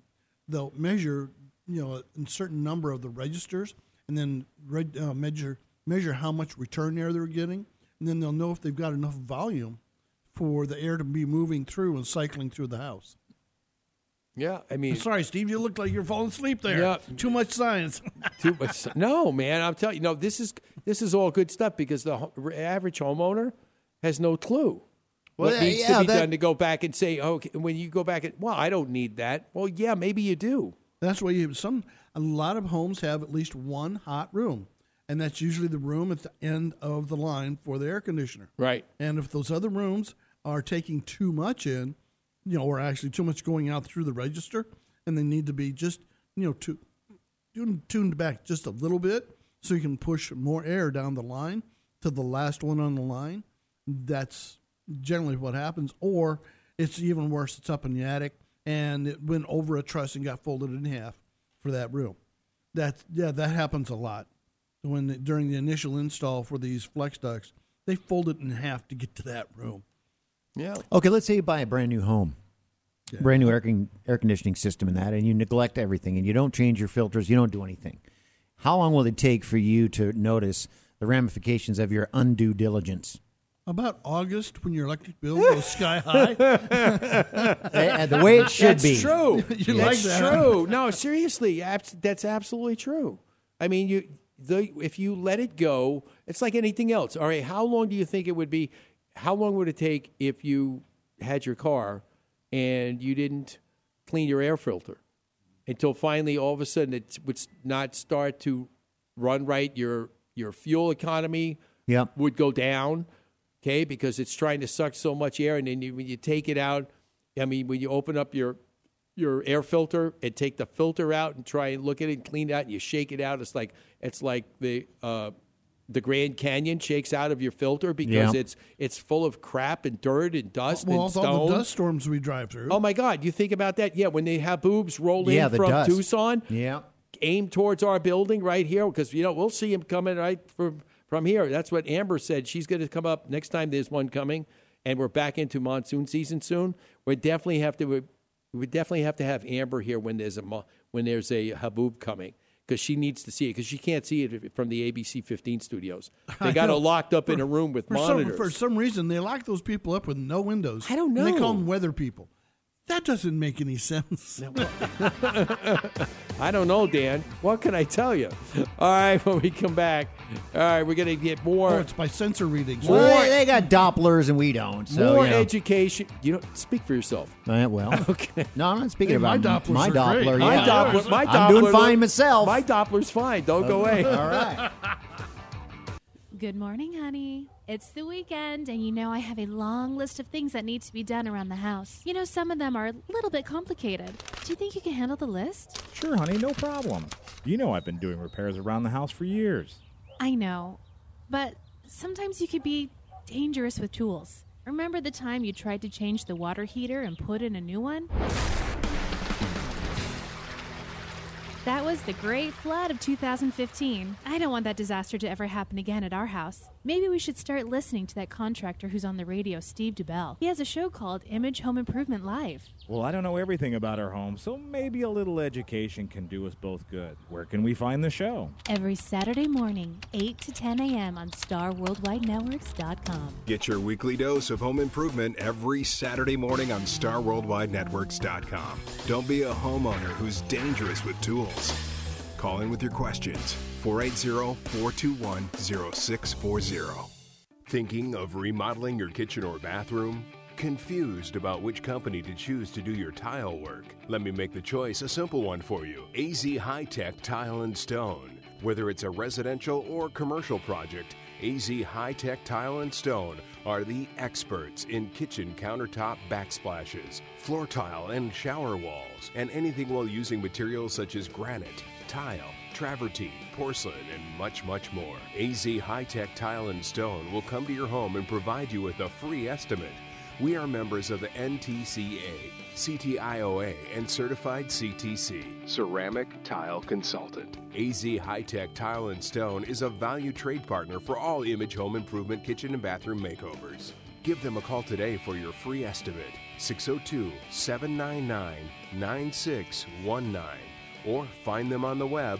[0.47, 1.29] they'll measure
[1.67, 3.75] you know a certain number of the registers,
[4.07, 7.65] and then reg, uh, measure measure how much return air they're getting,
[7.99, 9.79] and then they'll know if they've got enough volume
[10.35, 13.17] for the air to be moving through and cycling through the house.
[14.35, 16.79] Yeah, I mean, Sorry, Steve, you look like you're falling asleep there.
[16.79, 16.97] Yeah.
[17.17, 18.01] Too much science.
[18.41, 18.87] Too much.
[18.95, 20.13] No, man, I'm telling you, no.
[20.13, 20.53] This is
[20.85, 23.51] this is all good stuff because the ho- average homeowner
[24.03, 24.81] has no clue
[25.37, 27.49] Well, what yeah, needs yeah, to be that- done to go back and say, okay.
[27.53, 29.49] When you go back and well, I don't need that.
[29.53, 30.75] Well, yeah, maybe you do.
[31.01, 31.83] That's why you some
[32.15, 34.67] a lot of homes have at least one hot room,
[35.09, 38.49] and that's usually the room at the end of the line for the air conditioner.
[38.57, 38.85] Right.
[38.97, 41.95] And if those other rooms are taking too much in,
[42.45, 44.65] you know, or actually too much going out through the register,
[45.05, 46.01] and they need to be just,
[46.35, 46.77] you know, to,
[47.87, 49.29] tuned, back just a little bit
[49.61, 51.63] so you can push more air down the line
[52.01, 53.43] to the last one on the line.
[53.87, 54.57] That's
[55.01, 55.93] generally what happens.
[55.99, 56.41] Or
[56.77, 58.33] it's even worse, it's up in the attic
[58.65, 61.15] and it went over a truss and got folded in half
[61.61, 62.15] for that room.
[62.73, 64.27] That's yeah, that happens a lot.
[64.83, 67.53] When during the initial install for these flex ducts,
[67.85, 69.83] they fold it in half to get to that room.
[70.55, 70.75] Yeah.
[70.91, 72.35] Okay, let's say you buy a brand new home,
[73.21, 76.33] brand new air, con- air conditioning system and that, and you neglect everything and you
[76.33, 77.99] don't change your filters, you don't do anything.
[78.57, 80.67] How long will it take for you to notice
[80.99, 83.19] the ramifications of your undue diligence?
[83.67, 88.99] About August, when your electric bill goes sky high, the way it should that's be.
[88.99, 89.43] True.
[89.49, 90.33] You like that's that?
[90.33, 90.67] true.
[90.67, 93.19] No, seriously, abs- that's absolutely true.
[93.59, 94.03] I mean, you
[94.39, 97.15] the if you let it go, it's like anything else.
[97.15, 98.71] All right, how long do you think it would be?
[99.15, 100.83] How long would it take if you
[101.19, 102.03] had your car
[102.51, 103.59] and you didn't
[104.07, 104.97] clean your air filter
[105.67, 108.67] until finally all of a sudden it would not start to
[109.15, 109.75] run right?
[109.75, 112.11] Your your fuel economy Yep.
[112.15, 113.05] would go down,
[113.61, 116.47] okay, because it's trying to suck so much air, and then you, when you take
[116.47, 116.89] it out,
[117.37, 118.55] I mean, when you open up your
[119.17, 122.25] your air filter and take the filter out and try and look at it and
[122.25, 125.31] clean it out, and you shake it out, it's like it's like the uh,
[125.93, 128.39] the Grand Canyon shakes out of your filter because Yeah.
[128.39, 131.35] it's it's full of crap and dirt and dust well, and also stone.
[131.35, 132.69] all the dust storms we drive through.
[132.71, 133.23] Oh my God!
[133.23, 133.95] You think about that?
[133.95, 135.89] Yeah, when they have haboobs roll Yeah, in from dust.
[135.89, 136.81] Tucson, Yeah.
[137.21, 140.81] aim towards our building right here because you know we'll see him coming right from
[141.07, 141.47] from here.
[141.49, 142.47] That's what Amber said.
[142.47, 143.69] She's going to come up next time.
[143.69, 144.45] There's one coming,
[144.85, 146.73] and we're back into monsoon season soon.
[147.05, 147.85] We definitely have to.
[147.85, 148.01] We
[148.53, 151.99] would definitely have to have Amber here when there's a mo- when there's a haboob
[151.99, 152.33] coming.
[152.71, 155.59] Because she needs to see it, because she can't see it from the ABC 15
[155.59, 156.09] studios.
[156.39, 158.37] They got her locked up in a room with for some, monitors.
[158.37, 160.85] for some reason, they lock those people up with no windows.
[160.89, 162.29] I don't And they call them weather people.
[162.87, 164.41] That doesn't make any sense.
[166.39, 167.23] I don't know, Dan.
[167.41, 168.29] What can I tell you?
[168.79, 170.07] All right, when we come back,
[170.53, 171.71] all right, we're going to get more.
[171.71, 172.87] Oh, it's by sensor readings.
[172.87, 174.89] Well, they, they got Dopplers and we don't.
[174.89, 175.39] So, more you know.
[175.39, 176.07] education.
[176.21, 177.33] You know, speak for yourself.
[177.47, 178.45] Uh, well, okay.
[178.55, 180.25] No, I'm not speaking Hey, my about Dopplers my are great.
[180.27, 180.39] Doppler.
[180.39, 180.57] My.
[180.57, 182.45] Doppler, my Doppler, I'm doing fine myself.
[182.47, 183.43] My Doppler's fine.
[183.43, 184.03] Don't go away.
[184.03, 184.71] All right.
[186.37, 187.47] Good morning, honey.
[187.67, 190.81] It's the weekend, and you know I have a long list of things that need
[190.81, 192.01] to be done around the house.
[192.03, 194.11] You know, some of them are a little bit complicated.
[194.43, 195.81] Do you think you can handle the list?
[195.93, 197.05] Sure, honey, no problem.
[197.45, 199.77] You know I've been doing repairs around the house for years.
[200.19, 200.79] I know,
[201.29, 201.53] but
[201.87, 202.89] sometimes you could be
[203.27, 204.43] dangerous with tools.
[204.65, 207.79] Remember the time you tried to change the water heater and put in a new
[207.79, 208.09] one?
[211.63, 214.17] That was the Great Flood of 2015.
[214.25, 216.67] I don't want that disaster to ever happen again at our house.
[216.83, 220.37] Maybe we should start listening to that contractor who's on the radio, Steve DeBell.
[220.39, 222.67] He has a show called Image Home Improvement Live.
[222.87, 226.47] Well, I don't know everything about our home, so maybe a little education can do
[226.47, 227.17] us both good.
[227.29, 228.49] Where can we find the show?
[228.67, 231.19] Every Saturday morning, 8 to 10 a.m.
[231.19, 233.35] on StarWorldWideNetworks.com.
[233.45, 238.79] Get your weekly dose of home improvement every Saturday morning on StarWorldWideNetworks.com.
[239.05, 241.79] Don't be a homeowner who's dangerous with tools.
[242.37, 245.49] Call in with your questions 480 421
[245.91, 247.11] 0640.
[247.67, 250.23] Thinking of remodeling your kitchen or bathroom?
[250.55, 253.85] Confused about which company to choose to do your tile work?
[254.07, 257.75] Let me make the choice a simple one for you AZ High Tech Tile and
[257.75, 258.37] Stone.
[258.61, 264.07] Whether it's a residential or commercial project, AZ High Tech Tile and Stone are the
[264.19, 270.93] experts in kitchen countertop backsplashes, floor tile and shower walls, and anything while using materials
[270.93, 272.51] such as granite, tile,
[272.81, 275.15] travertine, porcelain, and much, much more.
[275.39, 278.99] AZ High Tech Tile and Stone will come to your home and provide you with
[279.01, 279.93] a free estimate.
[280.39, 285.69] We are members of the NTCA, CTIOA, and certified CTC.
[285.69, 287.59] Ceramic Tile Consultant.
[287.77, 291.95] AZ High Tech Tile and Stone is a value trade partner for all image home
[291.95, 293.91] improvement kitchen and bathroom makeovers.
[294.23, 298.57] Give them a call today for your free estimate 602 799
[298.95, 300.41] 9619
[301.05, 302.39] or find them on the web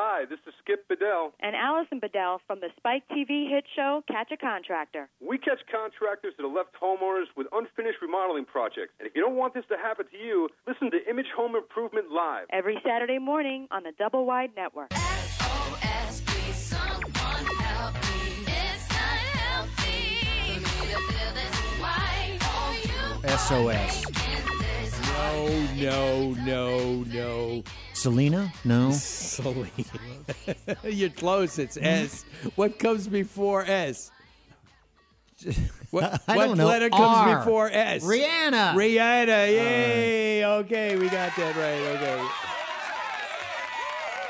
[0.00, 1.32] Hi, Hi, this is Skip Bedell.
[1.38, 5.08] And Allison Bedell from the Spike TV hit show Catch a Contractor.
[5.20, 8.94] We catch contractors that have left homeowners with unfinished remodeling projects.
[8.98, 12.10] And if you don't want this to happen to you, listen to Image Home Improvement
[12.10, 12.46] Live.
[12.50, 14.88] Every Saturday morning on the Double Wide Network.
[14.92, 18.42] S-O-S-P, someone help me.
[18.42, 22.38] It's not healthy for me to feel this way.
[22.42, 23.94] Oh, you SOS.
[25.06, 25.46] No,
[25.76, 27.62] no, no, no.
[27.98, 28.52] Selena?
[28.64, 28.92] No.
[28.92, 29.68] Selena.
[30.84, 31.58] You're close.
[31.58, 32.24] It's S.
[32.54, 34.10] What comes before S?
[35.90, 36.66] What, I what don't know.
[36.66, 37.38] letter comes R.
[37.38, 38.04] before S?
[38.04, 38.74] Rihanna.
[38.74, 39.44] Rihanna.
[39.44, 40.44] Uh, yay.
[40.44, 41.96] okay, we got that right.
[41.96, 42.28] Okay.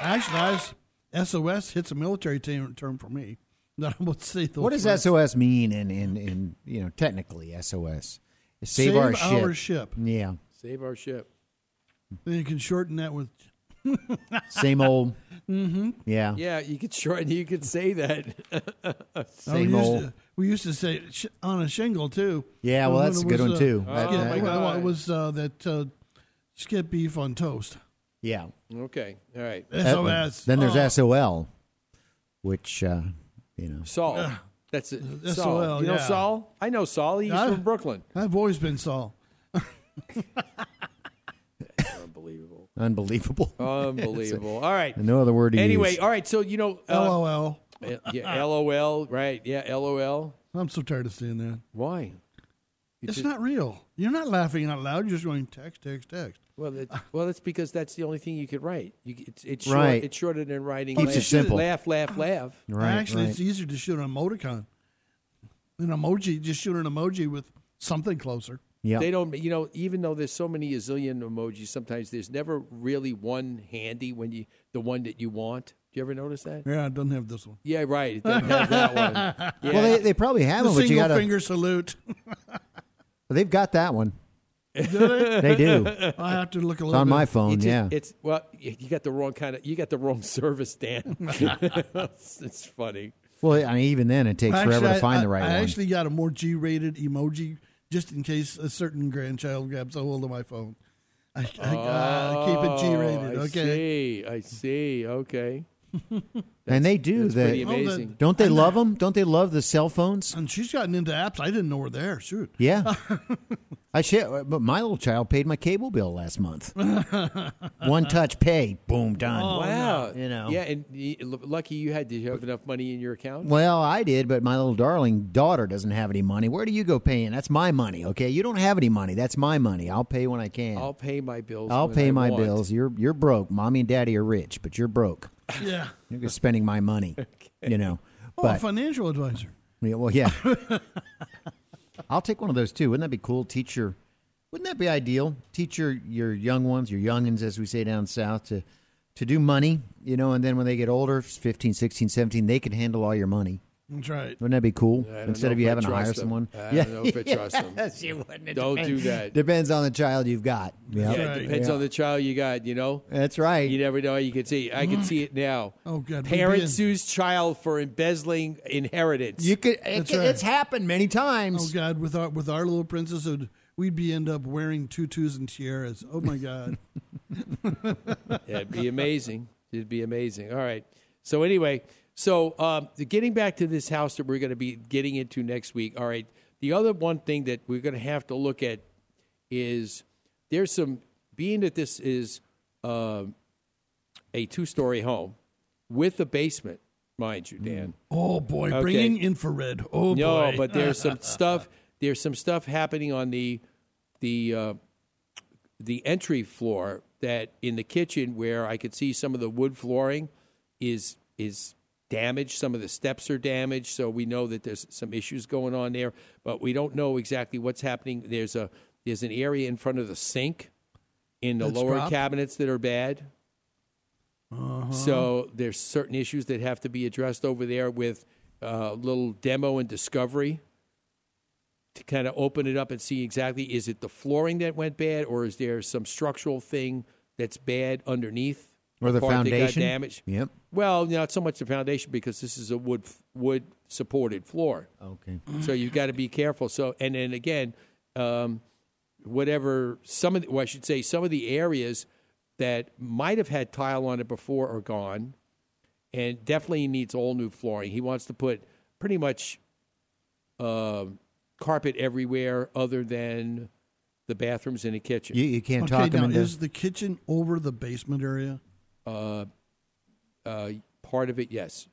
[0.01, 3.39] Actually, was, SOS hits a military term, term for me.
[3.79, 5.03] That I would say those What does words.
[5.05, 8.19] SOS mean in, in, in you know technically SOS?
[8.65, 9.93] Save, Save our, our ship.
[9.93, 9.95] ship.
[9.97, 10.33] Yeah.
[10.61, 11.31] Save our ship.
[12.25, 13.29] Then you can shorten that with.
[14.49, 15.15] Same old.
[15.49, 15.91] Mm-hmm.
[16.05, 16.35] Yeah.
[16.37, 17.31] Yeah, you could shorten.
[17.31, 18.27] You could say that.
[19.47, 19.73] Oh, we, used
[20.05, 22.45] to, we used to say sh- on a shingle too.
[22.63, 23.85] Yeah, well, When that's a good was, one, uh, too.
[23.89, 25.85] Oh, That- yeah, that- well, it was uh, that uh,
[26.55, 27.79] skip beef on toast.
[28.23, 28.47] Yeah.
[28.75, 29.17] Okay.
[29.37, 29.67] All right.
[29.73, 30.45] SOS.
[30.45, 30.89] Then there's Oh.
[30.89, 31.49] SOL,
[32.43, 33.01] which uh,
[33.57, 33.83] you know.
[33.85, 34.31] Saul.
[34.71, 35.03] That's it.
[35.25, 35.81] SOL, Saul.
[35.81, 36.07] You know yeah.
[36.07, 36.57] Saul?
[36.61, 37.19] I know Saul.
[37.21, 38.03] He's I- from Brooklyn.
[38.15, 39.15] I've always been Saul.
[42.79, 43.53] Unbelievable.
[43.59, 43.89] Unbelievable.
[44.09, 44.57] Unbelievable.
[44.65, 44.97] All right.
[44.97, 45.99] No other word to Anyway, use.
[45.99, 46.27] all right.
[46.27, 47.59] So you know, uh, LOL.
[48.13, 49.07] yeah, LOL.
[49.07, 49.41] Right?
[49.45, 50.35] Yeah, LOL.
[50.55, 51.61] I'm so tired of seeing that.
[51.73, 52.13] Why?
[53.03, 53.85] It's just- not real.
[53.97, 55.05] You're not laughing out loud.
[55.07, 56.41] You're just going text, text, text.
[56.57, 58.95] Well, that, well, that's because that's the only thing you could write.
[59.05, 60.03] You, it's it's short, Right.
[60.05, 60.97] It's shorter than writing.
[60.97, 61.57] Keeps laugh, it simple.
[61.59, 62.53] Laugh, laugh, laugh.
[62.69, 63.31] Right, Actually, right.
[63.31, 64.67] it's easier to shoot an emoticon.
[65.79, 67.45] An emoji, just shoot an emoji with
[67.79, 68.59] something closer.
[68.89, 68.99] Yeah.
[69.01, 72.61] They don't, you know, even though there's so many a zillion emojis, sometimes there's never
[72.71, 75.75] really one handy when you the one that you want.
[75.93, 76.63] Do you ever notice that?
[76.67, 77.59] Yeah, I don't have this one.
[77.63, 78.17] Yeah, right.
[78.17, 79.15] It doesn't have that one.
[79.63, 79.73] Yeah.
[79.73, 81.21] Well, they, they probably have The them, but you single got to.
[81.21, 81.97] finger salute.
[83.31, 84.13] They've got that one.
[84.75, 85.41] Do they?
[85.43, 85.87] They do.
[86.19, 86.89] I have to look a little.
[86.89, 87.11] It's little on bit.
[87.11, 87.53] my phone.
[87.55, 87.89] It's, yeah.
[87.91, 91.17] it's well, you you got the wrong kind of, you got the wrong service, Dan.
[91.21, 93.13] it's, it's funny.
[93.43, 95.41] well, I mean, even then, it takes Actually, forever I- to find I, the right
[95.43, 95.51] one.
[95.51, 95.63] I one.
[95.63, 97.59] actually got a more G-rated emoji
[97.91, 100.77] just in case a certain grandchild grabs a hold of my phone.
[101.35, 103.37] I, I, uh, keep it G-rated.
[103.37, 103.53] Oh, I Okay.
[103.53, 104.25] see.
[104.27, 105.07] I see.
[105.07, 105.65] Okay.
[106.69, 107.23] and they do.
[107.25, 108.17] that's They, pretty oh, amazing.
[108.19, 108.95] Don't they love them?
[108.95, 110.35] Don't they love the cell phones?
[110.35, 112.21] And she's gotten into apps I didn't know were there.
[112.21, 112.55] Shoot.
[112.59, 112.95] Yeah.
[113.95, 116.73] I share, uh, but my little child paid my cable bill last month.
[117.79, 119.43] One touch pay, boom, done.
[119.43, 120.13] Oh, wow.
[120.15, 120.51] You know.
[120.51, 122.07] Yeah, and y- l- lucky you had.
[122.09, 123.47] Did you have enough money in your account?
[123.47, 126.49] Well, I did, but my little darling daughter doesn't have any money.
[126.51, 127.33] Where do you go paying?
[127.33, 128.29] That's my money, okay?
[128.29, 129.15] You don't have any money.
[129.15, 129.89] That's my money.
[129.89, 130.77] I'll pay when I can.
[130.77, 131.71] I'll pay my bills.
[131.73, 132.43] I'll when pay I my want.
[132.45, 132.71] bills.
[132.71, 133.51] You're you're broke.
[133.51, 135.31] Mommy and daddy are rich, but you're broke.
[135.63, 135.89] Yeah.
[136.09, 137.17] You're just spending my money.
[137.61, 137.99] You know.
[138.39, 139.49] Oh, a But financial advisor.
[139.83, 140.31] yeah, well, yeah.
[142.09, 142.91] I'll take one of those too.
[142.91, 143.45] Wouldn't that be cool?
[143.45, 143.97] Teach your
[144.53, 145.37] wouldn't that be ideal?
[145.53, 148.63] Teach your, your young ones, your youngins as we say down south to
[149.17, 152.61] to do money, you know, and then when they get older, 15, 16, 17, they
[152.61, 153.61] can handle all your money.
[153.91, 154.39] That's right.
[154.41, 155.07] Wouldn't that be cool?
[155.09, 156.15] I don't Instead of you having to hire them.
[156.15, 156.49] someone.
[156.55, 157.73] I don't know if I trust them.
[157.77, 158.47] Yes, you wouldn't.
[158.49, 159.33] It Don't depends- do that.
[159.33, 160.75] Depends on the child you've got.
[160.91, 161.17] Yep.
[161.17, 161.75] Yeah, it depends Yeah.
[161.75, 162.67] on the child you got.
[162.67, 163.03] You know.
[163.09, 163.69] That's right.
[163.71, 164.17] You never know.
[164.17, 164.71] You can see.
[164.71, 165.05] I can mm.
[165.05, 165.73] see it now.
[165.87, 166.25] Oh, God.
[166.25, 169.43] we'd Parent be in- sues child for embezzling inheritance.
[169.45, 169.79] You could.
[169.87, 171.71] It, That's It's happened many times.
[171.71, 173.49] Oh God, with our with our little princesshood,
[173.79, 176.05] we'd be end up wearing tutus and tiaras.
[176.13, 176.77] Oh my God.
[178.47, 179.49] Yeah, it'd be amazing.
[179.73, 180.51] It'd be amazing.
[180.51, 180.85] All right.
[181.23, 181.83] So anyway,
[182.19, 185.73] so um, getting back to this house that we're going to be getting into next
[185.73, 185.95] week.
[186.01, 186.27] All right.
[186.59, 188.81] The other one thing that we're going to have to look at
[189.53, 190.03] is
[190.51, 190.99] there's some
[191.37, 192.41] being that this is
[192.83, 193.37] um,
[194.35, 195.37] a two-story home
[195.89, 196.81] with a basement,
[197.19, 197.95] mind you, Dan.
[198.11, 198.81] Oh boy, Okay.
[198.81, 199.83] bringing infrared.
[199.93, 200.21] Oh boy.
[200.21, 200.57] no, boy.
[200.57, 201.69] but there's some stuff.
[202.01, 203.61] There's some stuff happening on the
[204.19, 204.75] the uh,
[205.79, 209.77] the entry floor that in the kitchen where I could see some of the wood
[209.77, 210.31] flooring
[210.81, 211.77] is is
[212.11, 212.59] damaged.
[212.59, 215.93] Some of the steps are damaged, so we know that there's some issues going on
[215.93, 216.13] there.
[216.45, 218.25] But we don't know exactly what's happening.
[218.27, 218.71] There's a
[219.05, 220.71] there's an area in front of the sink
[221.41, 222.11] in the That's lower dropped?
[222.13, 223.27] cabinets that are bad.
[224.51, 224.93] Uh-huh.
[224.93, 228.25] So there's certain issues that have to be addressed over there with
[228.63, 230.61] a little demo and discovery
[231.95, 234.97] to kind of open it up and see exactly is it the flooring that went
[234.97, 237.05] bad or is there some structural thing
[237.37, 238.68] that's bad underneath
[239.01, 239.83] Or the part that got foundation.
[239.83, 240.23] damaged?
[240.27, 240.49] Yep.
[240.73, 243.05] Well, not so much the foundation because this is a wood
[243.35, 244.89] wood supported floor.
[245.01, 245.41] Okay.
[245.61, 246.69] So you've got to be careful.
[246.69, 247.75] So and then again,
[248.17, 248.61] um,
[249.25, 252.07] whatever some of the, well, I should say some of the areas
[252.59, 255.35] that might have had tile on it before are gone.
[256.13, 257.91] and definitely needs all new flooring.
[257.91, 258.65] He wants to put
[258.99, 259.61] pretty much
[260.59, 261.05] uh,
[261.61, 263.69] carpet everywhere other than
[264.27, 265.37] the bathrooms and the kitchen.
[265.37, 266.41] You, you can't okay, talk him now into.
[266.41, 268.61] is the kitchen over the basement area?
[269.09, 269.45] Uh,
[270.49, 270.71] uh,
[271.03, 271.89] part of it, yes.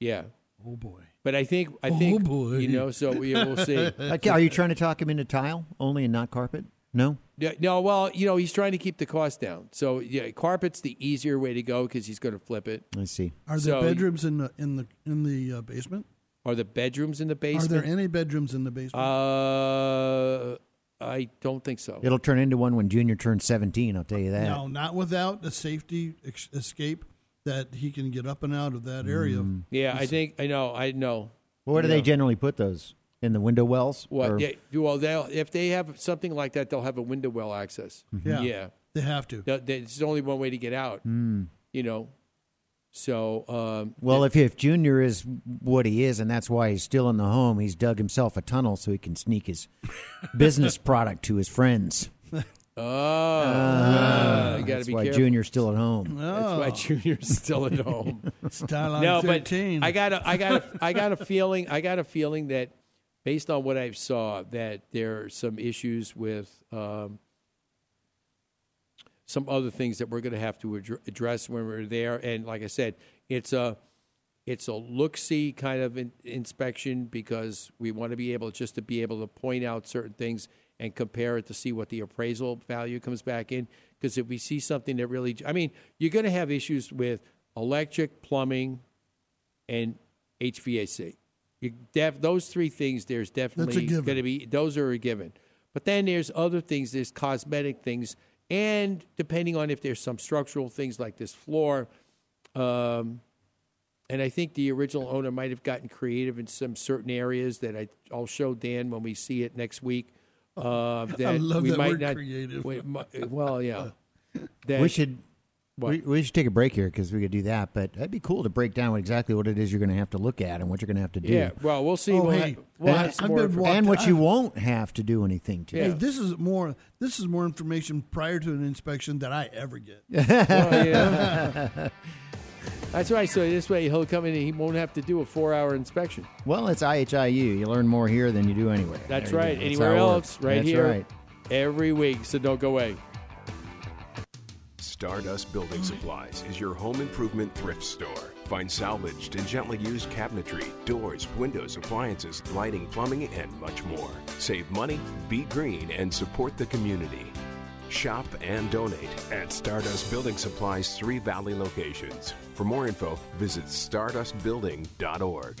[0.00, 0.22] Yeah.
[0.66, 1.00] Oh boy.
[1.22, 2.56] But I think I Oh, think boy.
[2.58, 2.90] you know.
[2.90, 3.76] So we will see.
[3.98, 6.64] Okay, are you trying to talk him into tile only and not carpet?
[6.92, 7.18] No.
[7.36, 9.68] Yeah, no, well, you know, he's trying to keep the cost down.
[9.72, 12.84] So yeah, carpet's the easier way to go because he's going to flip it.
[12.96, 13.32] I see.
[13.48, 16.06] Are there So- bedrooms in the in the in the uh, basement?
[16.46, 17.72] Are the bedrooms in the basement?
[17.72, 19.02] Are there any bedrooms in the basement?
[19.02, 20.56] Uh,
[21.00, 22.00] I don't think so.
[22.02, 24.44] It'll turn into one when Junior turns 17, I'll tell you that.
[24.48, 27.04] no, not without a safety ex- escape
[27.44, 29.36] that he can get up and out of that area.
[29.38, 29.64] Mm.
[29.70, 30.74] Yeah, I think I know.
[30.74, 31.30] I know.
[31.64, 31.94] Where do Yeah.
[31.96, 32.94] they generally put those?
[33.22, 34.06] In the window wells?
[34.10, 34.30] What?
[34.32, 37.54] Or- Yeah, well, they'll if they have something like that, they'll have a window well
[37.54, 38.04] access.
[38.24, 38.40] Yeah.
[38.42, 39.40] yeah, They have to.
[39.42, 41.06] Th- th- It's only one way to get out.
[41.06, 41.46] Mm.
[41.72, 42.08] You know,
[42.96, 45.24] so um, Well, if if Junior is
[45.60, 48.40] what he is, and that's why he's still in the home, he's dug himself a
[48.42, 49.66] tunnel so he can sneak his
[50.36, 52.08] business product to his friends.
[52.32, 52.42] oh,
[52.76, 55.18] Ah, you got to that's be why careful.
[55.20, 56.16] Junior's still at home.
[56.16, 58.32] That's why Junior's still at home.
[58.46, 59.80] Starline no, 13.
[59.80, 62.48] but I got a, I got a, I got a feeling, I got a feeling
[62.48, 62.70] that
[63.24, 67.18] based on what I saw, that there are some issues with um,
[69.26, 72.16] some other things that we're going to have to addr- address when we're there.
[72.16, 72.96] And like I said,
[73.28, 73.76] it's a
[74.46, 78.74] it's a look see kind of in, inspection because we want to be able just
[78.74, 80.48] to be able to point out certain things
[80.78, 83.66] and compare it to see what the appraisal value comes back in.
[83.98, 87.20] Because if we see something that really, I mean, you're going to have issues with
[87.56, 88.80] electric, plumbing,
[89.68, 89.96] and
[90.40, 91.16] HVAC.
[91.60, 95.32] You def, those three things, there's definitely going to be those are a given.
[95.72, 98.16] But then there's other things, there's cosmetic things,
[98.50, 101.88] and depending on if there's some structural things like this floor,
[102.54, 103.20] um,
[104.10, 107.74] and I think the original owner might have gotten creative in some certain areas that
[107.74, 110.14] I, I'll show Dan when we see it next week.
[110.56, 112.64] Uh, that love we that might word not, creative.
[112.64, 112.80] we
[113.26, 113.88] well, yeah.
[114.66, 115.18] That- we should What?
[115.76, 117.70] We, we should take a break here because we could do that.
[117.74, 120.10] But that'd be cool to break down exactly what it is you're going to have
[120.10, 121.32] to look at and what you're going to have to do.
[121.32, 122.12] Yeah, well, we'll see.
[122.12, 124.16] Oh, we'll hey, ha- we'll I- have some I've more been info- and what you
[124.16, 125.76] won't have to do anything to.
[125.76, 126.76] Hey, this is more.
[127.00, 130.04] This is more information prior to an inspection that I ever get.
[130.10, 131.88] Well, yeah.
[132.92, 133.28] That's right.
[133.28, 136.26] So this way he'll come in and he won't have to do a four-hour inspection.
[136.46, 137.32] Well, it's IHIU.
[137.58, 139.00] You learn more here than you do anywhere.
[139.08, 139.48] That's There right.
[139.48, 139.54] go.
[139.54, 140.44] That's Anywhere else, works.
[140.44, 141.06] right That's here, right.
[141.50, 142.24] every week.
[142.24, 142.96] So don't go away.
[144.94, 148.30] Stardust Building Supplies is your home improvement thrift store.
[148.44, 154.12] Find salvaged and gently used cabinetry, doors, windows, appliances, lighting, plumbing, and much more.
[154.38, 157.32] Save money, be green, and support the community.
[157.88, 162.32] Shop and donate at Stardust Building Supplies' three Valley locations.
[162.54, 165.60] For more info, visit stardustbuilding.org.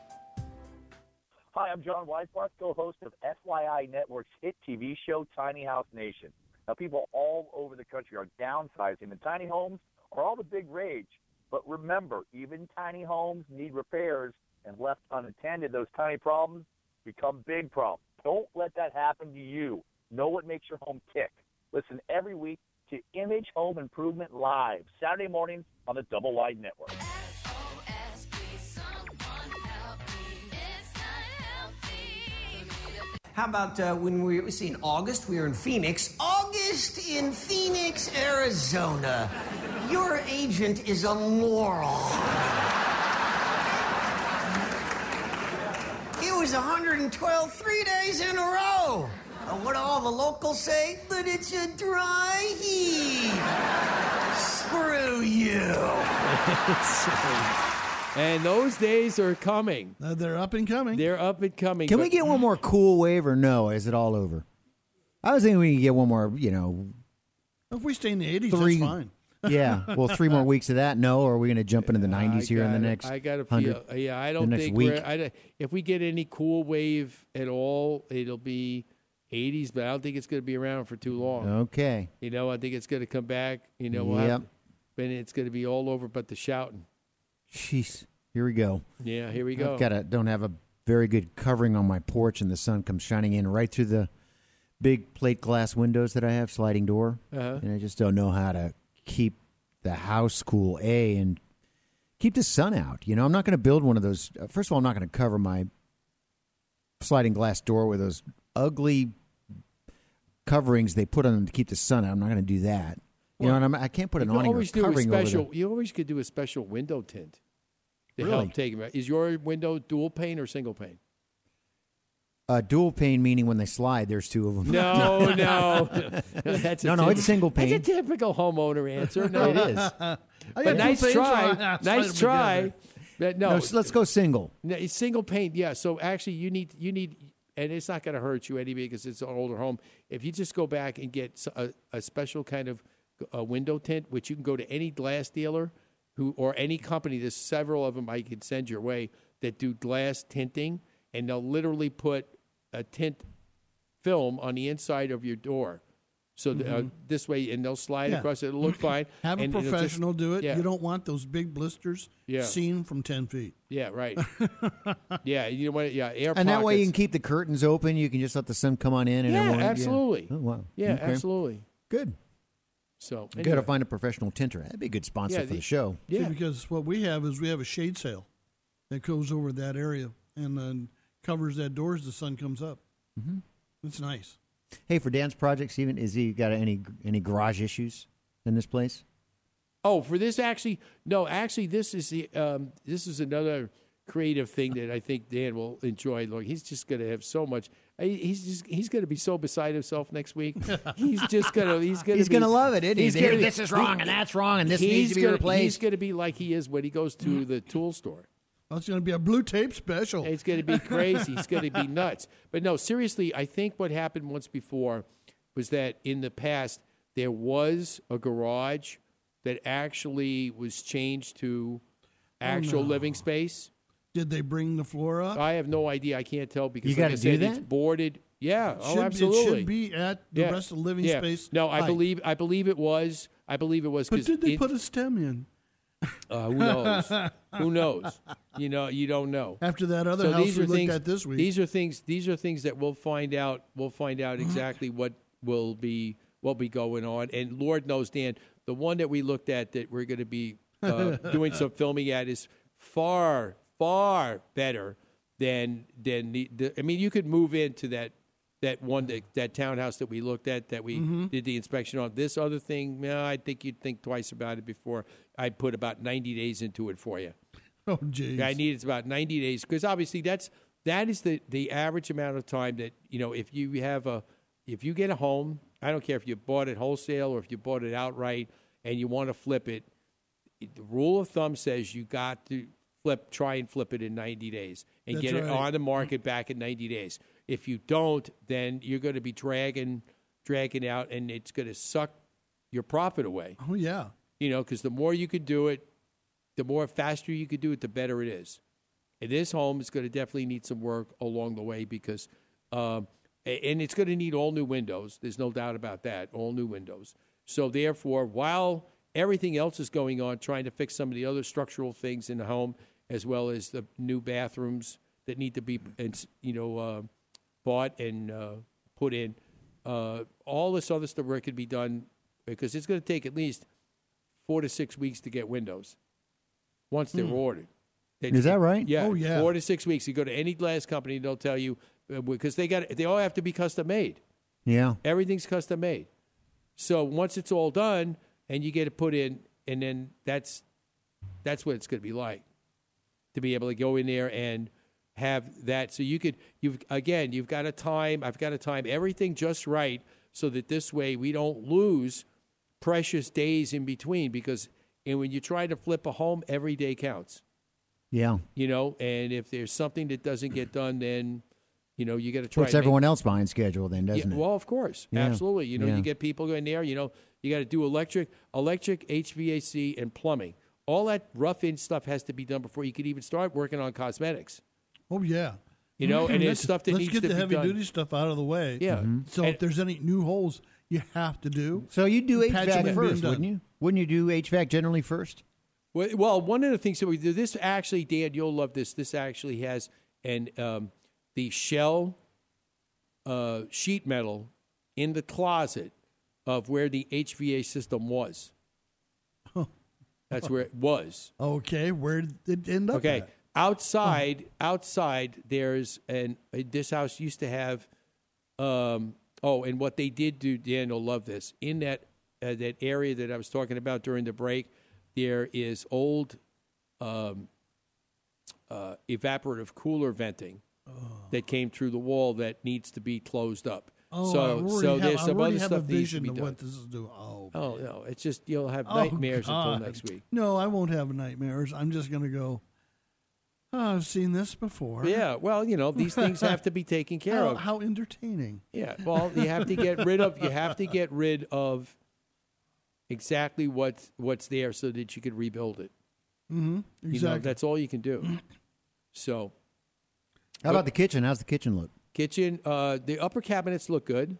[1.61, 6.29] Hi, I'm John Weisbarth, co-host of FYI Network's hit TV show Tiny House Nation.
[6.67, 9.79] Now, people all over the country are downsizing, and tiny homes
[10.11, 11.05] are all the big rage.
[11.51, 14.33] But remember, even tiny homes need repairs,
[14.65, 16.65] and left unattended, those tiny problems
[17.05, 18.01] become big problems.
[18.23, 19.83] Don't let that happen to you.
[20.09, 21.29] Know what makes your home tick.
[21.73, 22.57] Listen every week
[22.89, 26.89] to Image Home Improvement Live, Saturday mornings on the Double Wide Network.
[33.33, 36.13] How about uh, when we see in August we were in Phoenix?
[36.19, 39.29] August in Phoenix, Arizona.
[39.89, 41.97] Your agent is a moral.
[46.21, 49.09] It was 112 three days in a row.
[49.63, 50.99] What do all the locals say?
[51.07, 53.31] But it's a dry heat.
[54.35, 55.61] Screw you.
[58.17, 59.95] And those days are coming.
[60.03, 60.97] Uh, they're up and coming.
[60.97, 61.87] They're up and coming.
[61.87, 63.69] Can but- we get one more cool wave or no?
[63.69, 64.45] Is it all over?
[65.23, 66.89] I was thinking we could get one more, you know,
[67.71, 68.77] If we stay in the 80s, three.
[68.77, 69.11] that's fine.
[69.49, 69.83] yeah.
[69.95, 70.97] Well, three more weeks of that.
[70.97, 73.05] No, or are we going to jump into the 90s here in the gotta- next
[73.05, 73.97] I got to 100 feel.
[73.97, 74.89] Yeah, I don't think week?
[74.91, 75.03] we're.
[75.05, 78.85] I, if we get any cool wave at all, it'll be
[79.31, 81.47] 80s, but I don't think it's going to be around for too long.
[81.61, 82.09] Okay.
[82.19, 83.61] You know, I think it's going to come back.
[83.79, 84.23] You know what?
[84.25, 84.41] Yep.
[84.97, 86.85] and it's going to be all over but the shouting.
[87.53, 88.05] Jeez.
[88.33, 88.81] Here we go.
[89.03, 89.73] Yeah, here we go.
[89.73, 90.51] I've got a don't have a
[90.87, 94.09] very good covering on my porch, and the sun comes shining in right through the
[94.81, 97.59] big plate glass windows that I have, sliding door, Uh-huh.
[97.61, 98.73] and I just don't know how to
[99.05, 99.39] keep
[99.83, 100.79] the house cool.
[100.81, 101.39] A and
[102.19, 103.07] keep the sun out.
[103.07, 104.31] You know, I'm not going to build one of those.
[104.39, 105.65] uh, First of all, I'm not going to cover my
[107.01, 108.23] sliding glass door with those
[108.55, 109.11] ugly
[110.45, 112.11] coverings they put on them to keep the sun out.
[112.11, 112.99] I'm not going to do that.
[113.41, 115.09] You know, Well, and I'm, I can't put an awning or always do a covering
[115.13, 115.49] over special.
[115.49, 115.57] the.
[115.57, 117.39] You always could do a special window tint
[118.17, 118.37] to Really?
[118.37, 118.95] help take 'em out.
[118.95, 120.99] Is your window dual pane or single pane?
[122.49, 124.71] Uh, dual pane meaning when they slide, there's two of them.
[124.71, 125.85] No, no,
[126.43, 127.07] that's no, no.
[127.09, 127.69] It's single pane.
[127.69, 129.29] That's a typical homeowner answer.
[129.29, 129.91] No, It is.
[130.55, 132.73] But nice try, so I- I slide nice try.
[133.19, 134.51] But no, No, so let's go single.
[134.67, 135.51] It's single pane.
[135.53, 135.73] Yeah.
[135.73, 137.15] So actually, you need you need,
[137.55, 139.77] and it's not going to hurt you anyway because it's an older home.
[140.09, 141.39] If you just go back and get
[141.93, 142.83] a special kind of
[143.31, 145.71] a window tint, which you can go to any glass dealer
[146.15, 147.19] who or any company.
[147.19, 149.09] There's several of them I can send your way
[149.41, 150.81] that do glass tinting,
[151.13, 152.27] and they'll literally put
[152.73, 153.21] a tint
[154.01, 155.81] film on the inside of your door.
[156.35, 156.91] So that, uh, Mhm.
[157.07, 158.17] this way, and they'll slide Yeah.
[158.19, 158.47] across it.
[158.47, 159.05] It'll look fine.
[159.21, 160.43] Have a and it'll just- professional do it.
[160.43, 160.57] Yeah.
[160.57, 162.41] You don't want those big blisters Yeah.
[162.43, 163.53] seen from 10 feet.
[163.69, 164.17] Yeah, right.
[165.23, 165.93] yeah, you know what?
[165.93, 167.95] Yeah, air And that way you can keep the curtains open.
[167.95, 169.25] You can just let the sun come on in.
[169.25, 170.27] And Yeah, everyone, absolutely.
[170.31, 170.65] Oh, wow.
[170.75, 171.03] Yeah, Okay.
[171.03, 171.63] absolutely.
[171.89, 172.13] Good.
[173.01, 174.59] So You got to find a professional tinter.
[174.59, 175.97] That'd be a good sponsor Yeah, for the- the show.
[176.07, 178.27] See, because what we have is we have a shade sail
[178.91, 180.89] that goes over that area and then
[181.23, 182.77] covers that door as the sun comes up.
[183.19, 183.39] Mm-hmm.
[183.83, 184.37] It's nice.
[184.87, 188.05] Hey, for Dan's project, Steven, is he got any any garage issues
[188.45, 189.03] in this place?
[189.83, 193.71] Oh, for this actually, no, actually, this is the um, this is another
[194.07, 196.27] creative thing that I think Dan will enjoy.
[196.27, 197.69] Look, he's just going to have so much.
[198.01, 200.57] I- He's just he's going to be so beside himself next week.
[200.95, 203.03] He's just going to he's going He's gonna love it, isn't he?
[203.03, 205.33] he's Here, gonna- this is wrong and that's wrong and this needs to be gonna-
[205.33, 205.63] replaced.
[205.63, 208.25] He's going to be like he is when he goes to the tool store.
[208.71, 210.23] Oh, it's going to be a blue tape special.
[210.25, 211.33] It's going to be crazy.
[211.33, 212.27] it's going to be nuts.
[212.51, 215.03] But no, seriously, I think what happened once before
[215.55, 216.79] was that in the past
[217.15, 218.95] there was a garage
[219.43, 222.05] that actually was changed to oh,
[222.39, 222.87] actual Oh, no.
[222.87, 223.70] living space.
[224.13, 225.37] Did they bring the floor up?
[225.37, 226.17] I have no idea.
[226.17, 228.19] I can't tell because You like gotta I said, do it's boarded.
[228.39, 229.39] Yeah, Should oh, absolutely.
[229.39, 230.51] It should be at the Yeah.
[230.51, 231.19] rest of the living Yeah.
[231.19, 231.49] space.
[231.53, 231.87] No, I height.
[231.87, 233.29] believe I believe it was.
[233.47, 234.09] I believe it was.
[234.09, 235.45] But 'cause did they it- put a stem in?
[236.31, 237.11] uh, who knows?
[237.57, 238.19] who knows?
[238.57, 239.59] You know, you don't know.
[239.61, 241.37] After that other house these we are looked things, at this week.
[241.37, 242.01] These are things.
[242.01, 243.65] These are things that we'll find out.
[243.75, 245.13] We'll find out exactly what
[245.43, 247.29] will be what be going on.
[247.31, 248.35] And Lord knows, Dan,
[248.65, 252.09] the one that we looked at that we're going to be uh, doing some filming
[252.09, 254.95] at is far, far better
[255.39, 256.73] than than the, the.
[256.77, 258.11] I mean, you could move into that.
[258.61, 261.31] That one, that, that townhouse that we looked at, that we Mhm.
[261.31, 262.11] did the inspection on.
[262.13, 265.03] This other thing, no, I think you'd think twice about it before
[265.35, 267.33] I put about ninety days into it for you.
[267.87, 268.39] Oh, jeez.
[268.39, 270.51] I need it's about 90 days because obviously that's
[270.85, 274.23] that is the the average amount of time that you know if you have a
[274.67, 277.49] if you get a home, I don't care if you bought it wholesale or if
[277.49, 278.51] you bought it outright
[278.85, 279.85] and you want to flip it,
[280.59, 282.67] the rule of thumb says you got to
[283.03, 286.23] flip try and flip it in 90 days and That's get it on the market
[286.23, 287.19] back in 90 days.
[287.47, 290.03] If you don't, then you're going to be dragging
[290.45, 292.11] dragging out and it's going to suck
[292.71, 293.57] your profit away.
[293.69, 294.07] Oh, yeah.
[294.39, 295.87] You know, because the more you could do it,
[296.57, 298.59] the more faster you could do it, the better it is.
[299.21, 302.27] And this home is going to definitely need some work along the way because,
[302.71, 303.07] um,
[303.45, 305.19] and it's going to need all new windows.
[305.21, 306.29] There's no doubt about that.
[306.33, 307.13] All new windows.
[307.45, 311.43] So therefore, while everything else is going on, trying to fix some of the other
[311.43, 312.75] structural things in the home,
[313.11, 314.97] as well as the new bathrooms
[315.27, 315.79] that need to be,
[316.41, 317.01] you know, uh,
[317.63, 318.51] bought and uh,
[318.97, 319.35] put in,
[319.85, 322.05] uh, all this other stuff work could be done
[322.45, 323.65] because it's going to take at least
[324.47, 325.95] four to six weeks to get windows
[326.89, 327.33] once they're Hmm.
[327.33, 327.67] ordered.
[328.19, 328.87] They- Is that right?
[328.87, 329.05] Yeah.
[329.07, 329.39] Oh, yeah.
[329.39, 330.07] Four to six weeks.
[330.07, 331.77] You go to any glass company, they'll tell you
[332.13, 334.21] uh, because they got they all have to be custom made.
[334.65, 334.95] Yeah.
[335.03, 336.07] Everything's custom made.
[336.75, 338.17] So once it's all done
[338.49, 340.63] and you get it put in, and then that's
[341.43, 342.43] that's what it's going to be like
[343.35, 344.69] to be able to go in there and
[345.15, 345.93] have that.
[345.93, 348.23] So you could you've again you've got to time.
[348.23, 350.01] I've got to time everything just right
[350.33, 352.25] so that this way we don't lose
[352.79, 354.69] precious days in between because
[355.05, 357.41] and when you try to flip a home, every day counts
[358.11, 358.37] Yeah.
[358.55, 361.43] you know and if there's something that doesn't get done then
[361.97, 364.35] you know you got to try Puts make- everyone else behind schedule, then, doesn't yeah,
[364.35, 364.39] it?
[364.39, 365.25] well of course Yeah.
[365.25, 365.97] absolutely you know Yeah.
[365.97, 367.11] you get people in there you know
[367.43, 370.53] you got to do electric electric hvac and plumbing
[370.91, 373.79] all that rough in stuff has to be done before you could even start working
[373.79, 374.61] on cosmetics
[375.13, 375.53] Oh, yeah.
[375.97, 377.13] You know, and let's, it's stuff that needs to be.
[377.13, 377.65] let's needs get to the be heavy done.
[377.75, 378.77] duty stuff out of the way.
[378.81, 378.95] Yeah.
[378.97, 379.17] Mm-hmm.
[379.19, 379.29] Mhm.
[379.29, 381.85] So And- if there's any new holes, you have to do.
[381.89, 383.61] So you do Patching HVAC first, wouldn't you?
[383.81, 385.43] Wouldn't you do HVAC generally first?
[385.93, 388.93] Well, well, one of the things that we do, this actually, Dan, you'll love this.
[388.93, 389.89] This actually has
[390.23, 390.91] an um,
[391.35, 392.17] the shell
[393.25, 394.49] uh, sheet metal
[394.95, 395.91] in the closet
[396.47, 398.51] of where the HVA system was.
[400.31, 401.33] That's where it was.
[401.39, 402.97] Okay, where did it end up?
[402.97, 403.29] Okay, at?
[403.55, 407.87] outside, outside, there's an uh, this house used to have.
[408.57, 411.53] Um, oh, and what they did do, Daniel, love this.
[411.61, 412.05] In that
[412.41, 414.71] uh, that area that I was talking about during the break,
[415.15, 416.37] there is old
[417.01, 417.49] um,
[418.69, 420.61] uh, evaporative cooler venting
[421.31, 423.91] that came through the wall that needs to be closed up.
[424.11, 426.43] Oh, so, so have- there's some other stuff that needs to be of done.
[426.43, 427.09] what this is doing.
[427.13, 430.23] Oh, Oh no, it's just you'll have Oh, nightmares until next week.
[430.31, 431.73] No, I won't have nightmares.
[431.73, 432.61] I'm just going to go.
[433.73, 435.05] "Oh, I've seen this before.
[435.05, 437.57] Yeah, well, you know these things have to be taken care how, of.
[437.57, 438.61] How entertaining.
[438.73, 441.95] Yeah, well, you have to get rid of you have to get rid of
[443.09, 445.91] exactly what's what's there so that you can rebuild it.
[446.51, 446.75] Mm-hmm.
[446.75, 447.39] You know, Exactly.
[447.39, 448.25] that's all you can do.
[449.13, 449.51] So,
[450.63, 451.23] How about the kitchen?
[451.23, 451.91] How's the kitchen look?
[452.13, 452.59] kitchen?
[452.65, 454.37] Uh, the upper cabinets look good.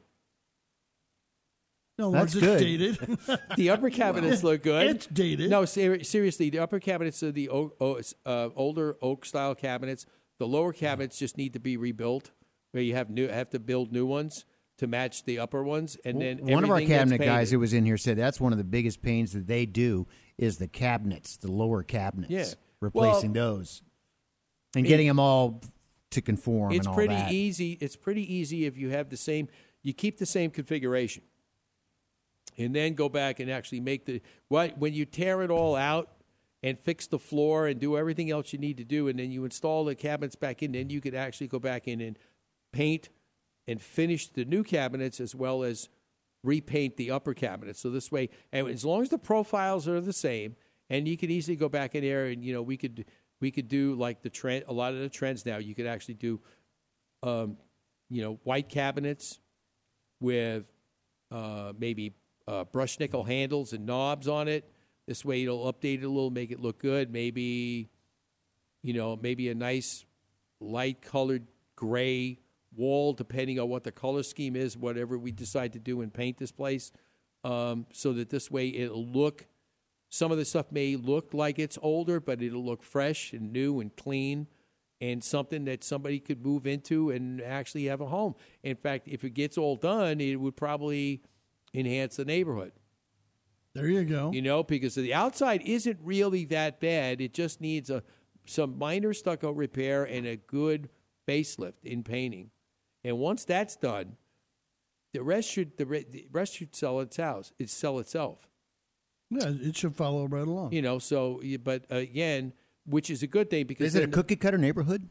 [2.09, 2.59] No, That's good.
[2.59, 2.97] dated.
[3.57, 4.87] The upper cabinets look good.
[4.87, 5.49] It's dated.
[5.49, 10.05] No, ser- seriously, the upper cabinets are the uh, older oak style cabinets.
[10.39, 12.31] The lower cabinets just need to be rebuilt,
[12.71, 14.45] where you have new have to build new ones
[14.79, 17.85] to match the upper ones, and then one of our cabinet guys who was in
[17.85, 20.07] here said that's one of the biggest pains that they do
[20.39, 22.45] is the cabinets, the lower cabinets, Yeah.
[22.81, 23.83] replacing Well, those
[24.75, 25.61] and it- getting them all
[26.11, 26.71] to conform.
[26.71, 27.31] It's and all pretty that.
[27.31, 27.73] easy.
[27.79, 29.47] It's pretty easy if you have the same.
[29.83, 31.21] You keep the same configuration,
[32.57, 36.09] and then go back and actually make the what when you tear it all out
[36.63, 39.43] and fix the floor and do everything else you need to do, and then you
[39.45, 40.73] install the cabinets back in.
[40.73, 42.17] Then you could actually go back in and
[42.71, 43.09] paint
[43.67, 45.89] and finish the new cabinets as well as
[46.43, 47.79] repaint the upper cabinets.
[47.79, 50.55] So this way, and as long as the profiles are the same,
[50.89, 53.05] and you could easily go back in there and you know we could
[53.39, 54.65] we could do like the trend.
[54.67, 56.39] A lot of the trends now you could actually do,
[57.23, 57.57] um,
[58.09, 59.39] you know, white cabinets
[60.19, 60.65] with
[61.31, 62.13] uh, maybe
[62.51, 64.69] uh, brush nickel handles and knobs on it.
[65.07, 67.11] This way, it'll update it a little, make it look good.
[67.11, 67.89] Maybe,
[68.83, 70.05] you know, maybe a nice
[70.59, 71.47] light colored
[71.77, 72.39] gray
[72.75, 76.37] wall, depending on what the color scheme is, whatever we decide to do and paint
[76.37, 76.91] this place,
[77.43, 79.47] um, so that this way it'll look.
[80.09, 83.79] Some of the stuff may look like it's older, but it'll look fresh and new
[83.79, 84.47] and clean,
[84.99, 88.35] and something that somebody could move into and actually have a home.
[88.61, 91.21] In fact, if it gets all done, it would probably
[91.73, 92.73] enhance the neighborhood.
[93.73, 94.31] There you go.
[94.31, 97.21] You know, because the outside isn't really that bad.
[97.21, 98.03] It just needs a
[98.45, 100.89] some minor stucco repair and a good
[101.27, 102.49] facelift in painting.
[103.03, 104.17] And once that's done,
[105.13, 107.53] the rest should the re- the rest should sell its house.
[107.59, 108.47] It sell itself.
[109.29, 110.73] Yeah, it should follow right along.
[110.73, 112.53] You know, so but again,
[112.85, 115.07] which is a good thing because Is it a cookie cutter neighborhood?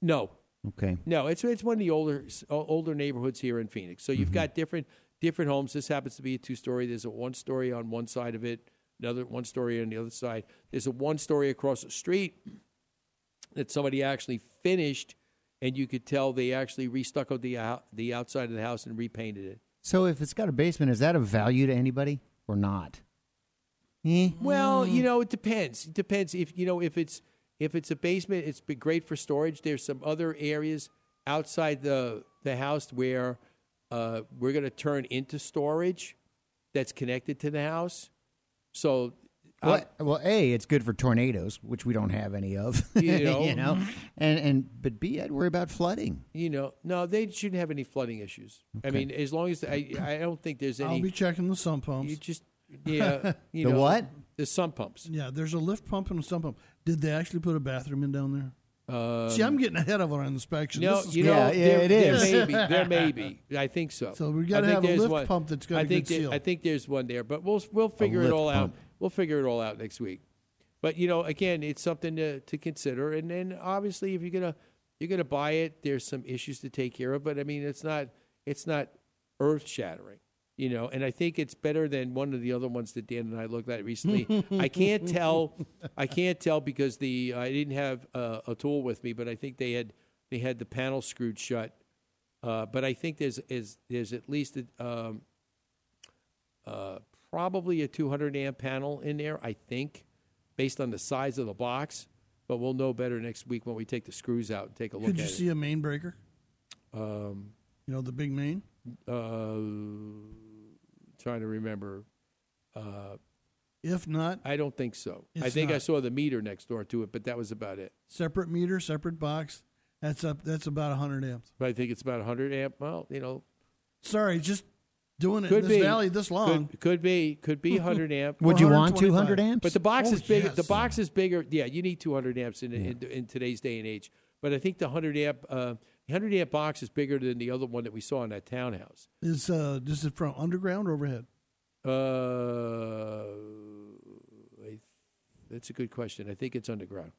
[0.00, 0.30] No,
[0.68, 0.96] Okay.
[1.06, 4.04] no, it's it's one of the older older neighborhoods here in Phoenix.
[4.04, 4.34] So you've mm-hmm.
[4.34, 4.86] got different
[5.20, 5.72] different homes.
[5.72, 6.86] This happens to be a two story.
[6.86, 8.70] There's a one story on one side of it,
[9.00, 10.44] another one story on the other side.
[10.70, 12.38] There's a one story across the street
[13.54, 15.14] that somebody actually finished,
[15.62, 19.44] and you could tell they actually restuccoed the the outside of the house and repainted
[19.44, 19.60] it.
[19.82, 23.00] So if it's got a basement, is that of value to anybody or not?
[24.04, 24.30] Eh?
[24.40, 25.86] Well, you know, it depends.
[25.86, 27.22] It depends if you know if it's
[27.58, 29.62] if it's a basement, it's been great for storage.
[29.62, 30.88] There's some other areas
[31.26, 33.38] outside the the house where
[33.90, 36.16] uh, we're going to turn into storage
[36.74, 38.10] that's connected to the house.
[38.72, 39.14] So,
[39.62, 42.82] uh, Well, well, a it's good for tornadoes, which we don't have any of.
[43.00, 43.54] You know.
[43.54, 43.78] know,
[44.18, 46.24] and and but b I'd worry about flooding.
[46.34, 48.62] you know, no, they shouldn't have any flooding issues.
[48.84, 50.96] I mean, as long as I, I don't think there's any.
[50.96, 52.10] I'll be checking the sump pumps.
[52.10, 52.42] You just,
[52.84, 54.04] yeah, you The know, what?
[54.36, 55.06] The sump pumps.
[55.10, 56.58] Yeah, there's a lift pump and a sump pump.
[56.84, 58.52] Did they actually put a bathroom in down there?
[58.88, 60.82] Um, See, I'm getting ahead of our inspection.
[60.82, 61.30] No, This is you good.
[61.34, 62.52] know, there, there may be.
[62.52, 63.40] There may be.
[63.56, 64.14] I think so.
[64.14, 65.26] So we I gotta have a lift one.
[65.26, 66.32] pump that's got I a think good there- seal.
[66.32, 68.74] I think there's one there, but we'll we'll figure it all pump.
[68.74, 68.78] out.
[69.00, 70.20] We'll figure it all out next week.
[70.82, 73.12] But you know, again, it's something to, to consider.
[73.12, 74.54] And then obviously, if you're gonna
[75.00, 77.24] you're gonna buy it, there's some issues to take care of.
[77.24, 78.08] But I mean, it's not
[78.44, 78.88] it's not
[79.40, 80.18] earth shattering.
[80.56, 83.30] You know, and I think it's better than one of the other ones that Dan
[83.32, 84.26] and I looked at recently.
[84.58, 85.54] I can't tell,
[85.98, 89.34] I can't tell because the I didn't have uh, a tool with me, but I
[89.34, 89.92] think they had
[90.30, 91.76] they had the panel screwed shut.
[92.42, 95.20] Uh, but I think there's is there's at least a, um,
[96.66, 96.98] uh,
[97.30, 99.38] probably a 200 amp panel in there.
[99.44, 100.06] I think,
[100.56, 102.08] based on the size of the box.
[102.48, 104.96] But we'll know better next week when we take the screws out and take a
[104.96, 106.14] look Could you at see a main breaker?
[106.94, 107.50] Um,
[107.88, 108.62] You know, the big main?
[109.08, 109.56] uh,
[111.18, 112.04] trying to remember.
[112.74, 113.16] Uh,
[113.82, 115.26] If not, I don't think so.
[115.40, 117.78] I It's think I saw the meter next door to it, but that was about
[117.78, 117.92] it.
[118.08, 119.62] separate meter, separate box.
[120.02, 120.42] That's up.
[120.44, 121.52] That's about 100 amps.
[121.58, 122.74] But I think it's about 100 amp.
[122.78, 123.42] Well, you know,
[124.02, 124.64] Sorry, just
[125.18, 126.66] doing it could in this be valley this long.
[126.68, 127.34] Could, could be.
[127.36, 128.42] Could be 100 amp.
[128.42, 129.62] Would you want 200 amps?
[129.62, 130.48] But the box Oh, is bigger.
[130.48, 130.56] yes.
[130.56, 131.44] The box is bigger.
[131.48, 134.10] Yeah, you need 200 amps in, in in today's day and age.
[134.42, 135.74] But I think the 100 amp uh,
[136.08, 139.08] 100 amp box is bigger than the other one that we saw in that townhouse.
[139.22, 141.26] Is uh, this is from underground or overhead?
[141.84, 143.24] Uh,
[144.64, 144.78] I,
[145.50, 146.30] that's a good question.
[146.30, 147.12] I think it's underground.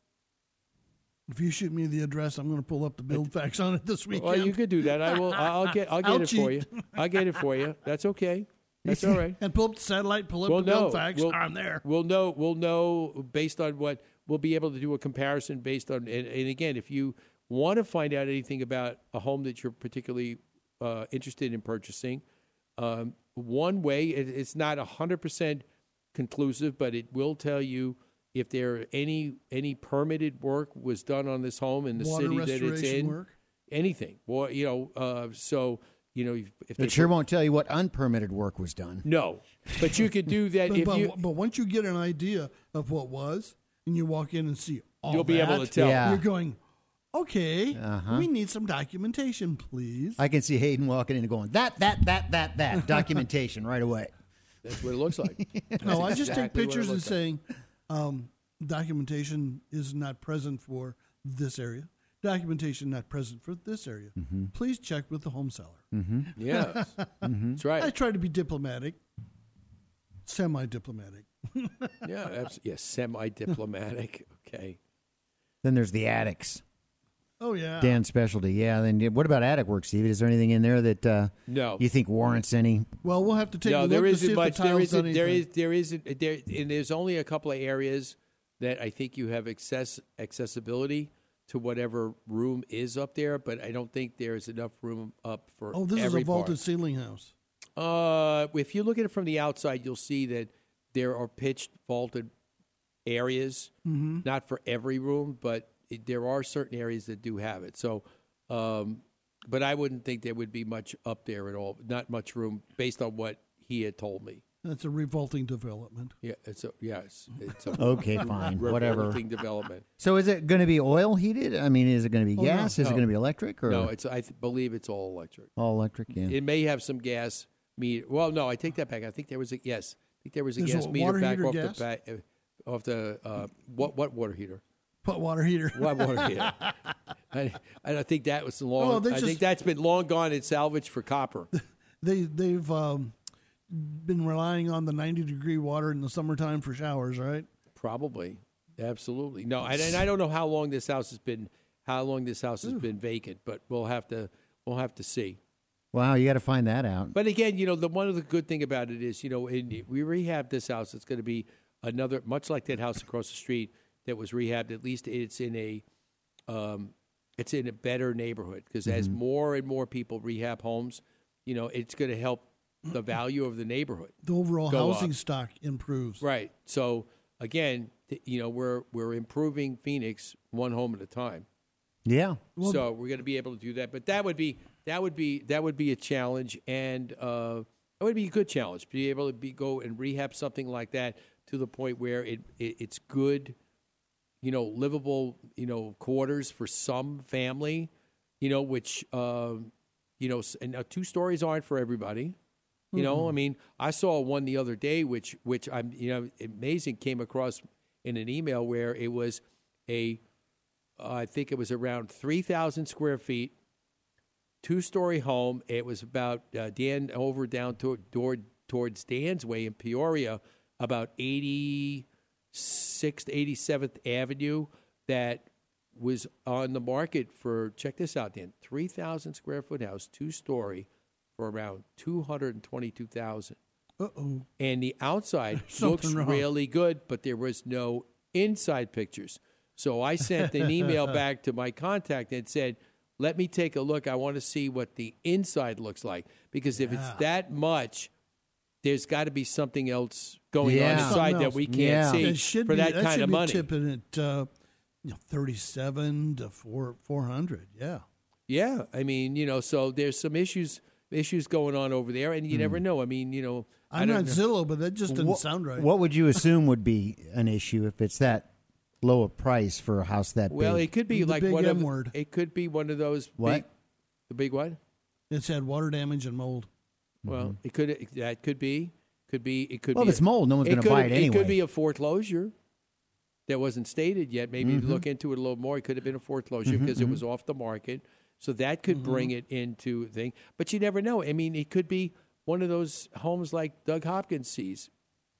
[1.29, 3.75] If you shoot me the address, I'm going to pull up the build facts on
[3.75, 4.25] it this weekend.
[4.25, 5.01] Well, you could do that.
[5.01, 5.33] I will.
[5.33, 5.91] I'll get.
[5.91, 6.61] I'll get I'll it for you.
[6.93, 7.75] I'll get it for you.
[7.83, 8.47] That's okay.
[8.85, 9.35] That's all right.
[9.41, 11.17] and pull up the satellite, pull up We'll the BuildFax.
[11.17, 11.81] We'll, I'm there.
[11.83, 12.33] We'll know.
[12.35, 16.07] We'll know based on what we'll be able to do a comparison based on.
[16.07, 17.15] And, and again, if you
[17.49, 20.37] want to find out anything about a home that you're particularly
[20.81, 22.21] uh, interested in purchasing,
[22.77, 25.63] um, one way it, it's not hundred percent
[26.13, 27.95] conclusive, but it will tell you
[28.33, 32.37] if there any any permitted work was done on this home in the Water city
[32.37, 33.07] that it's restoration in.
[33.07, 33.27] work?
[33.71, 34.17] Anything.
[34.27, 34.91] Well, you know.
[34.95, 35.79] Uh, so
[36.13, 38.73] you know if, if they It sure put- won't tell you what unpermitted work was
[38.73, 39.01] done.
[39.05, 39.41] No,
[39.79, 41.13] but you could do that But, if but, you.
[41.17, 43.55] but once you get an idea of what was,
[43.85, 45.87] and you walk in and see all You'll be able to tell.
[45.89, 46.09] Yeah.
[46.09, 46.55] You're going,
[47.21, 48.17] okay, Uh-huh.
[48.19, 50.15] we need some documentation, please.
[50.19, 52.87] I can see Hayden walking in and going, that, that, that, that, that.
[52.97, 54.07] Documentation right away.
[54.63, 55.47] That's what it looks like.
[55.85, 57.09] no, I just take exactly what it pictures and looks like.
[57.09, 57.39] saying,
[57.89, 58.29] um,
[58.65, 61.87] documentation is not present for this area.
[62.23, 64.09] Documentation not present for this area.
[64.19, 64.45] Mm-hmm.
[64.53, 65.83] Please check with the home seller.
[65.93, 66.21] Mm-hmm.
[66.37, 66.93] Yes.
[67.21, 67.83] That's right.
[67.83, 68.95] I try to be diplomatic,
[70.25, 71.25] semi-diplomatic.
[72.07, 74.27] Yeah, abs- yeah, semi-diplomatic.
[74.47, 74.79] Okay.
[75.63, 76.61] Then there's the attics.
[77.39, 78.53] Oh yeah, Dan's specialty.
[78.53, 78.81] Yeah.
[78.81, 80.05] Then what about attic work, Steve?
[80.05, 81.77] Is there anything in there that uh, No.
[81.79, 82.85] you think warrants any?
[83.03, 84.57] Well, we'll have to take a no, look there to isn't see if much.
[84.57, 85.03] the There tiles isn't.
[85.05, 85.49] done There anything.
[85.49, 85.55] is.
[85.55, 86.19] There isn't.
[86.19, 88.15] There and there's only a couple of areas
[88.59, 91.11] that I think you have access accessibility
[91.49, 95.71] to whatever room is up there, but I don't think there's enough room up for.
[95.75, 96.59] Oh, this is a vaulted part.
[96.59, 97.33] ceiling house.
[97.77, 100.49] Uh, if you look at it from the outside, you'll see that
[100.93, 102.31] there are pitched vaulted
[103.05, 103.71] areas.
[103.87, 104.25] Mhm.
[104.25, 107.77] Not for every room, but it, there are certain areas that do have it.
[107.77, 108.03] So,
[108.49, 109.01] um,
[109.47, 111.77] but I wouldn't think there would be much up there at all.
[111.87, 114.43] Not much room based on what he had told me.
[114.63, 116.13] That's a revolting development.
[116.21, 117.29] Yeah, it's a yes.
[117.39, 118.97] It's a Okay, fine, whatever.
[119.03, 119.85] revolting development.
[119.97, 121.55] So is it going to be oil heated?
[121.55, 122.57] I mean, is it going to be Oh, no.
[122.63, 122.77] gas?
[122.79, 123.63] Is it going to be electric?
[123.63, 125.47] Or No, it's I th- believe it's all electric.
[125.55, 126.09] all electric.
[126.11, 126.27] Yeah.
[126.29, 127.45] It may have some gas
[127.77, 128.07] meter.
[128.09, 129.03] Well, no, I take that back.
[129.03, 129.95] I think there was a yes.
[129.97, 131.77] I think there was a There's gas a meter back off gas?
[131.77, 134.61] the back uh, off the uh, what what water heater?
[135.07, 135.71] What water heater?
[135.77, 136.51] What water heater?
[137.33, 137.51] I,
[137.85, 138.91] I think that was long.
[138.91, 141.47] Oh, they I think that's been long gone and salvaged for copper.
[142.03, 143.13] They they've um,
[143.71, 147.43] been relying on the 90 degree water in the summertime for showers, right?
[147.73, 148.37] Probably,
[148.77, 149.45] absolutely.
[149.45, 151.49] No, and, and I don't know how long this house has been
[151.87, 154.29] how long this house has been vacant, but we'll have to
[154.63, 155.39] we'll have to see.
[155.91, 157.13] Wow, you got to find that out.
[157.13, 159.47] But again, you know, the one of the good thing about it is, you know,
[159.47, 160.93] in, we rehab this house.
[160.93, 161.47] It's going to be
[161.81, 163.73] another, much like that house across the street
[164.07, 164.71] that was rehabbed.
[164.71, 165.83] At least it's in a,
[166.47, 166.89] um,
[167.37, 169.17] it's in a better neighborhood because as Mm-hmm.
[169.17, 171.01] more and more people rehab homes,
[171.45, 172.49] you know, it's going to help
[172.83, 174.11] the value of the neighborhood.
[174.23, 175.15] The overall housing up.
[175.15, 176.21] stock improves.
[176.21, 176.51] Right.
[176.65, 177.05] So
[177.39, 177.91] again,
[178.23, 181.45] you know, we're we're improving Phoenix one home at a time.
[182.05, 182.35] Yeah.
[182.71, 185.13] so we're going to be able to do that, but that would be that would
[185.15, 187.63] be that would be a challenge, and uh,
[187.99, 190.67] it would be a good challenge to be able to be go and rehab something
[190.69, 191.17] like that
[191.47, 193.55] to the point where it, it it's good,
[194.41, 197.89] you know, livable, you know, quarters for some family,
[198.39, 199.71] you know, which um,
[200.19, 202.33] you know, and uh, two stories aren't for everybody.
[202.93, 203.27] You know, Mm-hmm.
[203.27, 207.19] I mean, I saw one the other day, which which I'm you know amazing came
[207.19, 207.61] across
[208.05, 209.41] in an email where it was
[209.89, 210.19] a
[210.99, 213.53] uh, I think it was around 3,000 square feet,
[214.63, 215.61] two story home.
[215.67, 220.41] It was about uh, Dan over down to, toward, towards Dan's Way in Peoria,
[220.79, 221.11] about
[222.53, 224.67] 86th, 87th Avenue,
[225.07, 225.49] that
[225.99, 230.87] was on the market for, check this out, Dan, 3,000 square foot house, two story,
[231.35, 233.55] for around 222000
[233.99, 234.41] Uh oh.
[234.59, 236.27] and the outside looks wrong.
[236.27, 239.39] really good, but there was no inside pictures.
[239.75, 242.77] So I sent an email back to my contact and said,
[243.19, 244.07] "Let me take a look.
[244.07, 248.09] I want to see what the inside looks like because if it's that much,
[248.87, 250.93] there's got to be something else going Yeah.
[250.93, 251.55] on inside Something that else.
[251.55, 252.11] we can't Yeah.
[252.11, 254.45] see It should for be, that, kind should of be money." tipping at uh,
[255.03, 257.67] you know, 37 to 4, 400.
[257.79, 257.99] Yeah.
[258.47, 260.81] Yeah, I mean, you know, so there's some issues.
[261.09, 263.01] issues going on over there, and you never know.
[263.01, 264.31] I mean, you know, I I'm don't know.
[264.31, 265.81] Zillow, but that just doesn't What- sound right.
[265.81, 268.51] What would you assume would be an issue if it's that
[269.01, 270.65] low a price for a house that Well, big?
[270.67, 272.11] Well, it could be The like big one of word.
[272.13, 273.53] it could be one of those What?
[273.53, 273.63] Big,
[274.27, 274.73] the big what?
[275.31, 276.67] It's had water damage and mold.
[277.27, 278.93] Well, it could that could be
[279.29, 281.11] could be it could Well, be if it's mold, no one's gonna could- buy it
[281.11, 281.27] anyway.
[281.35, 282.51] It could be a foreclosure
[283.47, 284.51] that wasn't stated yet.
[284.51, 284.87] Maybe Mhm.
[284.87, 285.77] look into it a little more.
[285.77, 287.11] It could have been a foreclosure because it mhm.
[287.11, 288.01] was off the market.
[288.39, 290.33] So that could bring it into thing.
[290.57, 291.23] But you never know.
[291.23, 292.13] I mean, it could be
[292.45, 294.89] one of those homes like Doug Hopkins sees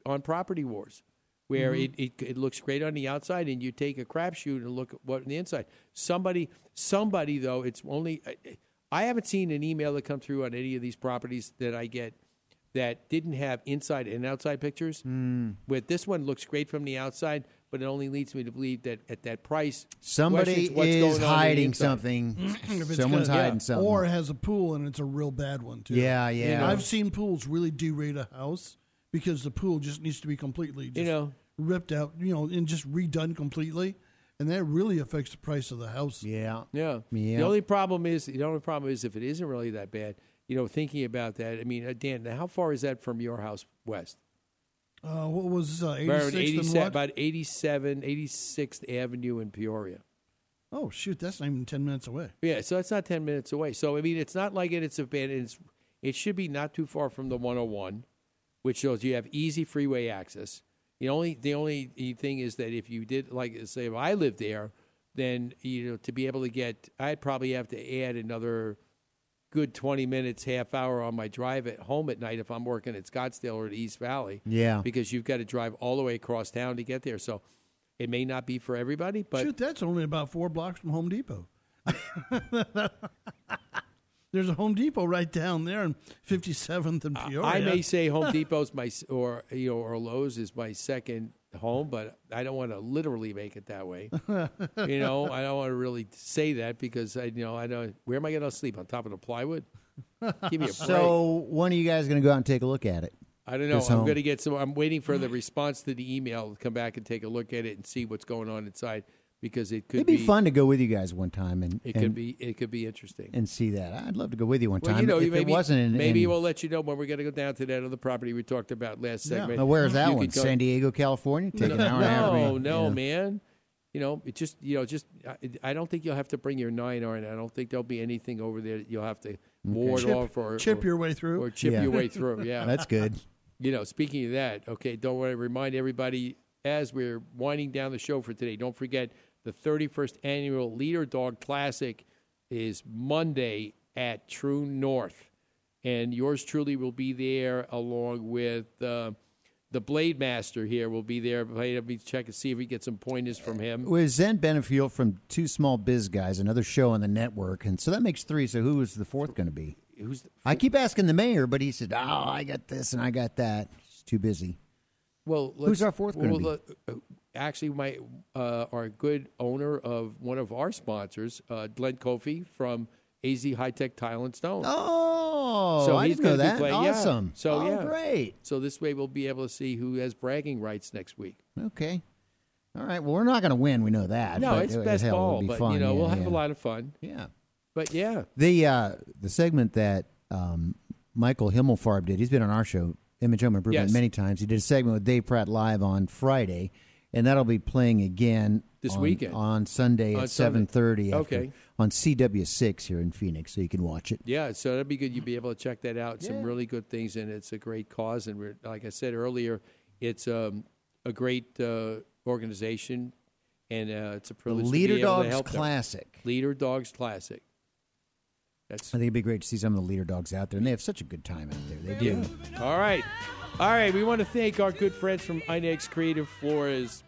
[0.05, 1.03] on Property Wars,
[1.47, 1.93] where Mm-hmm.
[2.01, 4.93] It, it it looks great on the outside, and you take a crapshoot and look
[4.93, 5.65] at what on the inside.
[5.93, 8.21] Somebody, somebody though, it's only.
[8.25, 8.57] I-
[8.91, 11.87] I haven't seen an email that come through on any of these properties that I
[11.87, 12.13] get
[12.73, 15.01] that didn't have inside and outside pictures.
[15.01, 15.51] Hmm.
[15.67, 18.83] With this one looks great from the outside, but it only leads me to believe
[18.83, 22.35] that at that price, Somebody is going on on the hiding something.
[22.69, 23.85] If it's Someone's got- hiding something.
[23.85, 25.95] Or has a pool and it's a real bad one too.
[25.95, 26.51] Yeah, yeah.
[26.51, 28.77] You know, I've seen pools really derate a house
[29.11, 31.33] because the pool just needs to be completely, just You know.
[31.57, 32.13] ripped out.
[32.19, 33.95] You know, and just redone completely,
[34.39, 36.23] and that really affects the price of the house.
[36.23, 36.63] Yeah.
[36.73, 36.99] Yeah.
[37.11, 37.37] Yeah.
[37.37, 40.15] The only problem is the only problem is if it isn't really that bad.
[40.47, 41.59] You know, thinking about that.
[41.59, 44.17] I mean, uh, Dan, how far is that from your house west?
[45.03, 46.87] Uh, what was uh, Around 86 and what?
[46.87, 49.99] about 87, 86th Avenue in Peoria.
[50.71, 52.29] Oh shoot, that's not even ten minutes away.
[52.41, 53.71] Yeah, so it's not ten minutes away.
[53.71, 55.29] So I mean, it's not like it, it's a bad.
[55.29, 55.57] It's
[56.01, 58.05] it should be not too far from the 101,
[58.61, 60.61] which shows you have easy freeway access.
[60.99, 64.39] The only the only thing is that if you did like say if I lived
[64.39, 64.71] there,
[65.15, 68.77] then you know to be able to get, I'd probably have to add another
[69.51, 72.95] good 20 minutes, half hour on my drive at home at night if I'm working
[72.95, 74.41] at Scottsdale or at East Valley.
[74.45, 74.81] Yeah.
[74.83, 77.17] because you've got to drive all the way across town to get there.
[77.17, 77.41] So
[77.97, 81.09] it may not be for everybody, but shoot, that's only about four blocks from Home
[81.09, 81.47] Depot.
[84.37, 85.95] There's a Home Depot right down there in
[86.29, 87.41] 57th and Peoria.
[87.41, 91.89] I may say Home Depot's my or you know or Lowe's is my second home,
[91.89, 94.09] but I don't want to literally make it that way.
[94.87, 97.95] you know, I don't want to really say that because I you know I don't.
[98.05, 99.65] Where am I going to sleep on top of the plywood?
[100.21, 100.71] Give me a break.
[100.71, 103.13] So when are you guys going to go out and take a look at it?
[103.45, 103.75] I don't know.
[103.75, 104.05] This I'm home?
[104.05, 104.53] going to get some.
[104.53, 107.53] I'm waiting for the response to the email to come back and take a look
[107.53, 109.03] at it and see what's going on inside
[109.47, 111.95] because it could It'd be, fun to go with you guys one time and It
[111.95, 112.31] and, could be.
[112.39, 113.29] It could be interesting.
[113.33, 113.93] and see that.
[113.93, 115.01] I'd love to go with you one Well, time.
[115.01, 117.05] you know, if maybe, it wasn't in, maybe in, we'll let you know when we're
[117.05, 119.59] going to go down to that other property we talked about last segment.
[119.59, 120.27] Now, where's that You one?
[120.27, 121.51] go- San Diego, California.
[121.51, 122.31] Take an no, hour and a half.
[122.33, 122.89] No, no, know.
[122.89, 123.41] man.
[123.93, 126.59] You know, it just you know, just I, I don't think you'll have to bring
[126.59, 127.25] your nine iron.
[127.25, 130.37] I don't think there'll be anything over there that you'll have to ward Chip- off
[130.37, 131.41] or chip or- your way through.
[131.41, 131.81] or chip Yeah.
[131.81, 132.43] your way through.
[132.43, 133.15] Yeah, That's good.
[133.59, 137.91] You know, speaking of that, okay, don't want to Remind everybody as we're winding down
[137.91, 138.55] the show for today.
[138.55, 139.13] Don't forget
[139.47, 142.05] the 31st annual Leader Dog Classic
[142.51, 145.29] is Monday at True North,
[145.85, 148.81] and yours truly will be there along with.
[148.81, 149.11] Uh,
[149.69, 151.43] the Blade Master here will be there.
[151.43, 153.83] Let me check and see if we get some pointers from him.
[153.83, 157.91] With Zen Benefiel from Two Small Biz Guys, another show on the network, and so
[157.91, 158.47] that makes three.
[158.47, 159.77] So who is the fourth going to be?
[159.97, 161.97] Who's the, I keep asking the mayor, but he said, "Oh,
[162.27, 164.59] I got this and I got that." He's too busy.
[165.25, 166.93] Well, Who's our fourth gonna well, be?
[167.37, 167.97] Actually, my
[168.35, 172.87] uh, our good owner of one of our sponsors, uh, Glenn Kofi from
[173.23, 174.63] AZ High Tech Tile and Stone.
[174.65, 176.57] Oh, so I he's know gonna be that.
[176.57, 176.89] playing- yeah.
[176.91, 177.31] Awesome.
[177.35, 178.35] So Oh, yeah, great.
[178.45, 181.37] So this way we'll be able to see who has bragging rights next week.
[181.59, 182.01] Okay.
[182.77, 183.01] All right.
[183.01, 183.81] Well, we're not going to win.
[183.83, 184.39] We know that.
[184.39, 185.73] No, but, it's uh, best hell, ball, but fun.
[185.73, 186.93] you know Yeah, we'll have a lot of fun.
[187.01, 187.27] Yeah.
[187.73, 190.75] But yeah, The uh, the segment that um,
[191.15, 193.93] Michael Himmelfarb did, he's been on our show, Image Home Improvement, Yes.
[193.93, 194.39] many times.
[194.41, 196.71] He did a segment with Dave Pratt live on Friday,
[197.17, 199.33] and that'll be playing again This on- weekend.
[199.33, 201.13] on Sunday On at seven thirty.
[201.13, 201.51] Okay.
[201.79, 204.21] on CW6 here in Phoenix, so you can watch it.
[204.25, 205.13] Yeah, so that'd be good.
[205.13, 206.23] You'd be able to check that out.
[206.23, 208.25] Some really good things, and it's a great cause.
[208.27, 209.61] And we're, like I said earlier,
[210.01, 210.63] it's um,
[211.05, 213.13] a great uh, organization,
[213.69, 214.65] and uh, it's a privilege.
[214.67, 215.55] Leader to be able to Dogs help them.
[215.55, 216.19] Classic.
[216.23, 217.41] Leader Dogs Classic.
[218.69, 220.57] That's I think it'd be great to see some of the leader dogs out there,
[220.57, 221.95] and they have such a good time out there.
[221.95, 222.23] They do.
[222.51, 222.63] Yeah.
[222.63, 223.03] All right.
[223.61, 223.93] All right.
[223.93, 227.03] We want to thank our good friends from Inex Creative Floors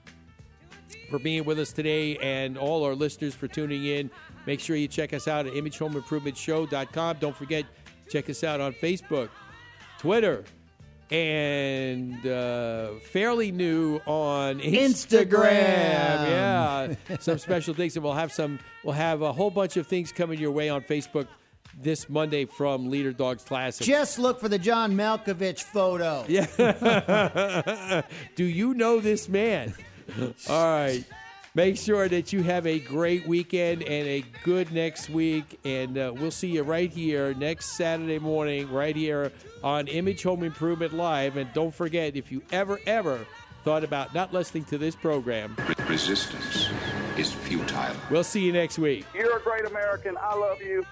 [1.10, 4.12] for being with us today and all our listeners for tuning in.
[4.46, 7.18] Make sure you check us out at imagehomeimprovementshow.com.
[7.20, 7.66] Don't forget,
[8.10, 9.30] check us out on Facebook,
[10.00, 10.44] Twitter,
[11.12, 15.30] and uh, fairly new on Instagram.
[15.30, 15.48] Instagram.
[17.10, 18.60] Yeah, some special things, and we'll have some.
[18.84, 21.28] We'll have a whole bunch of things coming your way on Facebook
[21.82, 23.86] this Monday from Leader Dogs Classic.
[23.86, 26.26] Just look for the John Malkovich photo.
[26.28, 28.02] Yeah.
[28.36, 29.74] Do you know this man?
[30.50, 31.04] All right.
[31.56, 35.60] Make sure that you have a great weekend and a good next week.
[35.66, 39.32] And uh, we'll see you right here next Saturday morning, right here
[39.64, 41.38] on Image Home Improvement Live.
[41.38, 43.26] And don't forget, if you ever, ever
[43.64, 45.58] thought about not listening to this program,
[45.88, 46.70] Resistance
[47.18, 47.96] is futile.
[48.12, 49.06] we'll see you next week.
[49.14, 50.18] You're a great American.
[50.22, 50.86] I love you.